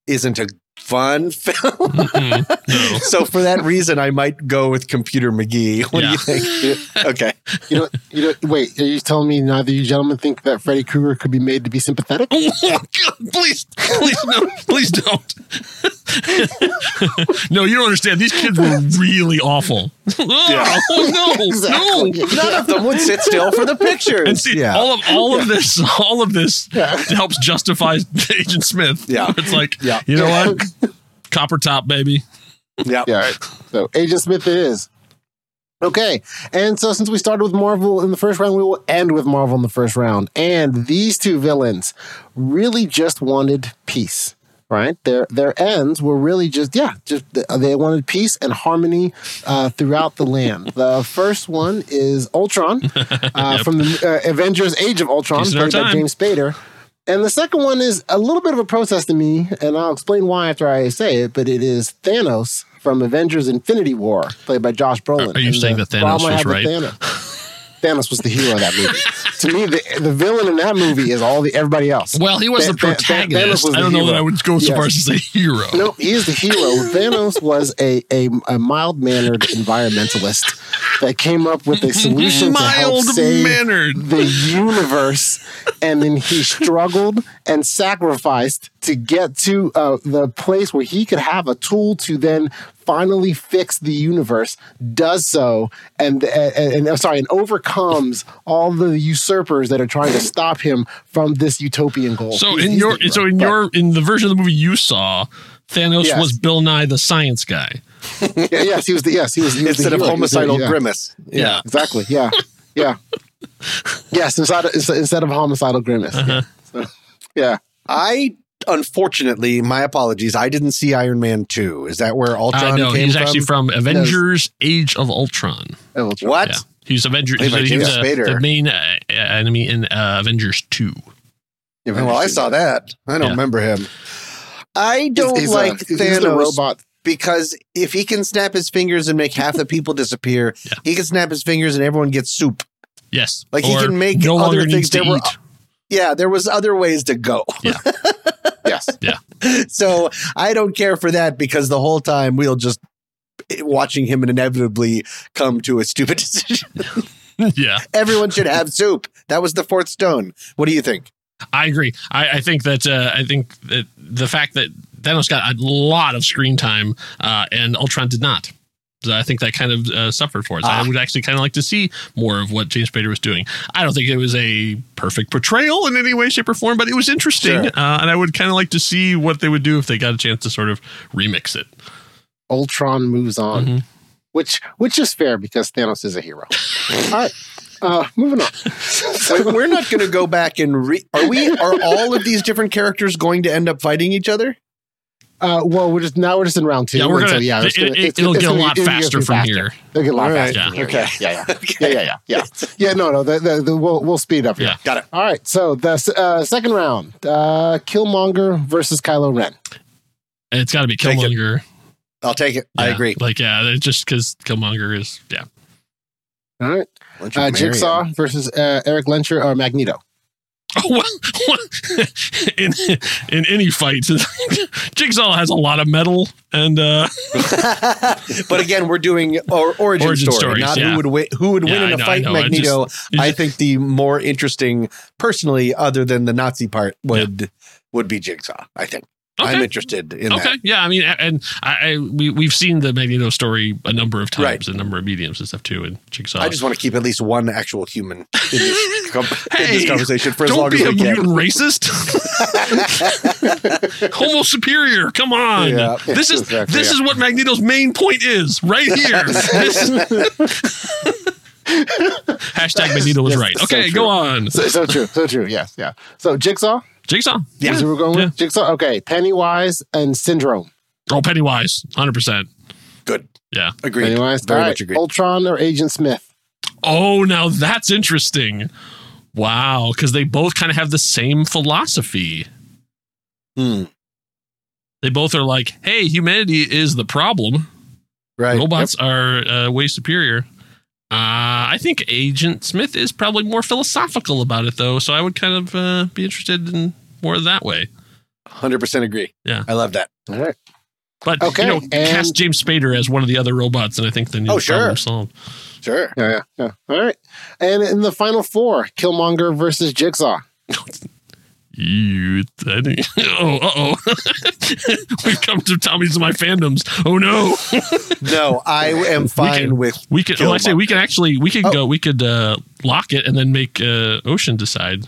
[0.07, 0.47] isn't a
[0.81, 1.57] fun film.
[1.93, 2.49] Mhm.
[2.69, 2.99] No.
[3.01, 5.83] so for that reason, I might go with Computer McGee.
[5.93, 6.17] What Yeah.
[6.17, 7.07] do you think?
[7.07, 7.33] okay.
[7.69, 8.35] You know, you know.
[8.49, 11.39] Wait, are you telling me neither of you gentlemen think that Freddy Krueger could be
[11.39, 12.29] made to be sympathetic?
[12.33, 15.35] Oh, God, please, please, no, please don't.
[17.51, 18.21] no, you don't understand.
[18.21, 19.91] These kids were really awful.
[20.19, 22.11] Oh, no, Exactly.
[22.13, 22.27] no.
[22.35, 24.29] None of them would sit still for the pictures.
[24.29, 24.75] And see, yeah.
[24.77, 26.69] all of all of this, all of this
[27.09, 27.99] helps justify
[28.39, 29.07] Agent Smith.
[29.09, 29.33] Yeah.
[29.39, 30.01] it's like, Yeah.
[30.07, 30.61] you know what,
[31.31, 32.23] copper top, baby.
[32.85, 33.05] yeah.
[33.07, 33.15] Yeah.
[33.17, 33.45] all right.
[33.71, 34.89] So Agent Smith it is.
[35.83, 36.23] Okay.
[36.53, 39.25] And so since we started with Marvel in the first round, we will end with
[39.25, 40.31] Marvel in the first round.
[40.37, 41.95] And these two villains
[42.35, 44.37] really just wanted peace.
[44.69, 49.13] Right, their their ends were really just yeah, just they wanted peace and harmony
[49.45, 50.69] uh, throughout the land.
[50.77, 52.83] The first one is Ultron
[53.35, 55.91] uh, from the uh, Avengers: Age of Ultron, Peace played by.
[55.91, 56.55] James Spader.
[57.07, 59.93] And the second one is a little bit of a protest to me, and I'll
[59.93, 61.33] explain why after I say it.
[61.33, 65.35] But it is Thanos from Avengers: Infinity War, played by Josh Brolin.
[65.35, 66.67] Are you And saying the that Thanos was right?
[66.67, 66.99] Thanos,
[67.83, 68.99] Thanos was the hero of that movie.
[69.41, 72.19] to me, the, the villain in that movie is all the everybody else.
[72.21, 73.65] Well, he was Tha- the protagonist.
[73.65, 74.15] Thanos was I don't know that.
[74.17, 74.77] I would go so Yes.
[74.77, 75.65] far as to say hero.
[75.75, 76.55] No, he is the hero.
[76.93, 82.59] Thanos was a, a, a mild mannered environmentalist that came up with a solution to
[82.63, 83.97] help Mild save mannered.
[83.97, 85.41] the universe,
[85.81, 91.19] and then he struggled and sacrificed to get to uh, the place where he could
[91.19, 92.51] have a tool to then
[92.87, 94.57] finally fix the universe.
[94.95, 100.13] Does so, and and, and I'm sorry, and overcomes all the usurpers that are trying
[100.13, 102.33] to stop him from this utopian goal.
[102.33, 103.13] So He's- in your the hero.
[103.13, 105.27] so in But- your in the version of the movie you saw,
[105.69, 106.19] Thanos Yes.
[106.21, 107.83] was Bill Nye the Science Guy.
[108.37, 110.15] Yeah, yes, he was the yes, he was, he was the Instead of hero.
[110.17, 110.69] He was the- homicidal yeah.
[110.69, 111.15] grimace.
[111.27, 111.61] Yeah.
[111.65, 112.05] Exactly.
[112.09, 112.31] Yeah.
[112.75, 112.97] Yeah.
[114.11, 116.15] yes, instead of, instead of homicidal grimace.
[116.15, 116.43] Uh-huh.
[116.73, 116.83] Yeah.
[116.85, 116.91] So,
[117.35, 117.59] yeah.
[117.89, 118.37] I
[118.69, 120.35] unfortunately, my apologies.
[120.35, 121.87] I didn't see Iron Man two.
[121.87, 123.23] Is that where Ultron Uh, no, came he's from?
[123.23, 125.67] actually from Avengers: Age of Ultron.
[125.95, 126.49] What?
[126.49, 126.55] Yeah,
[126.85, 127.39] he's Avengers.
[127.39, 130.93] Played He's, by he was uh, the main uh, enemy in uh, Avengers Two.
[131.89, 132.95] Oh, well, I saw that.
[133.09, 133.31] I don't Yeah.
[133.31, 133.87] remember him.
[134.77, 136.81] I don't he's, uh, like he's the Thanos robot.
[137.03, 140.55] because if he can snap his fingers and make half the people disappear,
[140.85, 142.63] he can snap his fingers and everyone gets soup.
[143.11, 144.73] Yes, Like he can make no other longer things.
[144.75, 145.39] needs to There were, eat.
[145.89, 147.45] yeah, there was other ways to go.
[148.67, 148.89] Yes.
[149.01, 149.19] Yeah.
[149.69, 152.79] so I don't care for that because the whole time we'll just
[153.61, 155.05] watching him inevitably
[155.35, 156.69] come to a stupid decision.
[157.55, 157.79] yeah.
[157.95, 159.09] Everyone should have soup.
[159.29, 160.35] That was the fourth stone.
[160.57, 161.11] What do you think?
[161.53, 161.95] I agree.
[162.11, 164.69] I, I think that uh, I think that the fact that
[165.01, 168.53] Thanos got a lot of screen time uh, and Ultron did not.
[169.03, 170.65] So I think that kind of uh, suffered for it.
[170.65, 173.19] So I would actually kind of like to see more of what James Spader was
[173.19, 173.47] doing.
[173.75, 176.87] I don't think it was a perfect portrayal in any way, shape, or form, but
[176.89, 177.73] it was interesting, Sure.
[177.79, 179.97] uh, and I would kind of like to see what they would do if they
[179.97, 180.83] got a chance to sort of
[181.15, 181.67] remix it.
[182.51, 183.79] Ultron moves on, Mm-hmm.
[184.33, 186.45] which which is fair because Thanos is a hero.
[186.93, 187.33] All right.
[187.83, 188.49] Uh, moving on.
[189.31, 191.49] Wait, we're not going to go back and re- are we?
[191.49, 194.59] Are all of these different characters going to end up fighting each other?
[195.41, 196.99] Uh, well, we're just now we're just in round two.
[196.99, 198.79] Yeah, we're gonna- yeah, it's it- gonna- it- it's- it'll it's get a gonna- lot
[198.79, 199.73] it'll faster from here.
[199.91, 200.55] It'll get a lot All right.
[200.55, 200.63] faster.
[200.69, 200.85] from here.
[200.89, 201.07] Okay.
[201.21, 202.45] Yeah, yeah, yeah, yeah, yeah, yeah.
[202.79, 203.23] Yeah, no, no.
[203.23, 204.67] The, the, the, we'll we'll speed up here.
[204.69, 204.77] Yeah.
[204.85, 205.05] Got it.
[205.13, 205.47] All right.
[205.49, 209.55] So the uh, second round, uh, Killmonger versus Kylo Ren.
[210.53, 211.19] It's got to be Take.
[211.19, 211.63] Killmonger.
[212.23, 212.67] I'll take it.
[212.77, 213.15] I agree.
[213.19, 215.45] Like, yeah, just because Killmonger is, yeah.
[216.61, 216.87] All right.
[217.19, 219.99] Why don't you Uh, Jigsaw versus uh, Erik Lehnsherr or Magneto.
[220.77, 221.57] Oh, well,
[222.57, 222.73] in
[223.31, 224.05] in any fight,
[224.95, 227.09] Jigsaw has a lot of metal, and uh,
[228.49, 230.91] but again, we're doing or, origin, Origin story, stories, not yeah.
[230.91, 231.27] who would win.
[231.39, 232.27] Who would Yeah, win in I a know, fight?
[232.27, 232.85] I Magneto.
[232.87, 237.51] just- I think the more interesting, personally, other than the Nazi part, would
[237.93, 238.67] would be Jigsaw.
[238.77, 239.05] I think
[239.39, 240.59] I'm interested in okay, that.
[240.63, 244.31] yeah, I mean, and I, I we we've seen the Magneto story a number of
[244.31, 244.69] times, Right.
[244.69, 246.41] a number of mediums and stuff too, and Jigsaw.
[246.41, 248.27] I just want to keep at least one actual human in
[248.59, 249.31] this, com- in
[249.67, 251.03] Hey, this conversation for as don't long be as a can.
[251.05, 251.89] mutant racist.
[254.15, 255.11] Homo superior.
[255.11, 255.71] Come on.
[255.71, 255.97] Yeah.
[256.05, 256.95] this is Exactly, this yeah.
[256.95, 259.25] is what Magneto's main point is right here.
[261.65, 263.63] Hashtag Magneto was Yes, right.
[263.63, 264.01] Okay, true.
[264.01, 264.51] go on.
[264.51, 265.07] So, so true.
[265.07, 265.47] So true.
[265.47, 265.75] Yes.
[265.79, 265.93] Yeah.
[266.19, 266.81] So Jigsaw.
[267.11, 267.41] Jigsaw.
[267.59, 267.73] Yeah.
[267.73, 268.71] Is we're going with Jigsaw.
[268.73, 269.01] Okay.
[269.01, 270.71] Pennywise and Syndrome.
[271.11, 272.49] Oh, Pennywise, hundred percent.
[273.05, 273.27] Good.
[273.51, 273.73] Yeah.
[273.83, 274.05] Agreed.
[274.05, 274.45] Pennywise.
[274.45, 274.81] Very All much right.
[274.81, 274.97] agreed.
[274.97, 276.33] Ultron or Agent Smith.
[276.85, 278.71] Oh, now that's interesting.
[279.35, 282.47] Wow, because they both kind of have the same philosophy.
[283.57, 283.85] Hmm.
[285.03, 287.67] They both are like, "Hey, humanity is the problem.
[288.39, 288.57] Right.
[288.57, 290.47] Robots are uh, way superior."
[291.13, 295.01] Uh, I think Agent Smith is probably more philosophical about it, though.
[295.01, 296.93] So I would kind of uh, be interested in
[297.23, 297.89] more that way.
[298.47, 299.33] Hundred percent agree.
[299.45, 299.65] Yeah.
[299.69, 300.11] I love that.
[300.29, 300.57] All right.
[301.25, 304.07] But Okay, you know, and- cast James Spader as one of the other robots, and
[304.07, 304.77] I think then Oh, the sure.
[304.77, 305.33] problem solved.
[305.83, 306.13] Sure.
[306.17, 306.29] Yeah.
[306.31, 306.41] Yeah.
[306.59, 306.71] Yeah.
[306.89, 307.17] All right.
[307.61, 310.39] And in the final four, Killmonger versus Jigsaw.
[311.73, 312.83] You, I
[313.39, 313.97] oh, uh oh.
[315.25, 316.83] We've come to Tommy's my fandoms.
[317.07, 317.57] Oh no.
[318.23, 320.07] No, I am fine can- with.
[320.11, 323.13] We could, well, I say we can actually, we could go, we could uh, lock
[323.15, 325.07] it and then make uh, Ocean decide.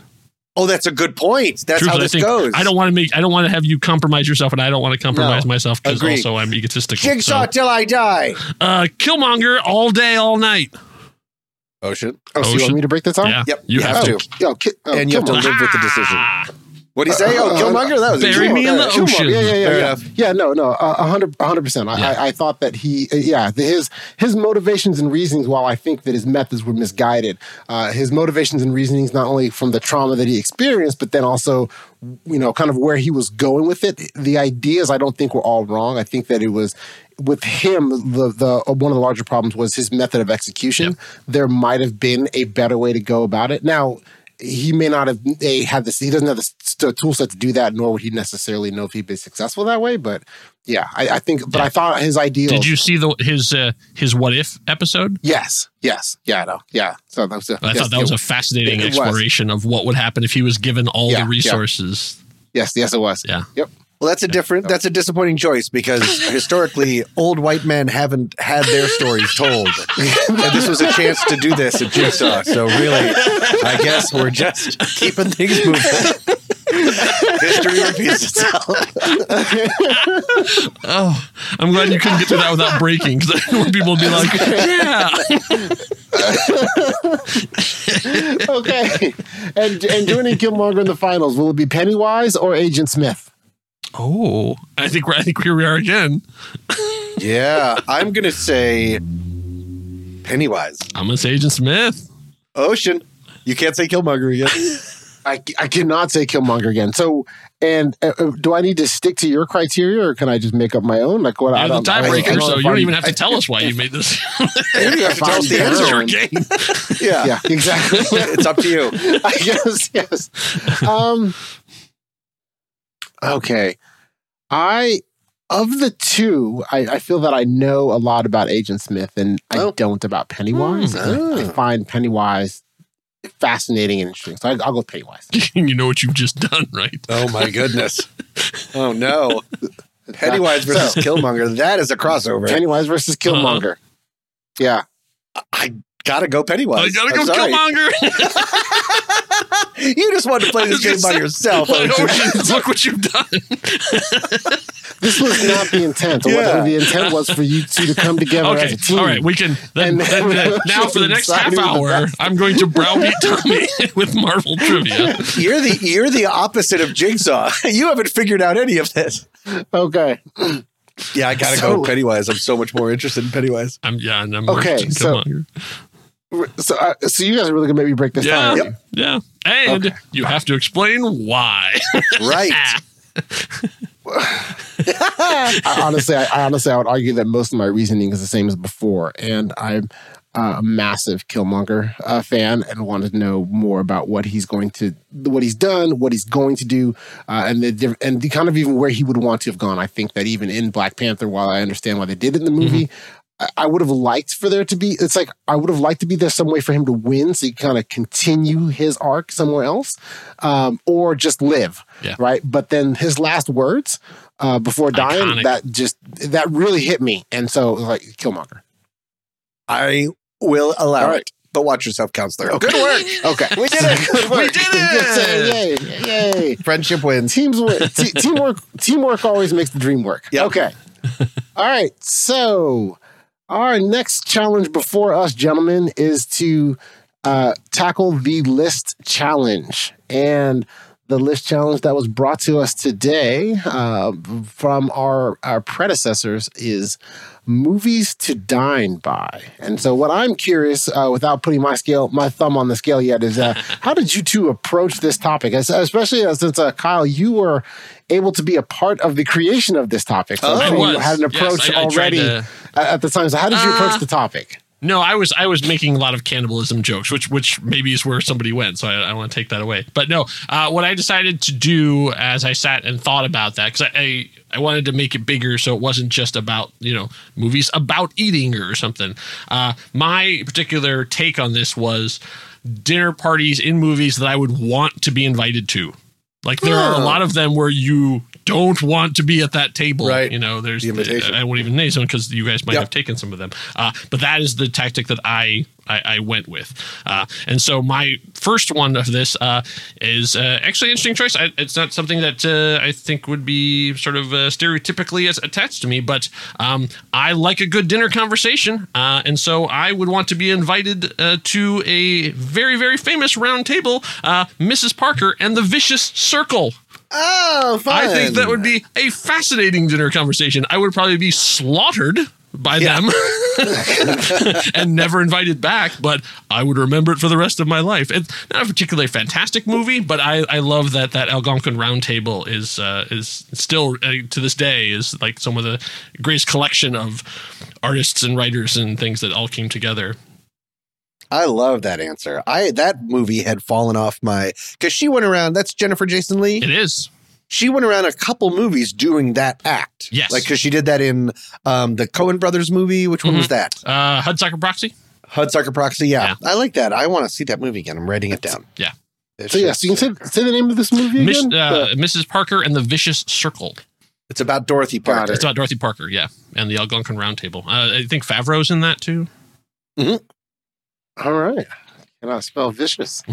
[0.55, 1.65] Oh, that's a good point.
[1.66, 2.53] That's how Truthfully, I this think goes.
[2.55, 4.69] I don't want to make, I don't want to have you compromise yourself, and I
[4.69, 5.49] don't want to compromise No.
[5.49, 7.03] myself because also I'm egotistical.
[7.03, 8.35] Jigsaw So, till I die.
[8.61, 10.74] uh, Killmonger all day, all night.
[11.83, 12.19] Ocean.
[12.35, 12.62] Oh, so you Ocean.
[12.66, 13.29] want me to break this on?
[13.29, 14.19] Yeah, Yep, you you have have to.
[14.19, 14.29] to.
[14.41, 15.43] Yo, ki- oh, and you have to Killmonger.
[15.45, 16.19] live with the decision.
[16.94, 17.39] What do you say?
[17.39, 17.98] Oh, Uh, Killmonger?
[18.01, 18.52] That was bury easy.
[18.52, 19.28] me in the Uh, ocean.
[19.28, 19.78] Yeah, yeah, yeah, Fair yeah.
[19.78, 20.05] enough.
[20.14, 21.89] Yeah, no, no, uh, a hundred, a hundred percent.
[21.89, 23.89] I, I, I thought that he, uh, yeah, his
[24.19, 25.48] his motivations and reasonings.
[25.48, 27.39] While I think that his methods were misguided,
[27.70, 31.24] uh, his motivations and reasonings not only from the trauma that he experienced, but then
[31.24, 31.70] also,
[32.27, 33.97] you know, kind of where he was going with it.
[34.14, 35.97] The ideas I don't think were all wrong.
[35.97, 36.74] I think that it was
[37.23, 40.98] with him the the uh, one of the larger problems was his method of execution.
[41.27, 43.64] There might have been a better way to go about it.
[43.64, 43.98] Now
[44.43, 45.98] he may not have a, had this.
[45.98, 48.93] He doesn't have the tool set to do that, nor would he necessarily know if
[48.93, 49.97] he'd be successful that way.
[49.97, 50.24] But
[50.64, 51.51] yeah, I, I think.
[51.51, 52.51] But I thought his ideal.
[52.51, 55.19] Did you see the his uh, his what if episode?
[55.23, 55.69] Yes.
[55.81, 56.16] Yes.
[56.24, 56.44] Yeah.
[56.44, 56.59] No.
[56.73, 56.97] Yeah.
[57.06, 57.48] So that was.
[57.51, 58.98] A, I yes, thought that was a fascinating it was.
[58.98, 61.28] exploration of what would happen if he was given all Yeah, the yeah.
[61.31, 62.23] resources.
[62.52, 62.73] Yes.
[62.77, 62.93] Yes.
[62.93, 63.24] It was.
[63.27, 63.44] Yeah.
[63.56, 63.70] Yep.
[64.03, 68.65] Well, that's a different, that's a disappointing choice because historically, old white men haven't had
[68.65, 69.69] their stories told.
[70.29, 72.43] and this was a chance to do this at Jigsaw.
[72.43, 73.12] So, really,
[73.65, 75.81] I guess we're just keeping things moving.
[77.43, 78.65] History repeats itself.
[80.85, 81.31] Oh,
[81.61, 85.11] I'm glad you couldn't get through that without breaking because people would be like, "Yeah."
[88.49, 89.15] okay.
[89.55, 93.31] And and joining Killmonger in the finals will it be Pennywise or Agent Smith?
[93.94, 96.23] Oh, I think we're, I think here we are again.
[97.19, 98.98] Yeah, I'm going to say
[100.24, 100.78] Pennywise.
[100.94, 102.09] I'm gonna say Agent Smith.
[102.55, 103.02] Ocean.
[103.44, 104.48] You can't say Killmonger again.
[105.27, 106.93] I, I cannot say Killmonger again.
[106.93, 107.27] So,
[107.60, 110.52] and uh, uh, do I need to stick to your criteria, or can I just
[110.55, 111.23] make up my own?
[111.23, 111.55] Like what?
[111.55, 113.35] I You're the don't- I don't- I tiebreaker, so you don't even have to tell
[113.35, 114.20] us why you made this.
[114.40, 114.47] You
[115.05, 115.86] have to tell us the Fine, answer.
[115.86, 117.01] Your game.
[117.01, 117.27] Yeah.
[117.27, 117.98] Yeah, exactly.
[118.01, 118.90] It's up to you.
[119.23, 120.82] I guess yes.
[120.82, 121.35] Um.
[123.23, 123.77] Okay,
[124.51, 125.01] I
[125.51, 129.40] of the two, I, I feel that I know a lot about Agent Smith, and
[129.51, 129.73] I Oh.
[129.73, 130.93] don't about Pennywise.
[130.94, 130.99] Hmm.
[130.99, 132.62] I, I find Pennywise
[133.39, 135.28] fascinating and interesting, so I, I'll go with Pennywise.
[135.55, 136.99] you know what you've just done, right?
[137.09, 138.01] Oh, my goodness.
[138.74, 139.43] Oh, no.
[140.15, 141.55] Pennywise versus Killmonger.
[141.59, 142.49] That is a crossover.
[142.49, 143.77] Pennywise versus Killmonger.
[144.59, 144.85] Yeah.
[145.53, 145.74] I
[146.05, 146.81] gotta go Pennywise.
[146.81, 147.53] I gotta I'm go sorry.
[147.53, 147.89] Killmonger.
[149.79, 151.69] You just wanted to play this game by yourself.
[151.69, 152.05] Like, Ocean.
[152.09, 153.24] Ocean, look what you've done.
[155.01, 156.23] This was not the intent.
[156.24, 156.59] Yeah.
[156.59, 159.01] What the intent was for you two to come together Okay, as a team.
[159.01, 159.20] all right.
[159.20, 162.07] We can then, then, then then- now for the next half hour.
[162.20, 163.66] I'm going to browbeat Tommy
[163.97, 165.16] with Marvel trivia.
[165.37, 167.51] You're the you're the opposite of Jigsaw.
[167.65, 169.27] You haven't figured out any of this.
[169.74, 170.20] Okay.
[171.15, 172.29] Yeah, I gotta So- go Pennywise.
[172.29, 173.81] I'm so much more interested in Pennywise.
[173.83, 175.47] I'm yeah, and I'm Okay, watching so- Killmonger.
[176.59, 178.76] So, uh, so you guys are really gonna make me break this Yeah, down.
[178.92, 179.94] yeah, and Okay.
[180.12, 181.78] you have to explain why.
[182.20, 182.52] Right.
[184.06, 188.26] I, honestly, I, I honestly, I would argue that most of my reasoning is the
[188.26, 189.88] same as before, and I'm
[190.34, 194.70] uh, a massive Killmonger uh, fan and wanted to know more about what he's going
[194.70, 196.94] to, what he's done, what he's going to do,
[197.28, 199.78] uh, and the and the kind of even where he would want to have gone.
[199.78, 202.44] I think that even in Black Panther, while I understand why they did it in
[202.46, 202.88] the movie.
[203.43, 204.97] I- I would have liked for there to be.
[205.01, 207.35] It's like I would have liked to be there some way for him to win,
[207.35, 209.97] so he kind of continue his arc somewhere else,
[210.40, 212.16] um, or just live, Yeah.
[212.19, 212.40] right?
[212.44, 213.98] But then his last words
[214.39, 215.43] uh, before dying, Iconic.
[215.44, 215.97] that just
[216.31, 218.62] that really hit me, and so it was like Killmonger.
[219.69, 220.09] I
[220.40, 221.20] will allow All right.
[221.20, 221.31] it.
[221.52, 222.51] But watch yourself, counselor.
[222.55, 222.69] Okay.
[222.69, 223.02] Good work.
[223.32, 224.09] Okay, We did it.
[224.12, 224.40] Good work.
[224.40, 224.90] We did it.
[224.90, 226.40] Good say, Yay!
[226.48, 226.55] Yay!
[226.56, 227.35] Friendship wins.
[227.35, 227.78] Teams win.
[227.90, 228.59] Te- teamwork.
[228.78, 230.24] Teamwork always makes the dream work.
[230.32, 230.47] Yep.
[230.47, 230.70] Okay.
[231.56, 231.93] All right.
[232.02, 232.97] So
[233.53, 236.77] our next challenge before us, gentlemen, is to
[237.24, 240.66] uh, tackle the list challenge and.
[241.12, 244.12] The list challenge that was brought to us today uh,
[244.47, 246.97] from our our predecessors is
[247.44, 249.43] movies to dine by.
[249.59, 253.02] And so, what I'm curious, uh, without putting my scale, my thumb on the scale
[253.02, 253.52] yet, is uh,
[253.82, 255.52] how did you two approach this topic?
[255.52, 257.62] As- Especially uh, since uh, Kyle, you were
[258.09, 260.39] able to be a part of the creation of this topic.
[260.39, 260.60] So Oh.
[260.66, 262.44] Sure you had an Yes, approach I- I tried already to-
[262.74, 263.28] at the time.
[263.28, 264.61] So, how did you Uh, approach the topic?
[264.84, 268.04] No, I was I was making a lot of cannibalism jokes, which which maybe is
[268.04, 268.80] where somebody went.
[268.80, 269.86] So I, I want to take that away.
[269.94, 273.72] But no, uh, what I decided to do as I sat and thought about that
[273.72, 276.92] because I, I I wanted to make it bigger so it wasn't just about you
[276.92, 279.14] know movies about eating or something.
[279.48, 282.18] Uh, my particular take on this was
[282.82, 285.92] dinner parties in movies that I would want to be invited to.
[286.44, 289.74] Like there are a lot of them where you don't want to be at that
[289.74, 290.09] table.
[290.09, 290.31] Right.
[290.31, 291.35] You know, there's The invitation.
[291.35, 292.82] I won't even name someone because you guys might Yep.
[292.82, 293.51] have taken some of them.
[293.77, 296.73] Uh, but that is the tactic that I I, I went with.
[297.05, 299.62] Uh, and so my first one of this uh,
[300.01, 301.35] is uh, actually an interesting choice.
[301.35, 305.39] I, it's not something that uh, I think would be sort of uh, stereotypically as
[305.39, 306.28] attached to me, but
[306.60, 310.51] um, I like a good dinner conversation, uh, and so I would want to be
[310.52, 314.97] invited uh, to a very very famous round table, uh, Mrs.
[314.97, 316.74] Parker and the Vicious Circle.
[317.12, 317.94] Oh, fun.
[317.94, 320.64] I think that would be a fascinating dinner conversation.
[320.70, 322.18] I would probably be slaughtered
[322.55, 323.09] by them
[324.74, 326.20] and never invited back, but
[326.51, 328.10] I would remember it for the rest of my life.
[328.10, 332.44] It's not a particularly fantastic movie, but I, I love that that Algonquin Round Table
[332.44, 335.82] is uh, is still uh, to this day is like some of the
[336.20, 337.22] greatest collection of
[337.82, 340.14] artists and writers and things that all came together.
[341.32, 342.42] I love that answer.
[342.46, 345.54] I that movie had fallen off my because she went around.
[345.54, 346.59] That's Jennifer Jason Lee.
[346.59, 347.09] It is.
[347.48, 350.10] She went around a couple movies doing that act.
[350.12, 350.30] Yes.
[350.30, 351.32] like because she did that in
[351.64, 353.09] um, the Coen Brothers movie.
[353.09, 353.74] Which one was that?
[353.84, 354.94] Uh, Hudsucker Proxy.
[355.26, 356.09] Hudsucker Proxy.
[356.09, 356.92] Yeah, I like that.
[356.92, 357.96] I want to see that movie again.
[357.96, 358.66] I'm writing it down.
[358.76, 358.92] Yeah.
[359.38, 361.59] It's So yeah, so you can say, say the name of this movie Miss, again.
[361.59, 362.28] uh, Mrs.
[362.28, 363.76] Parker and the Vicious Circle.
[364.28, 365.32] It's about Dorothy Parker.
[365.32, 367.64] It's about Dorothy Parker, yeah, and the Algonquin Round Table.
[367.66, 369.28] Uh, I think Favreau's in that too.
[371.24, 371.66] All right.
[372.20, 373.22] Can I spell vicious?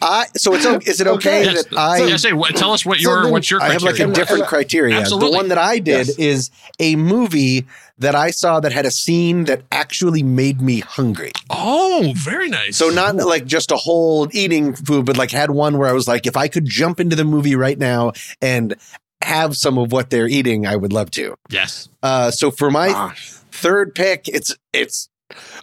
[0.00, 1.64] I so it's is it okay Yes.
[1.66, 3.82] that I So, yeah, say, what, tell us what your then what's your I have
[3.82, 4.98] like a different criteria.
[4.98, 5.30] Absolutely.
[5.30, 6.18] The one that I did Yes.
[6.18, 6.50] is
[6.80, 7.66] a movie
[7.98, 11.32] that I saw that had a scene that actually made me hungry.
[11.50, 12.76] Oh, very nice.
[12.76, 16.08] So not like just a whole eating food, but like had one where I was
[16.08, 18.12] like, if I could jump into the movie right now
[18.42, 18.74] and
[19.22, 21.34] have some of what they're eating, I would love to.
[21.50, 21.88] Yes.
[22.02, 23.12] Uh, so for my
[23.52, 25.08] third pick, it's it's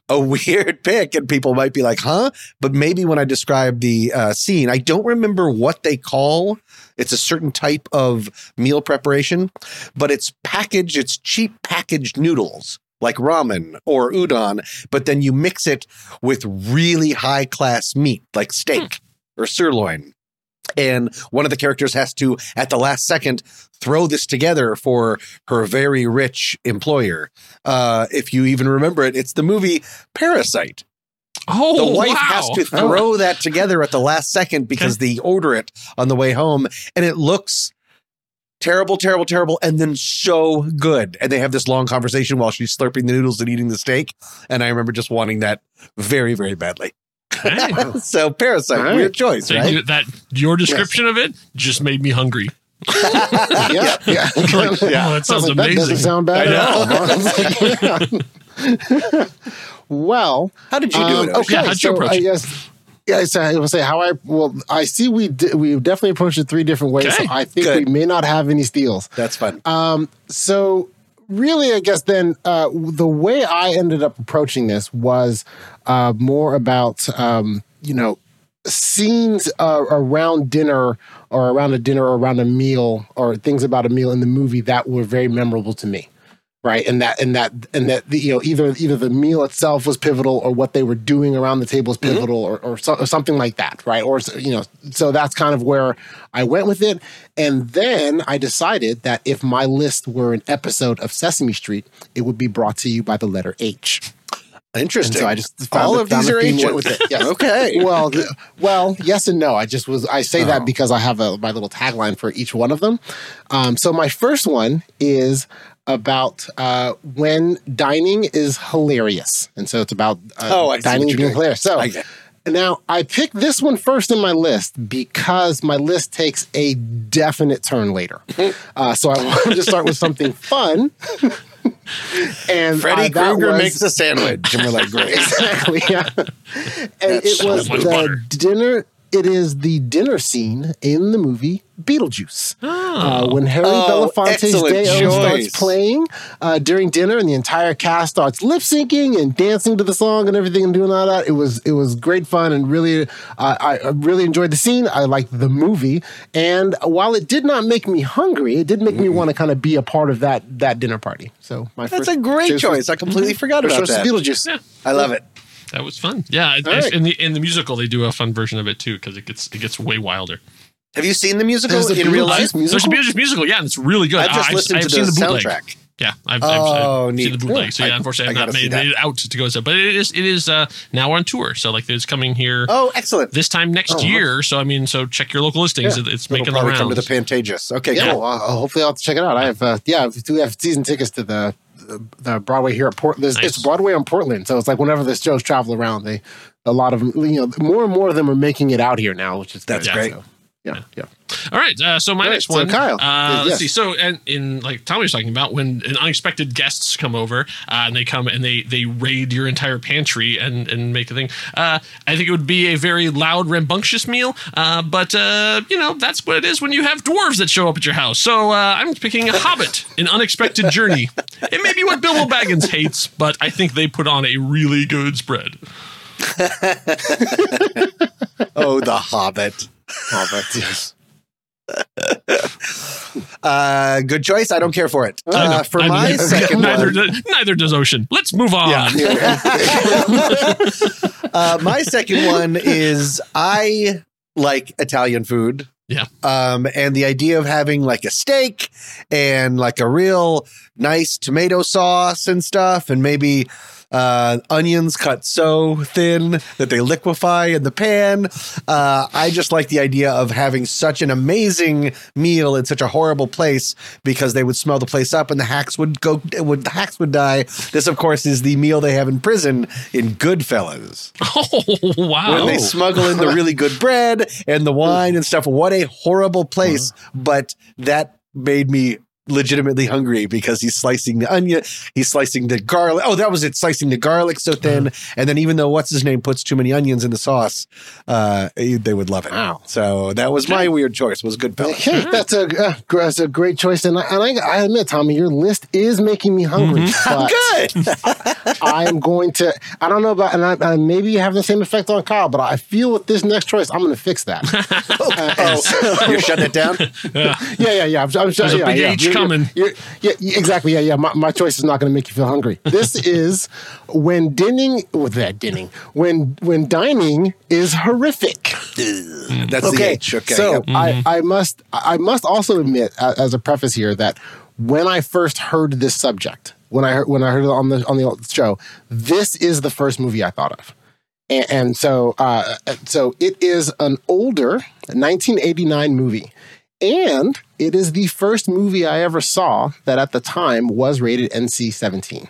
[0.09, 4.11] a weird pick, and people might be like, "Huh?" But maybe when I describe the
[4.13, 6.57] uh, scene, I don't remember what they call.
[6.97, 9.51] It's a certain type of meal preparation,
[9.95, 10.97] but it's packaged.
[10.97, 14.61] It's cheap packaged noodles like ramen or udon,
[14.91, 15.87] but then you mix it
[16.21, 18.99] with really high class meat like steak
[19.37, 20.13] or sirloin.
[20.77, 23.43] And one of the characters has to, at the last second,
[23.79, 27.31] throw this together for her very rich employer.
[27.65, 29.83] Uh, if you even remember it, it's the movie
[30.13, 30.83] Parasite.
[31.47, 32.15] Oh, the wife wow.
[32.15, 36.15] has to throw that together at the last second because they order it on the
[36.15, 37.71] way home, and it looks
[38.59, 41.17] terrible, terrible, terrible, and then so good.
[41.19, 44.13] And they have this long conversation while she's slurping the noodles and eating the steak.
[44.49, 45.61] And I remember just wanting that
[45.97, 46.93] very, very badly.
[48.01, 48.95] so Parasite, All right.
[48.95, 49.71] weird choice, So right?
[49.73, 52.49] you- that your description of it just made me hungry.
[53.03, 54.29] yeah, yeah.
[54.37, 55.75] Like, oh, that sounds That amazing.
[55.75, 58.09] doesn't sound bad I at all.
[59.19, 59.25] know.
[59.89, 61.35] well, how did you do um, it?
[61.35, 62.69] Okay, Yeah, how'd you so approach I guess
[63.07, 66.37] yeah, so I will say how I well I see we di- we definitely approached
[66.37, 67.15] it three different ways.
[67.15, 67.87] So I think good.
[67.87, 69.09] we may not have any steals.
[69.15, 69.59] That's fun.
[69.65, 70.89] Um, so
[71.31, 75.45] really, I guess then uh, the way I ended up approaching this was
[75.85, 78.19] uh, more about um, you know
[78.65, 80.97] scenes uh, around dinner
[81.29, 84.27] or around a dinner or around a meal or things about a meal in the
[84.27, 86.07] movie that were very memorable to me
[86.63, 89.87] right and that and that and that the, you know either either the meal itself
[89.87, 92.93] was pivotal or what they were doing around the table was pivotal or, or, so,
[92.95, 95.95] or something like that right or you know so that's kind of where
[96.33, 97.01] i went with it
[97.35, 102.21] and then i decided that if my list were an episode of sesame street it
[102.21, 104.13] would be brought to you by the letter h
[104.73, 105.17] Interesting.
[105.17, 106.73] and so I just found All of these are ancient.
[106.73, 107.01] with it.
[107.09, 107.23] Yes.
[107.25, 107.83] Okay.
[107.83, 108.09] Well,
[108.61, 109.53] well, yes and no.
[109.53, 110.05] I just was.
[110.05, 110.45] I say Oh.
[110.45, 112.97] that because I have a my little tagline for each one of them.
[113.49, 115.45] Um, so my first one is
[115.87, 121.17] about uh, when dining is hilarious, and so it's about uh, Oh, I dining being
[121.17, 121.31] doing.
[121.33, 121.61] hilarious.
[121.61, 121.79] So.
[121.79, 121.91] I
[122.47, 127.61] Now, I picked this one first in my list because my list takes a definite
[127.63, 128.21] turn later.
[128.75, 130.91] Uh, so I wanted to start with something fun.
[132.49, 134.53] and Freddy uh, Krueger makes a sandwich.
[134.55, 135.09] And we're like, great.
[135.13, 135.81] exactly.
[135.89, 136.09] Yeah.
[136.17, 136.27] And
[136.99, 138.15] That's it was the butter.
[138.29, 138.85] dinner.
[139.11, 142.55] It is the dinner scene in the movie Beetlejuice.
[142.91, 146.05] Uh, when Harry Oh, Belafonte's Day starts playing
[146.41, 150.27] uh, during dinner, and the entire cast starts lip syncing and dancing to the song
[150.27, 151.25] and everything, and doing all that.
[151.25, 153.07] It was it was great fun, and really, uh,
[153.37, 154.89] I I really enjoyed the scene.
[154.91, 158.95] I liked the movie, and while it did not make me hungry, it did make
[158.97, 161.31] me want to kind of be a part of that that dinner party.
[161.39, 164.05] So my That's a great choice was- I completely forgot about that.
[164.05, 164.59] Beetlejuice.
[164.85, 165.23] I love it.
[165.71, 166.25] That was fun.
[166.29, 166.91] Yeah, it- right.
[166.93, 169.25] in the in the musical they do a fun version of it too because it
[169.25, 170.39] gets it gets way wilder.
[170.95, 172.51] Have you seen the musical There's a in real life?
[172.51, 174.19] Beetlejuice There's a Beetlejuice musical, yeah, and it's really good.
[174.19, 175.43] I just I've- listened I've to seen the, bootleg.
[175.43, 175.75] soundtrack.
[175.99, 177.63] Yeah, I've, Oh, I've, I've seen the bootleg.
[177.65, 177.71] Cool.
[177.71, 179.47] So yeah, I- unfortunately, I I've not gotta made, made it out to go.
[179.49, 181.53] So, but it is it is uh, now on tour.
[181.55, 182.65] So like it's coming here.
[182.67, 183.31] Oh, excellent!
[183.31, 184.41] This time next Oh, year.
[184.43, 185.95] So I mean, so check your local listings.
[185.97, 186.03] Yeah.
[186.03, 187.07] It- It's It'll making the probably come to rounds.
[187.07, 187.71] the Pantages.
[187.77, 188.23] Okay, Yeah, cool.
[188.23, 189.37] uh, hopefully I'll have to check it out.
[189.37, 191.53] I have, uh, yeah, we have season tickets to the
[192.17, 193.35] the, Broadway here at Portland.
[193.35, 193.43] Nice.
[193.45, 196.21] It's Broadway on Portland, so it's like whenever the shows travel around, they
[196.65, 198.99] a lot of them, you know, more and more of them are making it out
[198.99, 199.93] here now, which is That's good.
[199.93, 200.11] great.
[200.11, 200.23] So,
[200.63, 201.05] yeah, yeah.
[201.51, 201.79] All right.
[201.81, 203.45] Uh, so my All right, next so one, Kyle, Uh, yes.
[203.47, 203.67] let's see.
[203.67, 207.85] So, and in like Tommy was talking about, when an unexpected guests come over uh,
[207.87, 211.29] and they come and they they raid your entire pantry and and make a thing.
[211.55, 214.35] Uh, I think it would be a very loud, rambunctious meal.
[214.53, 217.67] Uh, but uh, you know that's what it is when you have dwarves that show
[217.67, 218.19] up at your house.
[218.19, 221.09] So uh, I'm picking a Hobbit, an unexpected journey.
[221.51, 224.85] It may be what Bilbo Baggins hates, but I think they put on a really
[224.85, 225.55] good spread.
[228.55, 229.67] Oh, the Hobbit.
[230.09, 230.95] Hobbit, yes.
[233.43, 234.51] Uh, good choice.
[234.51, 235.21] I don't care for it.
[235.25, 238.07] Uh, for I my second neither, one, does, neither does Ocean.
[238.11, 238.69] Let's move on.
[241.33, 244.03] uh, my second one is I
[244.35, 245.67] like Italian food.
[245.87, 246.05] Yeah.
[246.23, 248.69] Um, and the idea of having like a steak
[249.09, 250.45] and like a real
[250.77, 253.47] nice tomato sauce and stuff, and maybe
[253.91, 258.27] uh, onions cut so thin that they liquefy in the pan.
[258.67, 262.87] Uh, I just like the idea of having such an amazing meal in such a
[262.87, 266.63] horrible place because they would smell the place up and the hacks would go, would
[266.63, 267.43] the hacks would die.
[267.71, 271.11] This, of course, is the meal they have in prison in Goodfellas
[271.97, 272.33] Oh wow!
[272.35, 275.45] when they smuggle in the really good bread and the wine and stuff.
[275.45, 276.93] What a horrible place.
[277.13, 278.97] But that made me
[279.31, 281.63] legitimately hungry because he's slicing the onion,
[281.95, 283.03] he's slicing the garlic.
[283.07, 284.91] Oh, that was it, slicing the garlic so thin.
[285.15, 287.67] And then even though what's his name puts too many onions in the sauce,
[288.07, 289.31] uh, they would love it.
[289.31, 289.61] Wow.
[289.65, 291.23] So that was my weird choice.
[291.23, 291.87] Was good fellas.
[291.91, 294.87] Okay, that's a uh, gr- that's a great choice, and I, and I, I admit,
[294.87, 296.87] Tommy, your list is making me hungry.
[297.05, 297.87] But Good.
[298.61, 299.53] I'm going to.
[299.81, 302.29] I don't know about, and I, I maybe you have the same effect on Kyle,
[302.29, 304.43] but I feel with this next choice, I'm going to fix that.
[304.99, 306.77] oh, you're shutting it down.
[307.13, 308.03] yeah, yeah, yeah.
[308.03, 308.95] I'm, I'm sure, There's a yeah, big yeah.
[309.25, 310.73] H You're- you're- yeah, yeah, exactly.
[310.73, 310.95] Yeah, yeah.
[310.95, 312.59] My, my choice is not going to make you feel hungry.
[312.63, 313.47] This is
[313.89, 318.43] when dining with that dining when when dining is horrific.
[319.49, 320.13] That's the H.
[320.15, 320.33] Okay.
[320.33, 320.63] So yep.
[320.69, 324.17] I, I must I must also admit as a preface here that
[324.57, 327.85] when I first heard this subject, when I heard when I heard it on the
[327.87, 328.57] on the show,
[328.89, 330.75] this is the first movie I thought of.
[331.29, 334.59] And, and so uh, so it is an older
[334.93, 336.31] 1989 movie.
[336.81, 341.31] And it is the first movie I ever saw that at the time was rated
[341.31, 342.27] NC 17.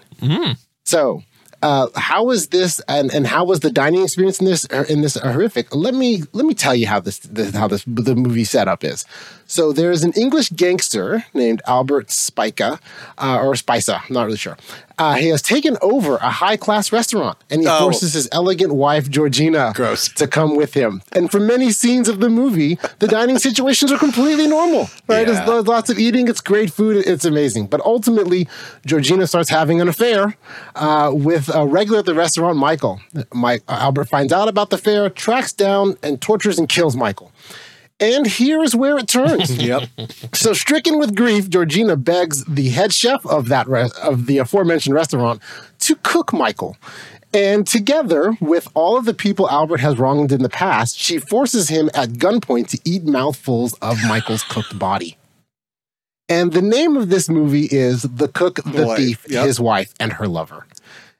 [0.83, 1.23] So,
[1.63, 5.15] uh, how was this, and, and how was the dining experience in this in this
[5.15, 5.73] horrific?
[5.75, 9.05] Let me let me tell you how this, this how this the movie setup is.
[9.51, 12.79] So there is an English gangster named Albert Spica,
[13.17, 14.55] uh, or Spicer, I'm not really sure.
[14.97, 17.79] Uh, he has taken over a high class restaurant, and he Oh.
[17.79, 20.07] forces his elegant wife Georgina Gross.
[20.13, 21.01] to come with him.
[21.11, 24.89] And for many scenes of the movie, the dining situations are completely normal.
[25.09, 25.27] Right?
[25.27, 25.33] Yeah.
[25.33, 26.29] There's lo- lots of eating.
[26.29, 27.03] It's great food.
[27.05, 27.67] It's amazing.
[27.67, 28.47] But ultimately,
[28.85, 30.37] Georgina starts having an affair
[30.75, 33.01] uh, with a regular at the restaurant, Michael.
[33.33, 37.33] Mike Albert finds out about the affair, tracks down and tortures and kills Michael.
[38.01, 39.51] And here is where it turns.
[39.61, 39.89] Yep.
[40.33, 43.67] So, stricken with grief, Georgina begs the head chef of that
[44.01, 45.39] of the aforementioned restaurant
[45.81, 46.77] to cook Michael.
[47.33, 51.69] And together with all of the people Albert has wronged in the past, she forces
[51.69, 55.17] him at gunpoint to eat mouthfuls of Michael's cooked body.
[56.27, 59.45] And the name of this movie is The Cook, the Boy, Thief, yep.
[59.45, 60.65] His Wife, and Her Lover.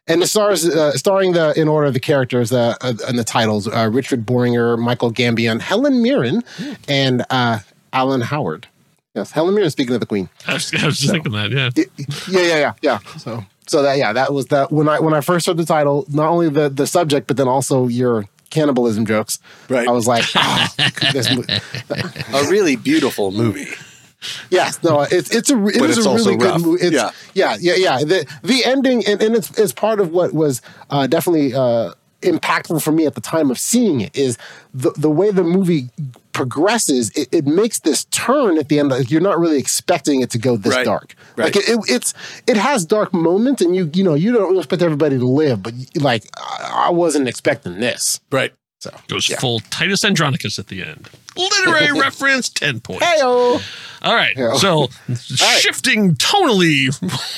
[0.07, 3.23] And it stars, uh, starring the in order of the characters uh, uh, and the
[3.23, 6.44] titles: uh, Richard Bohringer, Michael Gambon, Helen Mirren,
[6.88, 7.60] and uh,
[7.94, 8.68] Alan Howard.
[9.14, 9.69] Yes, Helen Mirren.
[9.69, 10.28] Speaking of the Queen.
[10.48, 11.52] I was, I was just thinking that.
[11.52, 11.69] Yeah.
[12.30, 12.99] Yeah, yeah, yeah, yeah.
[13.19, 16.06] So, so that yeah, that was that when I when I first heard the title,
[16.10, 19.40] not only the the subject, but then also your cannibalism jokes.
[19.69, 19.88] Right.
[19.88, 20.73] I was like, ah,
[21.14, 21.44] this, mo-
[22.34, 23.68] A really beautiful movie.
[24.49, 26.84] Yes, no, it's it's a it But is it's a also really good movie.
[26.84, 27.11] It's, Yeah.
[27.34, 28.03] yeah, yeah, yeah, yeah.
[28.06, 32.84] The the ending and, and it's it's part of what was uh, definitely uh, impactful
[32.84, 34.38] for me at the time of seeing it is
[34.73, 35.89] the the way the movie
[36.34, 37.10] progresses.
[37.11, 38.89] It, it makes this turn at the end.
[38.89, 40.85] Like you're not really expecting it to go this Right.
[40.85, 41.15] dark.
[41.35, 41.45] Right.
[41.45, 42.14] Like it, it, it's
[42.48, 45.73] it has dark moments, and you you know you don't expect everybody to live, but
[45.95, 48.19] like I, I wasn't expecting this.
[48.31, 48.53] Right.
[48.80, 51.07] So Goes full Titus Andronicus at the end.
[51.38, 53.06] Literary reference, 10 points.
[53.06, 53.61] Heyo.
[54.03, 54.34] All right.
[54.36, 54.53] Yeah.
[54.53, 56.90] So shifting tonally.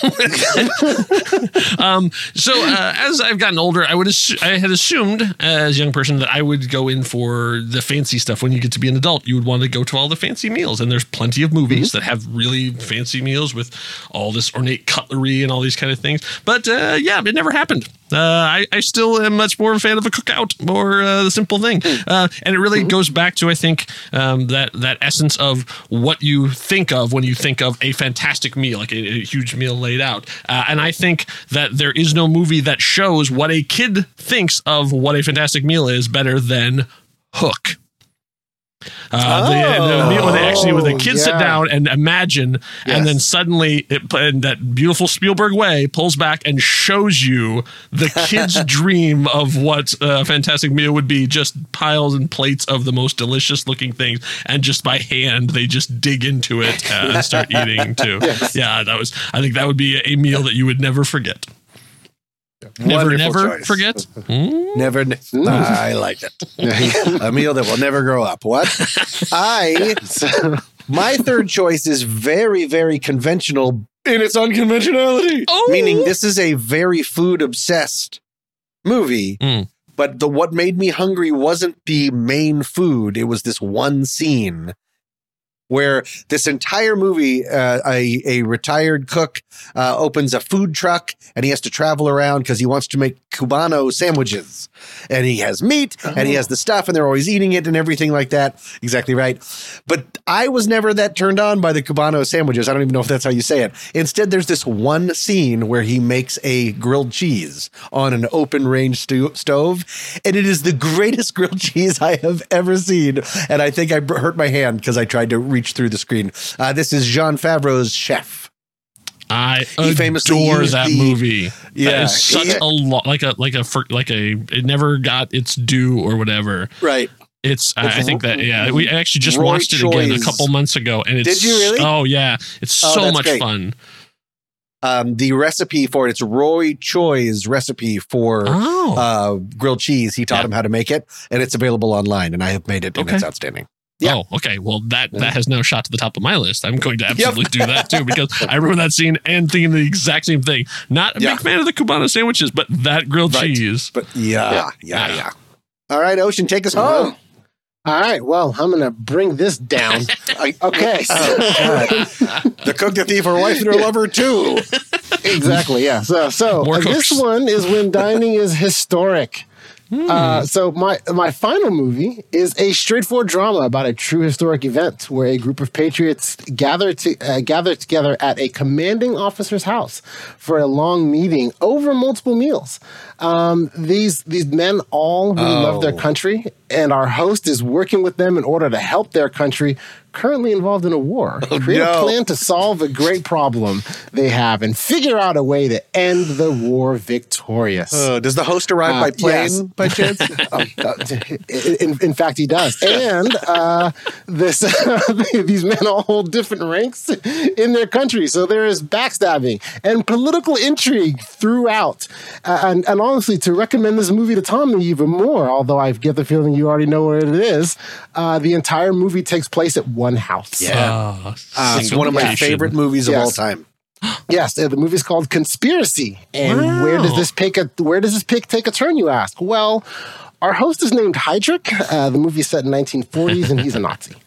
[1.80, 5.84] um, so uh, as I've gotten older, I would assu- I had assumed as a
[5.84, 8.42] young person that I would go in for the fancy stuff.
[8.42, 10.16] When you get to be an adult, you would want to go to all the
[10.16, 13.76] fancy meals, and there's plenty of movies that have really fancy meals with
[14.12, 16.22] all this ornate cutlery and all these kind of things.
[16.46, 17.90] But uh, yeah, it never happened.
[18.14, 21.32] Uh, I, I still am much more a fan of a cookout or uh, the
[21.32, 25.36] simple thing, uh, and it really goes back to I think um, that that essence
[25.38, 29.24] of what you think of when you think of a fantastic meal, like a, a
[29.24, 30.30] huge meal laid out.
[30.48, 34.62] Uh, and I think that there is no movie that shows what a kid thinks
[34.66, 36.88] of what a fantastic meal is better than
[37.36, 37.78] Hook.
[39.12, 42.60] Uh, the, the meal when they actually when the Oh, kids sit down and imagine,
[42.86, 48.10] and then suddenly it in that beautiful Spielberg way pulls back and shows you the
[48.28, 52.94] kid's dream of what a fantastic meal would be: just piles and plates of the
[52.94, 57.26] most delicious looking things, and just by hand they just dig into it uh, and
[57.26, 58.20] start eating too.
[58.34, 58.56] Yes.
[58.56, 59.14] Yeah, that was.
[59.34, 61.46] I think that would be a meal that you would never forget.
[62.80, 63.68] Never, Wonderful never choice.
[63.68, 64.08] forget.
[64.76, 65.06] Never.
[65.06, 65.18] ne-
[65.48, 67.22] I like it.
[67.22, 68.44] a meal that will never grow up.
[68.46, 68.68] What?
[69.32, 69.96] I.
[70.88, 75.46] My third choice is very, very conventional in its unconventionality.
[75.48, 75.68] Oh.
[75.72, 78.20] Meaning, this is a very food obsessed
[78.84, 79.38] movie.
[79.38, 79.70] Mm.
[79.96, 83.16] But the what made me hungry wasn't the main food.
[83.16, 84.74] It was this one scene
[85.74, 89.42] where this entire movie, uh, a, a retired cook
[89.76, 92.98] uh, opens a food truck and he has to travel around because he wants to
[93.00, 94.70] make Cubano sandwiches.
[95.10, 97.76] And he has meat and he has the stuff and they're always eating it and
[97.76, 98.62] everything like that.
[98.84, 99.42] Exactly right.
[99.88, 102.70] But I was never that turned on by the Cubano sandwiches.
[102.70, 103.74] I don't even know if that's how you say it.
[103.96, 109.00] Instead, there's this one scene where he makes a grilled cheese on an open range
[109.00, 109.86] sto- stove.
[110.24, 113.22] And it is the greatest grilled cheese I have ever seen.
[113.50, 116.34] And I think I hurt my hand because I tried to reach through the screen.
[116.60, 118.52] Uh, this is Jon Favreau's chef.
[119.30, 121.50] I He famously adore that the- movie.
[121.74, 122.04] Yeah.
[122.04, 122.58] is such Yeah.
[122.62, 126.68] a lot like a like a like a it never got its due or whatever.
[126.82, 127.10] Right.
[127.42, 130.48] It's, I- I think that yeah we actually just Roy watched it again a couple
[130.50, 131.80] months ago and it's Did you really?
[131.82, 133.40] oh yeah it's Oh, so much great.
[133.40, 133.74] fun.
[134.82, 138.96] Um, the recipe for it, it's Roy Choi's recipe for Oh.
[138.98, 140.14] uh, grilled cheese.
[140.16, 142.84] He taught him how to make it, and it's available online, and I have made
[142.84, 143.66] it, and it's outstanding.
[144.06, 144.60] Oh, okay.
[144.60, 146.66] Well, that that has no shot to the top of my list.
[146.66, 149.86] I'm going to absolutely do that too because I remember that scene and thinking the
[149.86, 150.66] exact same thing.
[150.90, 151.34] Not a Yeah.
[151.36, 153.56] big fan of the Cubano sandwiches, but that grilled Right.
[153.56, 153.92] cheese.
[153.94, 155.30] But yeah, yeah, yeah.
[155.90, 157.04] All right, Ocean, take us Uh-huh.
[157.06, 157.16] home.
[157.86, 158.24] All right.
[158.24, 160.02] Well, I'm gonna bring this down.
[160.40, 161.04] okay.
[161.08, 164.58] the cook, the thief, her wife, and her lover too.
[165.26, 165.84] exactly.
[165.84, 166.02] Yeah.
[166.02, 167.22] So, so More uh, this cooks.
[167.22, 169.46] one is when dining is historic.
[169.90, 170.10] Hmm.
[170.10, 175.10] Uh, so my my final movie is a straightforward drama about a true historic event
[175.10, 180.02] where a group of patriots gather to uh, gather together at a commanding officer's house
[180.38, 182.80] for a long meeting over multiple meals.
[183.20, 185.98] Um, these these men all really love their Oh.
[185.98, 189.78] country, and our host is working with them in order to help their country.
[190.14, 193.82] Currently involved in a war, create a plan to solve a great problem
[194.14, 197.92] they have and figure out a way to end the war victorious.
[197.94, 199.62] Uh, does the host arrive Uh, by plane yes.
[199.76, 200.20] by chance?
[200.54, 200.68] Um,
[201.50, 202.82] in, in fact, he does.
[202.84, 203.92] And uh,
[204.28, 204.60] this
[205.34, 210.56] these men all hold different ranks in their country, so there is backstabbing and political
[210.56, 212.08] intrigue throughout.
[212.46, 216.16] Uh, and, and honestly, to recommend this movie to Tommy even more, although I get
[216.16, 217.78] the feeling you already know what it is,
[218.14, 220.62] uh, the entire movie takes place at one house.
[220.62, 220.90] Yeah.
[221.26, 222.76] Uh, Uh, it's one of my favorite location.
[222.76, 223.66] movies of all time.
[224.30, 226.20] Yes, uh, the movie's called Conspiracy.
[226.34, 229.40] And where does this pick a where does this pick take a turn, you ask?
[229.40, 229.84] Well,
[230.42, 231.72] our host is named Heydrich.
[231.90, 234.16] Uh, the movie's set in 1940s and he's a Nazi.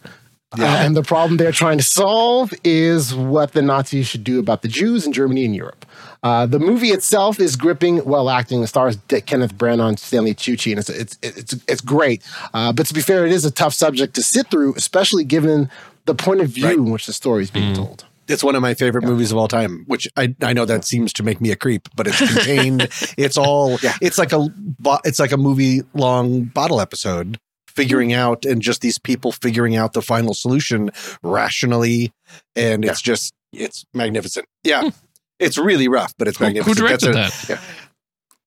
[0.59, 4.62] Uh, and the problem they're trying to solve is what the Nazis should do about
[4.62, 5.85] the Jews in Germany and Europe.
[6.23, 8.61] Uh, the movie itself is gripping, well acting.
[8.61, 12.23] The stars D- Kenneth Branagh, Stanley Tucci, and it's it's it's it's great.
[12.55, 15.71] Uh, but to be fair, it is a tough subject to sit through, especially given
[16.07, 16.77] the point of view Right.
[16.79, 18.05] in which the story is being told.
[18.29, 21.13] It's one of my favorite movies of all time, which I, I know that seems
[21.13, 22.83] to make me a creep, but it's contained.
[23.17, 23.95] it's all, yeah.
[24.03, 24.49] it's like a,
[25.05, 27.39] it's like a movie long bottle episode
[27.69, 30.91] figuring out and just these people figuring out the final solution
[31.23, 32.13] rationally.
[32.57, 34.47] And it's just, it's magnificent.
[34.65, 34.91] Yeah.
[35.39, 37.61] It's really rough, but it's Who, who directed That's a that?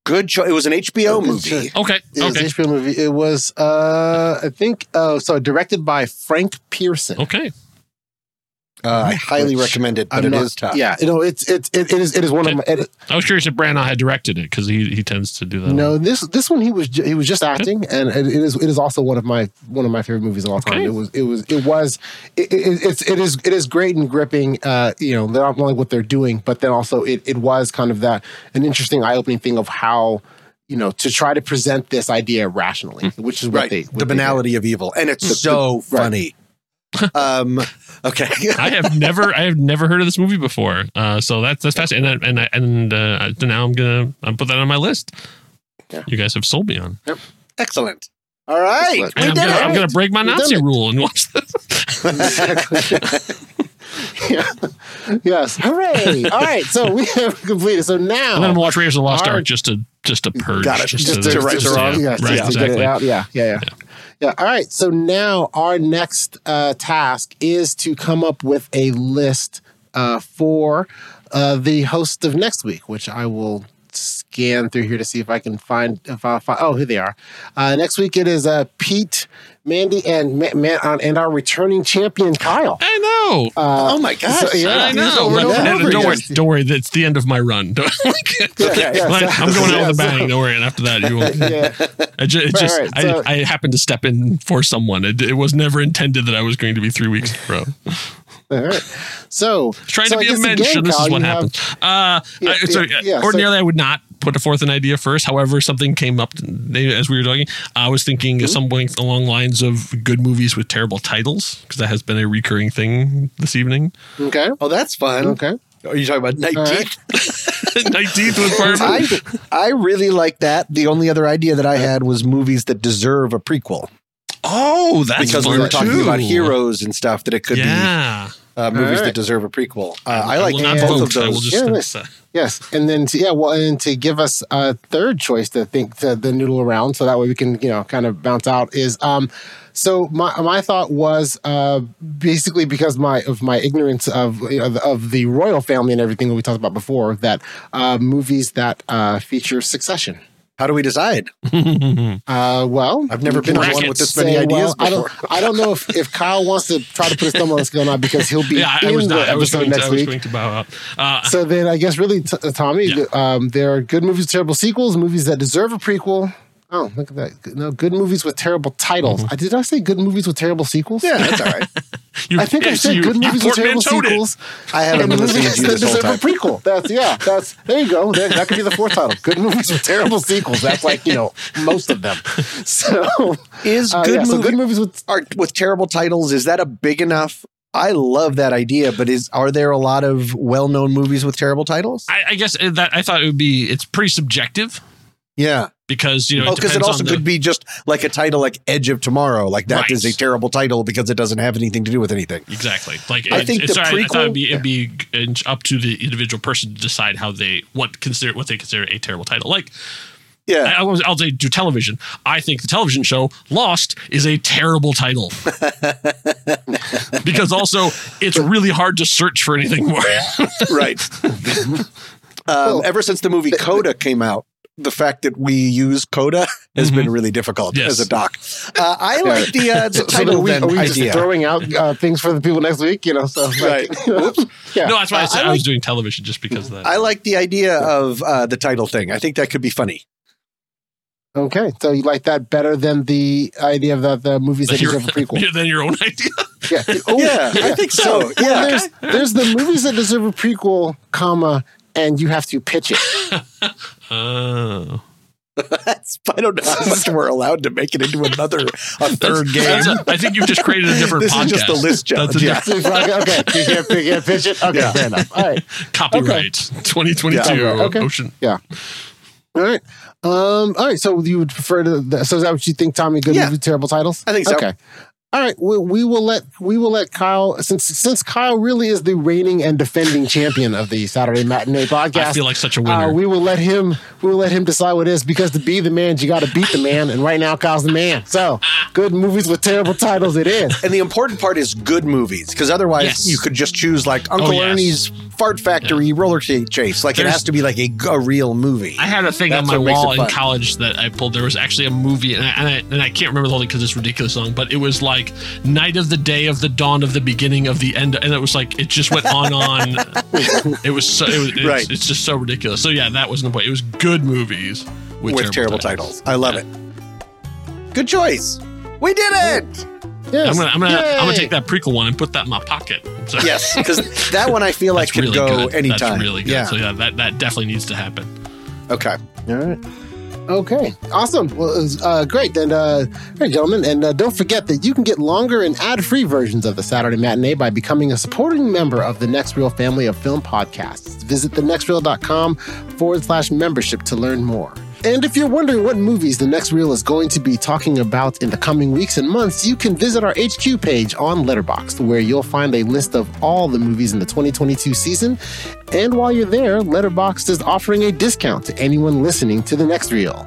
[0.04, 0.48] Good choice.
[0.48, 1.70] It was an HBO movie.
[1.76, 2.00] Okay.
[2.14, 2.40] It was Okay.
[2.46, 3.00] an HBO movie.
[3.00, 7.20] It was, uh, I think, uh, so directed by Frank Pierson.
[7.20, 7.52] Okay.
[8.84, 10.74] Uh, I highly recommend it, but I'm it not- is tough.
[10.76, 12.62] Yeah, you know, it's it's it, it is it is one of my.
[12.66, 15.60] It, I was curious if Branagh had directed it because he he tends to do
[15.60, 15.72] that.
[15.72, 18.68] no, this this one he was he was just acting, and it, it is it
[18.68, 20.74] is also one of my one of my favorite movies of all time.
[20.78, 20.84] Okay.
[20.84, 21.98] It was it was it was
[22.36, 24.58] it, it, it's it is it is great and gripping.
[24.62, 27.70] Uh, you know, they're not only what they're doing, but then also it it was
[27.70, 28.24] kind of that
[28.54, 30.22] an interesting eye opening thing of how.
[30.68, 33.70] You know, to try to present this idea rationally, which is what right.
[33.70, 36.02] they what the they banality of evil, and it's The- so the- right.
[36.04, 36.34] funny.
[37.14, 37.60] Um,
[38.04, 38.28] okay.
[38.58, 40.84] I have never I have never heard of this movie before.
[40.94, 42.22] Uh, so that's that's fascinating.
[42.24, 45.12] And I- and I- and uh, now I'm gonna I'm put that on my list.
[45.90, 46.04] Yeah.
[46.06, 46.98] You guys have sold me on.
[47.58, 48.08] Excellent.
[48.48, 49.00] All right.
[49.02, 49.14] Excellent.
[49.16, 49.52] I'm, gonna.
[49.52, 51.52] I'm gonna break my Nazi rule and watch this.
[54.30, 54.44] yeah.
[55.22, 55.56] Yes.
[55.56, 56.24] Hooray.
[56.32, 56.64] All right.
[56.64, 57.84] So we have completed.
[57.84, 58.34] So now.
[58.34, 60.30] And then I'm gonna watch Raiders of the Lost Our- Ark just to just to
[60.32, 60.64] purge.
[60.64, 60.86] Got it.
[60.88, 61.94] Just, Just to, to right the wrong.
[61.94, 62.84] Yeah, Yes, right, yes, to get it exactly.
[62.84, 63.02] out.
[63.02, 63.60] Yeah, yeah, yeah,
[64.20, 64.34] yeah.
[64.38, 64.70] All right.
[64.72, 69.60] So now our next uh, task is to come up with a list
[69.94, 70.88] uh, for
[71.32, 75.28] uh, the host of next week, which I will scan through here to see if
[75.28, 76.00] I can find.
[76.06, 77.14] If I find, oh, here they are.
[77.56, 79.26] Uh, next week it is uh, Pete,
[79.64, 82.78] Mandy, and Ma- Ma- and our returning champion Kyle.
[82.80, 82.98] I
[83.30, 83.46] know.
[83.56, 84.50] Uh, oh my gosh.
[84.50, 84.84] so, yeah.
[84.86, 85.16] I know.
[85.20, 86.16] over and But- over and don't worry.
[86.32, 86.62] Don't worry.
[86.62, 87.72] That's the end of my run.
[87.74, 87.90] Don't-
[88.58, 90.28] Yeah, yeah, Like, so- I'm going out yeah, with a so- bang.
[90.28, 90.54] Don't worry.
[90.54, 91.34] And after that, you won't.
[91.36, 91.74] Yeah.
[92.18, 95.04] I ju- it Right, just, right, so- I, I happened to step in for someone.
[95.04, 97.58] It, it was never intended that I was going to be three weeks in a
[97.58, 97.64] row.
[98.50, 98.82] All right.
[99.28, 101.26] So Trying so to be a guess mensch, again, and this Kyle, is what you
[101.26, 101.60] have- happened.
[101.82, 104.96] Uh, Yeah, I, so, yeah, yeah, so- ordinarily, I would not put forth an idea
[104.98, 105.24] first.
[105.24, 106.34] However, something came up
[106.74, 107.46] as we were talking.
[107.76, 108.46] I was thinking Mm-hmm.
[108.48, 112.70] something along lines of good movies with terrible titles because that has been a recurring
[112.70, 113.92] thing this evening.
[114.20, 114.50] Okay.
[114.60, 115.26] Oh, that's fun.
[115.28, 115.54] Okay.
[115.88, 116.96] Are you talking about Night All Teeth?
[117.74, 117.90] right.
[117.92, 118.86] Night Teeth with Barbara.
[119.52, 120.66] I, I really like that.
[120.68, 123.88] The only other idea that I had was movies that deserve a prequel
[124.44, 126.02] Oh, that's because we were talking too.
[126.02, 128.28] about heroes and stuff that it could Yeah.
[128.28, 129.06] be uh, movies right.
[129.06, 129.98] that deserve a prequel.
[130.06, 131.02] Uh, I, I like both vote.
[131.02, 131.16] of those.
[131.16, 134.44] I will just Yeah, uh, Yes, and then to, yeah, well, and to give us
[134.52, 137.68] a third choice to think to the noodle around, so that way we can you
[137.68, 139.30] know kind of bounce out is um.
[139.72, 141.80] So my my thought was uh
[142.18, 146.00] basically because my of my ignorance of you know, of, of the royal family and
[146.00, 147.40] everything that we talked about before that
[147.72, 150.20] uh movies that uh feature succession.
[150.60, 151.30] How do we decide?
[152.26, 155.02] Uh, well, I've never been on one with this many say, ideas well, I don't,
[155.04, 155.32] before.
[155.32, 157.64] I don't know if, if Kyle wants to try to put his thumb on the
[157.64, 159.28] scale or not because he'll be yeah, I in was the not.
[159.28, 160.06] I was episode going to, next I was week.
[160.08, 160.66] going to bow out.
[160.98, 163.04] Uh, So then, I guess really, t- uh, Tommy, Yeah.
[163.12, 166.34] um, there are good movies terrible sequels, movies that deserve a prequel.
[166.72, 167.56] Oh, look at that!
[167.56, 169.22] No, good movies with terrible titles.
[169.22, 169.32] Mm-hmm.
[169.32, 171.02] I did I say good movies with terrible sequels?
[171.02, 171.68] Yeah, that's all right.
[172.30, 174.08] you, I think I said you- good you movies with terrible portmanteaued it.
[174.10, 174.36] sequels.
[174.72, 176.14] I haven't And been listening to you that this whole time.
[176.14, 176.62] a prequel.
[176.62, 177.16] That's yeah.
[177.16, 178.12] That's there you go.
[178.12, 179.16] There, that could be the fourth title.
[179.22, 180.60] Good movies with terrible sequels.
[180.60, 181.32] That's like you know
[181.62, 182.16] most of them.
[182.64, 186.32] So Is uh, good, yeah, so good movies with are, with terrible titles?
[186.32, 187.44] Is that a big enough?
[187.74, 191.64] I love that idea, but is are there a lot of well-known movies with terrible
[191.64, 192.04] titles?
[192.08, 193.64] I, I guess that I thought it would be.
[193.70, 194.80] It's pretty subjective
[195.40, 195.68] Yeah.
[195.88, 198.08] because you know Oh, it because it also on the- could be just like a
[198.08, 199.48] title like Edge of Tomorrow.
[199.48, 199.90] Like that Right.
[199.90, 202.42] is a terrible title because it doesn't have anything to do with anything.
[202.48, 202.96] Exactly.
[203.08, 203.88] Like I it- think it's, the I, I
[204.20, 207.62] it'd be, prequel- it'd be in- up to the individual person to decide how they
[207.72, 209.50] what consider what they consider a terrible title.
[209.50, 209.70] Like
[210.46, 210.74] Yeah.
[210.78, 211.98] I, will I'll say do television.
[212.26, 215.30] I think the television show Lost is a terrible title
[217.24, 217.86] because also
[218.20, 220.02] it's really hard to search for anything more.
[220.70, 221.00] right.
[222.48, 224.44] um, ever since the movie Coda came out,
[224.84, 226.46] the fact that we use Coda
[226.76, 227.92] has been really difficult Yes.
[227.92, 228.36] as a doc.
[228.78, 231.04] Uh, I like the, uh, the so, so title are we, then are we idea.
[231.06, 233.04] just throwing out uh, things for the people next week?
[233.06, 233.88] You know, so like, Right.
[234.06, 234.32] you
[234.74, 234.86] yeah.
[234.86, 236.86] no, that's why I Uh, said I I, was doing television just because of that.
[236.86, 239.10] I like the idea of uh, the title thing.
[239.12, 240.02] I think that could be funny.
[241.36, 244.90] Okay, so you like that better than the idea of the, the movies that your,
[244.92, 245.52] deserve a prequel?
[245.54, 246.30] than your own idea.
[246.70, 248.18] Yeah, Oh, Yeah, I think so.
[248.18, 248.66] well, Yeah.
[248.66, 251.64] there's, there's the movies that deserve a prequel, comma,
[251.94, 253.42] and you have to pitch it.
[254.10, 255.02] Oh.
[255.84, 258.60] That's, I don't know how much we're allowed to make it into another
[259.00, 259.64] a third game.
[259.64, 261.44] That's a- I think you've just created a different This podcast.
[261.44, 262.60] is just the list That's a Yeah.
[262.60, 264.62] So it's like, okay, you can't, you can't pitch it.
[264.62, 264.92] Okay, Yeah.
[264.92, 265.36] fair enough.
[265.36, 265.62] All right,
[265.92, 267.98] copyright 2022 Yeah, okay.
[267.98, 268.32] Ocean.
[268.40, 268.58] yeah.
[269.54, 269.80] All right.
[270.22, 270.74] Um.
[270.78, 271.00] All right.
[271.00, 272.00] So you would prefer to?
[272.00, 273.20] The, so is that what you think, Tommy?
[273.20, 273.46] Good Yeah.
[273.46, 274.22] movie, terrible titles.
[274.26, 274.54] I think so.
[274.54, 274.74] Okay.
[275.32, 275.54] All right.
[275.60, 279.62] We, we will let we will let Kyle since since Kyle really is the reigning
[279.62, 282.16] and defending champion of the Saturday Matinee podcast.
[282.26, 283.10] I feel like such a winner.
[283.10, 283.94] Uh, we will let him.
[284.22, 286.42] We will let him decide what it is because to be the man, you got
[286.42, 288.26] to beat the man, and right now Kyle's the man.
[288.26, 288.58] So
[288.92, 290.36] good movies with terrible titles.
[290.36, 290.82] It is.
[290.82, 293.28] And the important part is good movies, because otherwise Yes.
[293.28, 294.62] you could just choose like Uncle Oh, yes.
[294.64, 295.06] Ernie's
[295.38, 297.04] Fart Factory roller ch- chase.
[297.04, 298.96] Like it has to be like a, a real movie.
[298.98, 301.34] I had a thing That's on my wall in college that I pulled.
[301.34, 303.60] There was actually a movie, and I, and I, and I can't remember the whole
[303.60, 306.60] thing because it's ridiculous song, but it was like like night of the day of
[306.60, 309.26] the dawn of the beginning of the end, and it was like it just went
[309.26, 309.88] on on.
[310.84, 311.90] it was so it was, it's, Right.
[311.90, 312.82] it's just so ridiculous.
[312.82, 313.66] So yeah, that wasn't the point.
[313.66, 314.84] It was good movies
[315.22, 316.22] with, with, terrible, titles.
[316.26, 316.66] I love it.
[317.94, 318.58] Good choice.
[319.00, 319.86] We did it.
[320.32, 322.60] I'm gonna, I'm gonna, I'm gonna take that prequel one and put that in my
[322.64, 323.04] pocket.
[323.26, 325.74] So- Yes, because that one I feel like That's could really go good.
[325.74, 325.98] anytime.
[326.10, 326.52] That's really good.
[326.52, 326.64] Yeah.
[326.66, 328.26] So yeah, that that definitely needs to happen.
[328.90, 329.16] Okay.
[329.48, 329.78] All right.
[330.50, 331.46] Okay, awesome.
[331.56, 332.56] Well, it was uh, great.
[332.56, 333.06] And, uh,
[333.38, 336.82] gentlemen, and uh, don't forget that you can get longer and ad-free versions of the
[336.82, 341.22] Saturday Matinee by becoming a supporting member of the Next Reel family of film podcasts.
[341.22, 344.74] Visit thenextreel.com forward slash membership to learn more.
[345.02, 348.42] And if you're wondering what movies the Next Reel is going to be talking about
[348.42, 352.20] in the coming weeks and months, you can visit our HQ page on Letterboxd, where
[352.20, 355.38] you'll find a list of all the movies in the 2022 season.
[355.92, 360.12] And while you're there, Letterboxd is offering a discount to anyone listening to the Next
[360.12, 360.46] Reel.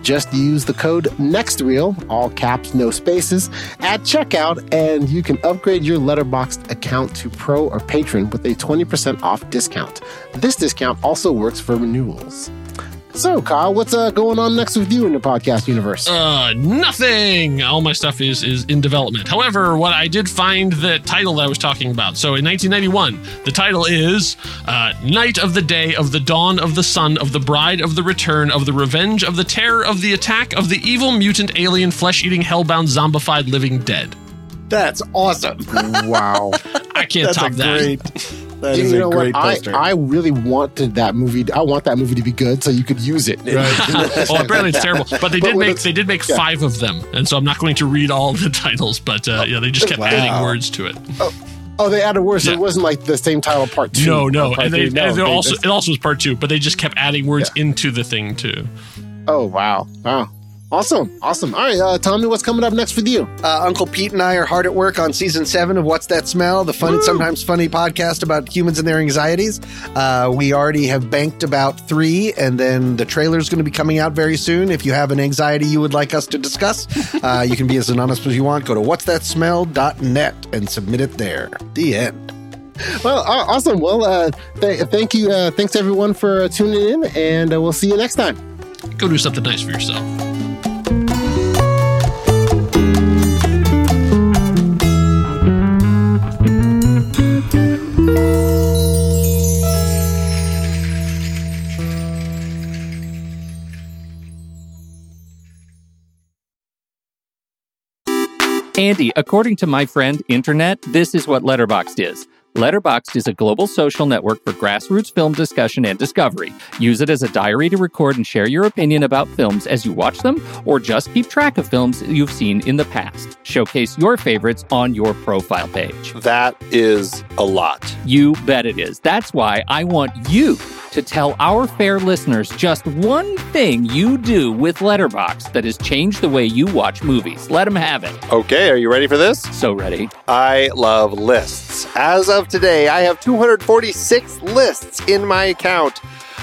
[0.00, 3.50] Just use the code NEXTREEL, all caps, no spaces,
[3.80, 8.54] at checkout, and you can upgrade your Letterboxd account to Pro or Patron with a
[8.54, 10.00] 20% off discount.
[10.36, 12.50] This discount also works for renewals.
[13.12, 16.08] So, Kyle, what's uh, going on next with you in the podcast universe?
[16.08, 17.60] Uh, nothing.
[17.62, 19.28] All my stuff is is in development.
[19.28, 22.16] However, what I did find the title that I was talking about.
[22.16, 26.74] So in 1991, the title is uh, "Night of the Day of the Dawn of
[26.74, 30.00] the Sun of the Bride of the Return of the Revenge of the Terror of
[30.00, 34.14] the Attack of the Evil Mutant Alien Flesh-Eating Hellbound Zombified Living Dead."
[34.68, 35.58] That's awesome.
[36.08, 36.52] wow.
[36.94, 37.78] I can't That's top a that.
[37.78, 38.34] great.
[38.60, 39.44] That you is know a great what?
[39.44, 39.74] I, poster.
[39.74, 41.50] I really wanted that movie.
[41.52, 43.42] I want that movie to be good, so you could use it.
[43.44, 46.36] well, apparently it's terrible, but they did when make it's- they did make yeah.
[46.36, 49.00] five of them, and so I'm not going to read all the titles.
[49.00, 50.06] But uh, yeah, they just kept Wow.
[50.08, 50.96] adding words to it.
[51.78, 52.44] Oh, they added words.
[52.44, 54.04] So it wasn't like the same title part two.
[54.04, 54.90] No, no, and they.
[54.90, 57.26] No, and they they also it also was part two, but they just kept adding
[57.26, 58.66] words into the thing too.
[59.26, 59.86] oh, wow.
[60.04, 60.28] Wow.
[60.72, 61.18] Awesome.
[61.20, 61.52] Awesome.
[61.52, 63.28] All right, uh, tell me what's coming up next with you.
[63.42, 66.28] Uh, Uncle Pete and I are hard at work on season seven of What's That
[66.28, 69.60] Smell, the fun and sometimes funny podcast about humans and their anxieties.
[69.96, 73.70] Uh, we already have banked about three, and then the trailer is going to be
[73.72, 74.70] coming out very soon.
[74.70, 76.86] If you have an anxiety you would like us to discuss,
[77.24, 78.64] uh, you can be as anonymous as you want.
[78.64, 81.50] Go to what'sthatsmell.net and submit it there.
[81.74, 82.32] The end.
[83.02, 83.80] Well, awesome.
[83.80, 84.30] Well, uh,
[84.60, 85.32] th- thank you.
[85.32, 88.36] Uh, thanks everyone for uh, tuning in, and uh, we'll see you next time.
[88.98, 90.39] Go do something nice for yourself.
[108.80, 112.26] Andy, according to my friend Internet, this is what Letterboxd is.
[112.54, 116.50] Letterboxd is a global social network for grassroots film discussion and discovery.
[116.78, 119.92] Use it as a diary to record and share your opinion about films as you
[119.92, 123.36] watch them, or just keep track of films you've seen in the past.
[123.42, 126.14] Showcase your favorites on your profile page.
[126.14, 127.94] That is a lot.
[128.06, 128.98] You bet it is.
[129.00, 130.56] That's why I want you
[130.92, 136.20] to tell our fair listeners just one thing you do with Letterboxd that has changed
[136.20, 137.50] the way you watch movies.
[137.50, 138.32] Let them have it.
[138.32, 139.42] Okay, are you ready for this?
[139.58, 140.08] So ready.
[140.28, 141.86] I love lists.
[141.94, 146.00] As of today, I have 246 lists in my account.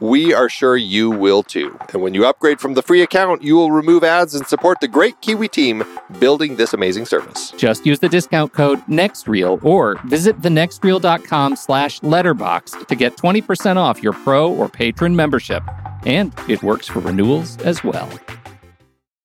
[0.00, 1.78] we are sure you will too.
[1.92, 4.88] And when you upgrade from the free account, you will remove ads and support the
[4.88, 5.84] great Kiwi team
[6.18, 7.52] building this amazing service.
[7.56, 14.02] Just use the discount code NEXTREEL or visit thenextreel.com slash letterboxd to get 20% off
[14.02, 15.62] your pro or patron membership.
[16.04, 18.08] And it works for renewals as well.